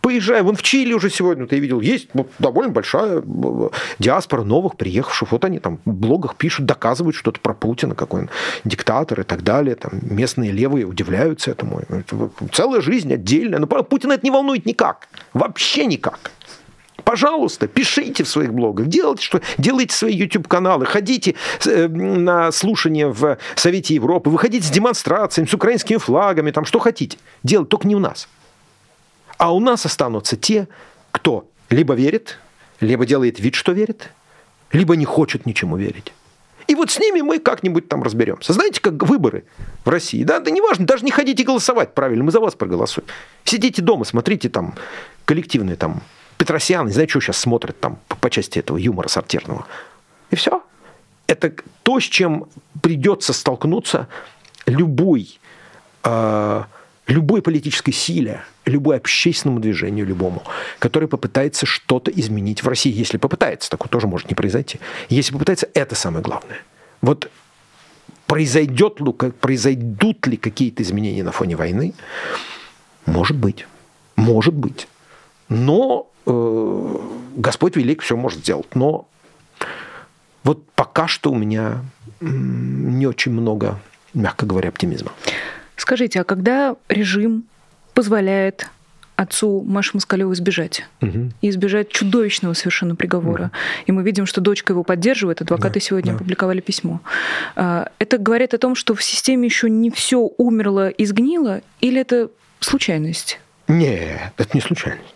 Поезжай, 0.00 0.42
вон 0.42 0.54
в 0.54 0.62
Чили 0.62 0.92
уже 0.92 1.08
сегодня, 1.08 1.46
ты 1.46 1.58
видел, 1.58 1.80
есть 1.80 2.08
довольно 2.38 2.72
большая 2.72 3.22
э, 3.22 3.68
диаспора 3.98 4.44
новых 4.44 4.76
приехавших. 4.76 5.32
Вот 5.32 5.44
они 5.46 5.58
там 5.60 5.78
в 5.86 5.94
блогах 5.94 6.36
пишут, 6.36 6.66
доказывают 6.66 7.16
что-то 7.16 7.40
про 7.40 7.54
Путина, 7.54 7.94
какой 7.94 8.22
он 8.22 8.30
диктатор 8.64 9.20
и 9.20 9.24
так 9.24 9.42
далее. 9.42 9.76
Там 9.76 9.92
местные 10.02 10.52
левые 10.52 10.84
удивляются 10.84 11.50
этому. 11.50 11.80
Целая 12.52 12.82
жизнь 12.82 13.12
отдельная. 13.12 13.58
Но 13.58 13.66
Путина 13.66 14.12
это 14.12 14.24
не 14.24 14.30
волнует 14.30 14.66
никак. 14.66 15.08
Вообще 15.32 15.86
никак. 15.86 16.32
Пожалуйста, 17.04 17.68
пишите 17.68 18.24
в 18.24 18.28
своих 18.28 18.52
блогах, 18.54 18.86
делайте, 18.86 19.22
что, 19.22 19.40
делайте 19.58 19.94
свои 19.94 20.14
YouTube-каналы, 20.16 20.86
ходите 20.86 21.34
э, 21.66 21.86
на 21.86 22.50
слушания 22.50 23.08
в 23.08 23.38
Совете 23.56 23.94
Европы, 23.94 24.30
выходите 24.30 24.66
с 24.66 24.70
демонстрациями, 24.70 25.46
с 25.46 25.54
украинскими 25.54 25.98
флагами, 25.98 26.50
там 26.50 26.64
что 26.64 26.78
хотите. 26.78 27.18
Делать 27.42 27.68
только 27.68 27.86
не 27.86 27.94
у 27.94 27.98
нас. 27.98 28.28
А 29.36 29.54
у 29.54 29.60
нас 29.60 29.84
останутся 29.84 30.36
те, 30.36 30.66
кто 31.10 31.46
либо 31.68 31.94
верит, 31.94 32.38
либо 32.80 33.04
делает 33.04 33.38
вид, 33.38 33.54
что 33.54 33.72
верит, 33.72 34.10
либо 34.72 34.96
не 34.96 35.04
хочет 35.04 35.44
ничему 35.46 35.76
верить. 35.76 36.12
И 36.66 36.74
вот 36.74 36.90
с 36.90 36.98
ними 36.98 37.20
мы 37.20 37.38
как-нибудь 37.38 37.88
там 37.88 38.02
разберемся. 38.02 38.54
Знаете, 38.54 38.80
как 38.80 39.02
выборы 39.02 39.44
в 39.84 39.88
России. 39.90 40.24
Да, 40.24 40.40
да 40.40 40.50
не 40.50 40.62
важно, 40.62 40.86
даже 40.86 41.04
не 41.04 41.10
ходите 41.10 41.44
голосовать 41.44 41.94
правильно, 41.94 42.24
мы 42.24 42.32
за 42.32 42.40
вас 42.40 42.54
проголосуем. 42.54 43.06
Сидите 43.44 43.82
дома, 43.82 44.04
смотрите 44.04 44.48
там 44.48 44.74
коллективные 45.26 45.76
там 45.76 46.02
Петросян, 46.38 46.86
не 46.86 46.92
знаю, 46.92 47.08
что 47.08 47.20
сейчас 47.20 47.38
смотрят 47.38 47.78
там 47.80 47.98
по 48.08 48.30
части 48.30 48.58
этого 48.58 48.76
юмора 48.76 49.08
сортирного. 49.08 49.66
И 50.30 50.36
все. 50.36 50.62
Это 51.26 51.54
то, 51.82 52.00
с 52.00 52.04
чем 52.04 52.46
придется 52.82 53.32
столкнуться 53.32 54.08
любой, 54.66 55.38
э, 56.02 56.64
любой 57.06 57.42
политической 57.42 57.92
силе, 57.92 58.42
любой 58.66 58.96
общественному 58.96 59.60
движению, 59.60 60.06
любому, 60.06 60.42
который 60.78 61.08
попытается 61.08 61.66
что-то 61.66 62.10
изменить 62.10 62.62
в 62.62 62.68
России. 62.68 62.92
Если 62.92 63.16
попытается, 63.16 63.70
такое 63.70 63.88
тоже 63.88 64.06
может 64.06 64.28
не 64.28 64.34
произойти. 64.34 64.80
Если 65.08 65.32
попытается, 65.32 65.68
это 65.74 65.94
самое 65.94 66.22
главное. 66.22 66.58
Вот 67.00 67.30
произойдет 68.26 69.00
ли, 69.00 69.12
произойдут 69.12 70.26
ли 70.26 70.36
какие-то 70.36 70.82
изменения 70.82 71.22
на 71.22 71.32
фоне 71.32 71.56
войны? 71.56 71.94
Может 73.06 73.36
быть. 73.36 73.66
Может 74.16 74.54
быть. 74.54 74.88
Но 75.48 76.10
Господь 76.26 77.76
велик, 77.76 78.02
все 78.02 78.16
может 78.16 78.40
сделать. 78.40 78.74
Но 78.74 79.08
вот 80.42 80.64
пока 80.74 81.08
что 81.08 81.30
у 81.30 81.34
меня 81.34 81.82
не 82.20 83.06
очень 83.06 83.32
много, 83.32 83.78
мягко 84.14 84.46
говоря, 84.46 84.68
оптимизма. 84.68 85.12
Скажите, 85.76 86.20
а 86.20 86.24
когда 86.24 86.76
режим 86.88 87.44
позволяет 87.94 88.68
отцу 89.16 89.62
Маши 89.62 89.92
Москалевой 89.94 90.34
сбежать. 90.34 90.84
Угу. 91.00 91.32
И 91.40 91.50
избежать 91.50 91.88
чудовищного 91.90 92.54
совершенно 92.54 92.96
приговора. 92.96 93.44
Угу. 93.44 93.52
И 93.86 93.92
мы 93.92 94.02
видим, 94.02 94.26
что 94.26 94.40
дочка 94.40 94.72
его 94.72 94.82
поддерживает. 94.82 95.40
Адвокаты 95.40 95.74
да, 95.74 95.80
сегодня 95.80 96.12
да. 96.12 96.16
опубликовали 96.16 96.60
письмо. 96.60 97.00
А, 97.54 97.90
это 97.98 98.18
говорит 98.18 98.54
о 98.54 98.58
том, 98.58 98.74
что 98.74 98.94
в 98.94 99.02
системе 99.02 99.46
еще 99.46 99.70
не 99.70 99.90
все 99.90 100.30
умерло 100.36 100.88
и 100.88 101.04
сгнило, 101.04 101.60
или 101.80 102.00
это 102.00 102.30
случайность? 102.60 103.40
Нет, 103.68 104.32
это 104.36 104.50
не 104.52 104.60
случайность. 104.60 105.13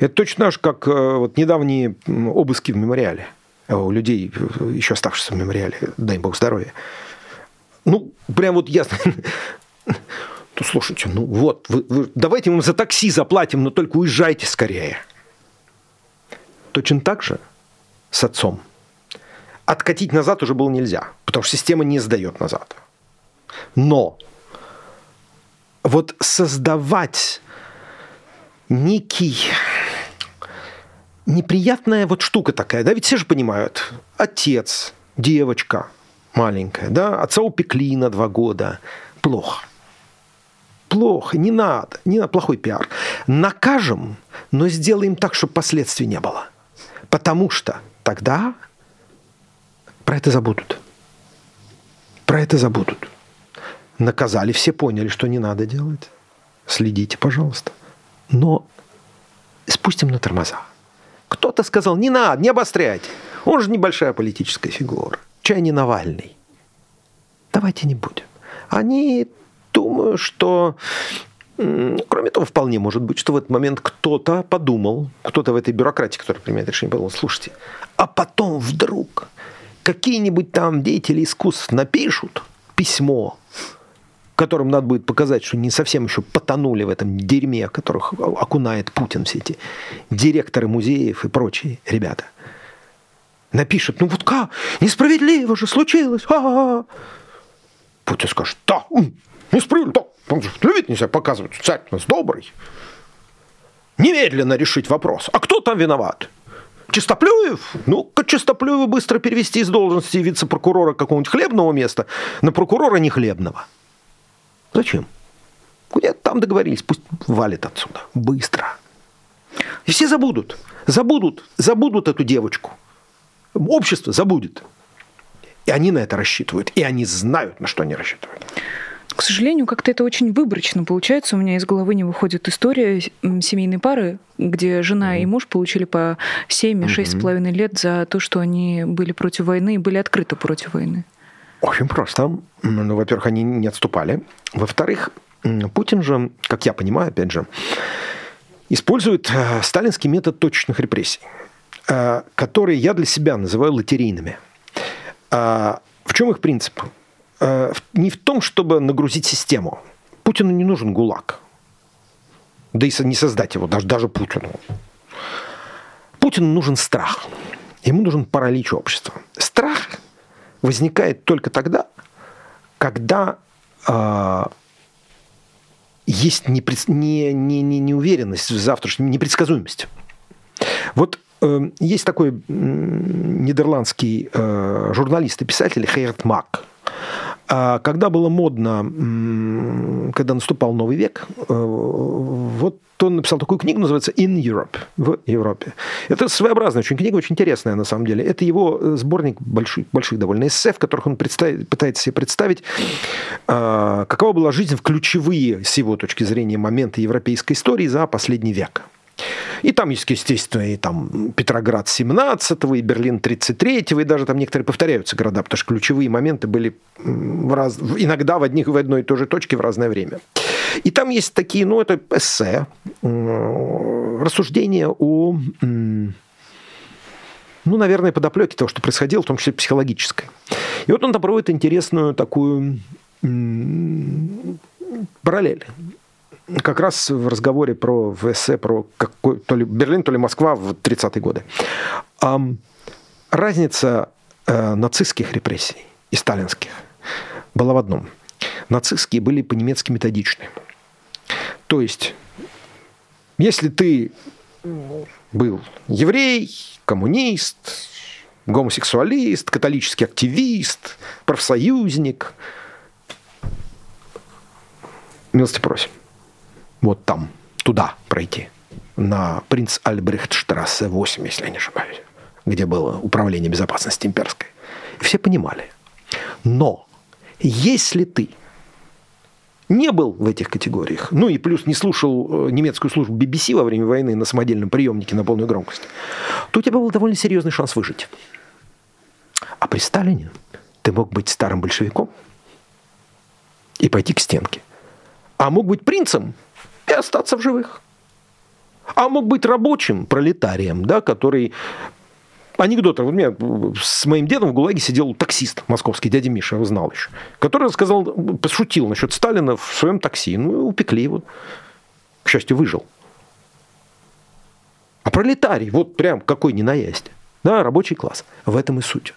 Это 0.00 0.14
точно 0.14 0.46
так 0.46 0.52
же, 0.52 0.58
как 0.58 0.88
э, 0.88 0.90
вот 0.90 1.36
недавние 1.36 1.94
обыски 2.08 2.72
в 2.72 2.76
мемориале 2.76 3.26
э, 3.68 3.74
у 3.74 3.90
людей, 3.90 4.32
э, 4.34 4.72
еще 4.72 4.94
оставшихся 4.94 5.34
в 5.34 5.36
мемориале, 5.36 5.76
дай 5.98 6.16
бог 6.16 6.36
здоровья. 6.36 6.72
Ну, 7.84 8.10
прям 8.34 8.56
вот 8.56 8.68
ясно. 8.68 8.98
Ну, 10.56 10.66
слушайте, 10.66 11.08
ну 11.08 11.24
вот, 11.24 11.64
вы, 11.70 11.86
вы, 11.88 12.10
давайте 12.14 12.50
мы 12.50 12.60
за 12.60 12.74
такси 12.74 13.10
заплатим, 13.10 13.62
но 13.62 13.70
только 13.70 13.96
уезжайте 13.96 14.44
скорее. 14.44 14.98
Точно 16.72 17.00
так 17.00 17.22
же 17.22 17.40
с 18.10 18.22
отцом. 18.24 18.60
Откатить 19.64 20.12
назад 20.12 20.42
уже 20.42 20.52
было 20.52 20.68
нельзя, 20.68 21.08
потому 21.24 21.44
что 21.44 21.56
система 21.56 21.82
не 21.84 21.98
сдает 21.98 22.40
назад. 22.40 22.76
Но 23.74 24.18
вот 25.82 26.14
создавать 26.20 27.40
некий 28.68 29.34
неприятная 31.30 32.06
вот 32.06 32.22
штука 32.22 32.52
такая, 32.52 32.84
да, 32.84 32.92
ведь 32.92 33.04
все 33.04 33.16
же 33.16 33.24
понимают, 33.24 33.92
отец, 34.16 34.92
девочка 35.16 35.88
маленькая, 36.34 36.90
да, 36.90 37.22
отца 37.22 37.42
упекли 37.42 37.96
на 37.96 38.10
два 38.10 38.28
года, 38.28 38.80
плохо. 39.20 39.64
Плохо, 40.88 41.38
не 41.38 41.52
надо, 41.52 42.00
не 42.04 42.18
надо, 42.18 42.32
плохой 42.32 42.56
пиар. 42.56 42.88
Накажем, 43.28 44.16
но 44.50 44.68
сделаем 44.68 45.14
так, 45.14 45.34
чтобы 45.34 45.52
последствий 45.52 46.06
не 46.06 46.18
было. 46.18 46.48
Потому 47.10 47.48
что 47.48 47.80
тогда 48.02 48.54
про 50.04 50.16
это 50.16 50.32
забудут. 50.32 50.78
Про 52.26 52.40
это 52.40 52.58
забудут. 52.58 53.08
Наказали, 53.98 54.50
все 54.50 54.72
поняли, 54.72 55.06
что 55.06 55.28
не 55.28 55.38
надо 55.38 55.64
делать. 55.64 56.10
Следите, 56.66 57.16
пожалуйста. 57.18 57.70
Но 58.28 58.66
спустим 59.66 60.08
на 60.08 60.18
тормоза. 60.18 60.60
Кто-то 61.30 61.62
сказал, 61.62 61.96
не 61.96 62.10
надо, 62.10 62.42
не 62.42 62.48
обостряйте. 62.48 63.08
Он 63.44 63.62
же 63.62 63.70
небольшая 63.70 64.12
политическая 64.12 64.70
фигура. 64.70 65.18
Чай 65.42 65.60
не 65.60 65.70
Навальный. 65.72 66.36
Давайте 67.52 67.86
не 67.86 67.94
будем. 67.94 68.24
Они, 68.68 69.28
думаю, 69.72 70.18
что 70.18 70.76
Кроме 72.08 72.30
того, 72.30 72.46
вполне 72.46 72.78
может 72.78 73.02
быть, 73.02 73.18
что 73.18 73.34
в 73.34 73.36
этот 73.36 73.50
момент 73.50 73.80
кто-то 73.82 74.42
подумал, 74.42 75.10
кто-то 75.22 75.52
в 75.52 75.56
этой 75.56 75.74
бюрократии, 75.74 76.18
который 76.18 76.38
принимает 76.38 76.68
решение, 76.68 76.90
подумал, 76.90 77.10
слушайте, 77.10 77.52
а 77.96 78.06
потом 78.06 78.58
вдруг 78.58 79.28
какие-нибудь 79.82 80.52
там 80.52 80.82
деятели 80.82 81.22
искусств 81.22 81.70
напишут 81.70 82.42
письмо 82.76 83.36
которым 84.40 84.70
надо 84.70 84.86
будет 84.86 85.04
показать, 85.04 85.44
что 85.44 85.58
не 85.58 85.70
совсем 85.70 86.04
еще 86.04 86.22
потонули 86.22 86.84
в 86.84 86.88
этом 86.88 87.20
дерьме, 87.20 87.68
которых 87.68 88.14
окунает 88.14 88.90
Путин, 88.90 89.26
все 89.26 89.36
эти 89.36 89.58
директоры 90.08 90.66
музеев 90.66 91.26
и 91.26 91.28
прочие 91.28 91.78
ребята. 91.84 92.24
Напишут, 93.52 94.00
ну 94.00 94.06
вот 94.06 94.24
как, 94.24 94.48
несправедливо 94.80 95.54
же 95.56 95.66
случилось. 95.66 96.22
А-а-а. 96.26 96.84
Путин 98.06 98.28
скажет, 98.30 98.56
да, 98.66 98.86
несправедливо, 99.52 99.92
да, 99.92 100.34
он 100.34 100.40
же 100.40 100.48
любит 100.62 100.88
нельзя 100.88 101.06
показывать, 101.06 101.52
царь 101.62 101.82
у 101.90 101.96
нас 101.96 102.06
добрый. 102.06 102.50
Немедленно 103.98 104.54
решить 104.54 104.88
вопрос. 104.88 105.28
А 105.34 105.38
кто 105.38 105.60
там 105.60 105.76
виноват? 105.76 106.30
Чистоплюев? 106.90 107.74
Ну-ка, 107.84 108.24
Чистоплюева 108.24 108.86
быстро 108.86 109.18
перевести 109.18 109.60
из 109.60 109.68
должности 109.68 110.16
вице-прокурора 110.16 110.94
какого-нибудь 110.94 111.30
хлебного 111.30 111.72
места 111.72 112.06
на 112.40 112.52
прокурора 112.52 112.96
нехлебного. 112.96 113.66
Зачем? 114.72 115.06
Где 115.94 116.12
там 116.12 116.40
договорились, 116.40 116.82
пусть 116.82 117.00
валит 117.26 117.66
отсюда. 117.66 118.00
Быстро. 118.14 118.76
И 119.86 119.90
все 119.90 120.06
забудут. 120.06 120.56
Забудут. 120.86 121.44
Забудут 121.56 122.08
эту 122.08 122.24
девочку. 122.24 122.72
Общество 123.54 124.12
забудет. 124.12 124.62
И 125.66 125.70
они 125.70 125.90
на 125.90 125.98
это 125.98 126.16
рассчитывают. 126.16 126.72
И 126.74 126.82
они 126.82 127.04
знают, 127.04 127.60
на 127.60 127.66
что 127.66 127.82
они 127.82 127.94
рассчитывают. 127.94 128.44
К 129.08 129.22
сожалению, 129.22 129.66
как-то 129.66 129.90
это 129.90 130.04
очень 130.04 130.32
выборочно 130.32 130.84
получается. 130.84 131.36
У 131.36 131.38
меня 131.38 131.56
из 131.56 131.66
головы 131.66 131.94
не 131.94 132.04
выходит 132.04 132.48
история 132.48 133.00
семейной 133.00 133.78
пары, 133.78 134.18
где 134.38 134.82
жена 134.82 135.16
mm-hmm. 135.16 135.22
и 135.22 135.26
муж 135.26 135.46
получили 135.46 135.84
по 135.84 136.16
7 136.48 136.86
шесть 136.88 137.18
с 137.18 137.20
половиной 137.20 137.52
лет 137.52 137.78
за 137.78 138.06
то, 138.06 138.20
что 138.20 138.40
они 138.40 138.84
были 138.86 139.12
против 139.12 139.46
войны 139.46 139.74
и 139.74 139.78
были 139.78 139.98
открыто 139.98 140.36
против 140.36 140.74
войны. 140.74 141.04
Очень 141.60 141.88
просто. 141.88 142.30
Ну, 142.62 142.96
во-первых, 142.96 143.26
они 143.26 143.42
не 143.42 143.68
отступали. 143.68 144.22
Во-вторых, 144.54 145.10
Путин 145.74 146.02
же, 146.02 146.30
как 146.42 146.66
я 146.66 146.72
понимаю, 146.72 147.08
опять 147.08 147.30
же, 147.30 147.46
использует 148.68 149.30
э, 149.30 149.62
сталинский 149.62 150.08
метод 150.08 150.38
точечных 150.38 150.80
репрессий, 150.80 151.20
э, 151.88 152.22
которые 152.34 152.78
я 152.78 152.94
для 152.94 153.06
себя 153.06 153.36
называю 153.36 153.72
лотерейными. 153.72 154.38
А 155.30 155.80
в 156.04 156.14
чем 156.14 156.30
их 156.30 156.40
принцип? 156.40 156.82
Э, 157.40 157.72
не 157.92 158.10
в 158.10 158.16
том, 158.16 158.40
чтобы 158.40 158.80
нагрузить 158.80 159.26
систему. 159.26 159.80
Путину 160.22 160.50
не 160.50 160.64
нужен 160.64 160.94
ГУЛАГ. 160.94 161.40
Да 162.72 162.86
и 162.86 162.92
не 163.00 163.14
создать 163.14 163.54
его, 163.54 163.66
даже, 163.66 163.86
даже 163.86 164.08
Путину. 164.08 164.50
Путину 166.20 166.46
нужен 166.46 166.76
страх. 166.76 167.26
Ему 167.82 168.02
нужен 168.02 168.24
паралич 168.24 168.72
общества. 168.72 169.14
Страх 169.36 169.88
возникает 170.62 171.24
только 171.24 171.50
тогда, 171.50 171.86
когда 172.78 173.38
э, 173.86 174.44
есть 176.06 176.48
непред, 176.48 176.88
не, 176.88 177.32
не, 177.32 177.62
не, 177.62 177.78
неуверенность 177.78 178.50
в 178.50 178.58
завтрашнем, 178.58 179.10
непредсказуемость. 179.10 179.88
Вот 180.94 181.18
э, 181.40 181.70
есть 181.78 182.04
такой 182.04 182.42
нидерландский 182.48 184.28
э, 184.32 184.92
журналист 184.94 185.42
и 185.42 185.44
писатель 185.44 185.86
Хейрт 185.86 186.24
Мак. 186.24 186.64
А 187.52 187.80
когда 187.80 188.10
было 188.10 188.28
модно, 188.28 190.12
когда 190.14 190.34
наступал 190.34 190.72
новый 190.72 190.96
век, 190.96 191.26
э, 191.36 191.44
вот 191.48 192.78
он 193.02 193.16
написал 193.16 193.40
такую 193.40 193.58
книгу, 193.58 193.80
называется 193.80 194.12
«In 194.12 194.40
Europe», 194.40 194.76
в 194.96 195.18
Европе. 195.26 195.72
Это 196.08 196.28
своеобразная 196.28 196.82
очень 196.82 196.96
книга, 196.96 197.16
очень 197.16 197.32
интересная 197.32 197.74
на 197.74 197.82
самом 197.82 198.06
деле. 198.06 198.24
Это 198.24 198.44
его 198.44 198.78
э, 198.80 198.96
сборник 198.96 199.40
больших, 199.40 199.86
больших 199.92 200.20
довольно 200.20 200.46
эссе, 200.46 200.72
в 200.72 200.78
которых 200.78 201.08
он 201.08 201.16
пытается 201.16 202.02
себе 202.02 202.12
представить, 202.12 202.62
а, 203.48 204.04
какова 204.04 204.32
была 204.32 204.52
жизнь 204.52 204.76
в 204.76 204.82
ключевые, 204.82 205.64
с 205.64 205.76
его 205.76 205.96
точки 205.96 206.22
зрения, 206.22 206.56
моменты 206.56 207.00
европейской 207.00 207.54
истории 207.54 207.88
за 207.88 208.06
последний 208.06 208.52
век. 208.52 208.82
И 209.62 209.72
там 209.72 209.90
есть, 209.90 210.08
естественно, 210.08 210.72
и 210.72 210.76
там 210.76 211.32
Петроград 211.32 211.86
17-го, 211.86 212.74
и 212.74 212.80
Берлин 212.80 213.18
33-го, 213.18 214.00
и 214.00 214.04
даже 214.04 214.26
там 214.26 214.38
некоторые 214.38 214.64
повторяются 214.64 215.16
города, 215.16 215.42
потому 215.42 215.58
что 215.58 215.66
ключевые 215.66 216.08
моменты 216.08 216.46
были 216.46 216.76
в 216.98 217.54
раз... 217.54 217.78
иногда 217.78 218.38
в, 218.38 218.42
одних, 218.42 218.68
в 218.68 218.76
одной 218.76 219.00
и 219.00 219.04
той 219.04 219.18
же 219.18 219.26
точке 219.26 219.56
в 219.56 219.60
разное 219.60 219.88
время. 219.88 220.20
И 220.84 220.90
там 220.90 221.10
есть 221.10 221.34
такие, 221.34 221.66
ну, 221.66 221.80
это 221.80 222.00
эссе, 222.10 222.66
рассуждения 223.02 224.88
о 224.88 225.36
ну, 227.66 227.76
наверное, 227.76 228.10
подоплеки 228.10 228.56
того, 228.56 228.68
что 228.68 228.80
происходило, 228.80 229.22
в 229.22 229.26
том 229.26 229.36
числе 229.36 229.52
психологическое. 229.52 230.28
И 230.86 230.92
вот 230.92 231.04
он 231.04 231.12
там 231.12 231.50
интересную 231.50 232.14
такую 232.14 232.80
параллель 235.22 235.66
как 236.62 236.80
раз 236.80 237.10
в 237.10 237.28
разговоре 237.28 237.74
про 237.74 238.10
в 238.10 238.58
про 238.58 238.86
какой, 238.96 239.38
то 239.38 239.56
ли 239.56 239.64
Берлин, 239.64 240.02
то 240.02 240.12
ли 240.12 240.18
Москва 240.18 240.54
в 240.54 240.72
30-е 240.72 241.20
годы. 241.20 241.44
разница 243.30 244.10
э, 244.46 244.74
нацистских 244.74 245.32
репрессий 245.32 245.86
и 246.10 246.16
сталинских 246.16 246.70
была 247.54 247.74
в 247.74 247.78
одном. 247.78 248.08
Нацистские 248.68 249.20
были 249.20 249.42
по-немецки 249.42 249.92
методичны. 249.92 250.48
То 251.66 251.80
есть, 251.80 252.14
если 253.38 253.68
ты 253.68 254.12
был 255.32 255.60
еврей, 255.88 256.50
коммунист, 256.84 257.88
гомосексуалист, 258.46 259.50
католический 259.50 260.06
активист, 260.06 260.98
профсоюзник, 261.24 262.34
милости 265.32 265.60
просим 265.60 265.90
вот 266.80 267.04
там, 267.04 267.30
туда 267.58 267.94
пройти, 268.08 268.48
на 268.96 269.42
принц 269.48 269.80
Альбрехт 269.82 270.32
штрассе 270.32 270.88
8, 270.88 271.24
если 271.24 271.44
я 271.44 271.50
не 271.50 271.56
ошибаюсь, 271.56 272.02
где 272.46 272.66
было 272.66 272.98
управление 272.98 273.50
безопасности 273.50 274.06
имперской. 274.06 274.48
И 275.00 275.04
все 275.04 275.18
понимали. 275.18 275.64
Но 276.44 276.86
если 277.38 278.04
ты 278.04 278.30
не 279.68 279.92
был 279.92 280.12
в 280.12 280.26
этих 280.26 280.48
категориях, 280.48 281.12
ну 281.12 281.28
и 281.28 281.38
плюс 281.38 281.64
не 281.64 281.74
слушал 281.74 282.48
э, 282.48 282.50
немецкую 282.50 282.90
службу 282.90 283.16
BBC 283.16 283.54
во 283.54 283.62
время 283.62 283.86
войны 283.86 284.16
на 284.16 284.24
самодельном 284.24 284.68
приемнике 284.68 285.14
на 285.14 285.24
полную 285.24 285.46
громкость, 285.46 285.82
то 286.50 286.58
у 286.58 286.62
тебя 286.62 286.78
был 286.78 286.90
довольно 286.90 287.16
серьезный 287.16 287.52
шанс 287.52 287.76
выжить. 287.76 288.08
А 289.58 289.68
при 289.68 289.78
Сталине 289.78 290.30
ты 290.82 290.92
мог 290.92 291.10
быть 291.12 291.28
старым 291.28 291.60
большевиком 291.60 292.10
и 293.78 293.88
пойти 293.88 294.12
к 294.12 294.20
стенке. 294.20 294.60
А 295.38 295.50
мог 295.50 295.66
быть 295.66 295.84
принцем 295.84 296.34
и 296.90 296.94
остаться 296.94 297.36
в 297.36 297.42
живых. 297.42 297.80
А 298.94 299.08
мог 299.08 299.26
быть 299.26 299.46
рабочим, 299.46 300.06
пролетарием, 300.06 300.84
да, 300.84 301.00
который 301.00 301.52
анекдот. 302.58 303.00
У 303.00 303.10
меня 303.10 303.34
с 303.80 304.06
моим 304.06 304.26
дедом 304.26 304.50
в 304.50 304.52
ГУЛАГе 304.52 304.80
сидел 304.80 305.14
таксист 305.14 305.62
московский, 305.68 306.08
дядя 306.08 306.30
Миша, 306.30 306.56
его 306.56 306.64
знал 306.64 306.90
еще, 306.90 307.10
который 307.38 307.70
сказал, 307.70 308.04
пошутил 308.04 308.88
насчет 308.88 309.12
Сталина 309.12 309.56
в 309.56 309.62
своем 309.74 310.00
такси. 310.00 310.36
Ну, 310.36 310.66
упекли 310.66 311.04
его. 311.04 311.22
К 312.22 312.28
счастью, 312.28 312.56
выжил. 312.56 312.84
А 315.02 315.10
пролетарий, 315.10 315.70
вот 315.70 315.96
прям 315.96 316.20
какой 316.20 316.52
ни 316.52 316.62
на 316.62 316.74
Да, 317.42 317.62
рабочий 317.62 317.94
класс. 317.94 318.24
В 318.44 318.56
этом 318.56 318.78
и 318.78 318.82
суть. 318.82 319.14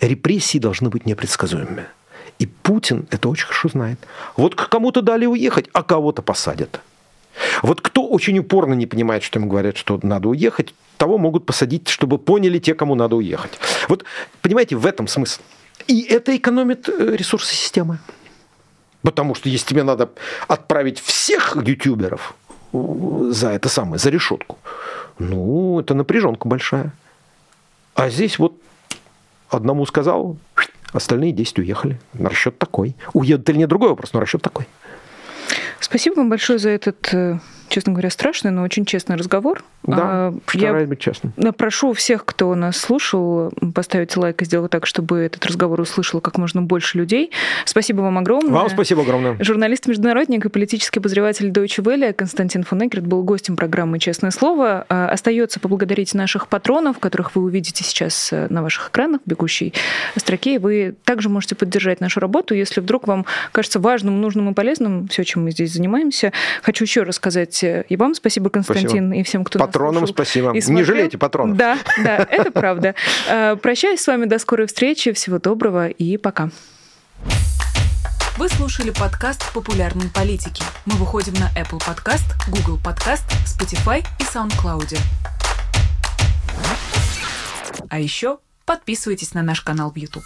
Репрессии 0.00 0.58
должны 0.58 0.88
быть 0.88 1.06
непредсказуемыми. 1.06 1.86
И 2.38 2.46
Путин 2.46 3.06
это 3.10 3.28
очень 3.28 3.46
хорошо 3.46 3.68
знает. 3.68 3.98
Вот 4.36 4.54
к 4.54 4.68
кому-то 4.68 5.02
дали 5.02 5.26
уехать, 5.26 5.68
а 5.72 5.82
кого-то 5.82 6.22
посадят. 6.22 6.80
Вот 7.62 7.80
кто 7.80 8.06
очень 8.06 8.38
упорно 8.38 8.74
не 8.74 8.86
понимает, 8.86 9.22
что 9.22 9.38
ему 9.38 9.48
говорят, 9.48 9.76
что 9.76 9.98
надо 10.02 10.28
уехать, 10.28 10.74
того 10.96 11.18
могут 11.18 11.46
посадить, 11.46 11.88
чтобы 11.88 12.18
поняли 12.18 12.58
те, 12.58 12.74
кому 12.74 12.94
надо 12.94 13.16
уехать. 13.16 13.58
Вот, 13.88 14.04
понимаете, 14.42 14.76
в 14.76 14.86
этом 14.86 15.06
смысл. 15.08 15.40
И 15.86 16.02
это 16.02 16.36
экономит 16.36 16.88
э, 16.88 17.16
ресурсы 17.16 17.54
системы. 17.54 17.98
Потому 19.02 19.34
что 19.34 19.48
если 19.48 19.68
тебе 19.68 19.84
надо 19.84 20.10
отправить 20.48 21.00
всех 21.00 21.56
ютуберов 21.56 22.34
э, 22.72 23.30
за 23.30 23.50
это 23.50 23.68
самое, 23.68 23.98
за 23.98 24.10
решетку, 24.10 24.58
ну, 25.18 25.80
это 25.80 25.94
напряженка 25.94 26.48
большая. 26.48 26.92
А 27.94 28.10
здесь 28.10 28.38
вот 28.38 28.54
одному 29.48 29.86
сказал, 29.86 30.36
остальные 30.92 31.32
10 31.32 31.58
уехали. 31.60 32.00
Расчет 32.18 32.58
такой. 32.58 32.96
Уедут 33.12 33.48
или 33.50 33.58
нет, 33.58 33.68
другой 33.68 33.90
вопрос, 33.90 34.12
но 34.12 34.20
расчет 34.20 34.42
такой. 34.42 34.66
Спасибо 35.80 36.16
вам 36.16 36.30
большое 36.30 36.58
за 36.58 36.70
этот 36.70 37.12
э, 37.12 37.38
честно 37.68 37.92
говоря, 37.92 38.10
страшный, 38.10 38.50
но 38.50 38.62
очень 38.62 38.84
честный 38.84 39.16
разговор. 39.16 39.64
Да, 39.84 39.96
а, 39.98 40.34
стараюсь 40.46 40.88
быть 40.88 40.98
честным. 40.98 41.32
Прошу 41.56 41.92
всех, 41.92 42.24
кто 42.24 42.54
нас 42.54 42.76
слушал, 42.76 43.52
поставить 43.74 44.16
лайк 44.16 44.42
и 44.42 44.44
сделать 44.44 44.70
так, 44.70 44.86
чтобы 44.86 45.18
этот 45.18 45.44
разговор 45.46 45.80
услышал 45.80 46.20
как 46.20 46.38
можно 46.38 46.62
больше 46.62 46.98
людей. 46.98 47.30
Спасибо 47.64 48.00
вам 48.02 48.18
огромное. 48.18 48.52
Вам 48.52 48.68
спасибо 48.68 49.02
огромное. 49.02 49.36
Журналист-международник 49.40 50.44
и 50.44 50.48
политический 50.48 51.00
обозреватель 51.00 51.50
Deutsche 51.50 51.82
Welle 51.82 52.12
Константин 52.12 52.64
Фунекерт 52.64 53.06
был 53.06 53.22
гостем 53.22 53.56
программы 53.56 53.98
«Честное 53.98 54.30
слово». 54.30 54.84
А, 54.88 55.08
остается 55.08 55.60
поблагодарить 55.60 56.14
наших 56.14 56.48
патронов, 56.48 56.98
которых 56.98 57.34
вы 57.34 57.42
увидите 57.42 57.84
сейчас 57.84 58.32
э, 58.32 58.46
на 58.50 58.62
ваших 58.62 58.88
экранах, 58.88 59.20
бегущей 59.24 59.74
строке. 60.16 60.58
Вы 60.58 60.94
также 61.04 61.28
можете 61.28 61.54
поддержать 61.54 62.00
нашу 62.00 62.20
работу, 62.20 62.54
если 62.54 62.80
вдруг 62.80 63.06
вам 63.06 63.26
кажется 63.52 63.80
важным, 63.80 64.20
нужным 64.20 64.50
и 64.50 64.54
полезным 64.54 65.08
все, 65.08 65.24
чем 65.24 65.44
мы 65.44 65.50
здесь 65.50 65.72
занимаемся. 65.72 66.32
Хочу 66.62 66.84
еще 66.84 67.02
рассказать 67.02 67.57
сказать 67.58 67.86
и 67.88 67.96
вам 67.96 68.14
спасибо, 68.14 68.50
Константин, 68.50 68.88
спасибо. 68.88 69.14
и 69.14 69.22
всем, 69.22 69.44
кто 69.44 69.58
Патронам 69.58 70.02
нас 70.02 70.10
спасибо. 70.10 70.56
И 70.56 70.70
Не 70.70 70.82
жалейте 70.82 71.18
патронов. 71.18 71.56
Да, 71.56 71.78
да, 72.02 72.26
это 72.30 72.50
правда. 72.50 72.94
Э, 73.28 73.56
прощаюсь 73.56 74.00
с 74.00 74.06
вами 74.06 74.26
до 74.26 74.38
скорой 74.38 74.66
встречи. 74.66 75.12
Всего 75.12 75.38
доброго 75.38 75.88
и 75.88 76.16
пока. 76.16 76.50
Вы 78.36 78.48
слушали 78.48 78.90
подкаст 78.90 79.52
«Популярные 79.52 80.10
политики». 80.10 80.62
Мы 80.86 80.94
выходим 80.94 81.34
на 81.34 81.50
Apple 81.60 81.80
Podcast, 81.80 82.24
Google 82.48 82.78
Podcast, 82.78 83.24
Spotify 83.44 84.04
и 84.20 84.22
SoundCloud. 84.22 84.96
А 87.88 87.98
еще 87.98 88.38
подписывайтесь 88.64 89.34
на 89.34 89.42
наш 89.42 89.62
канал 89.62 89.90
в 89.90 89.96
YouTube. 89.96 90.24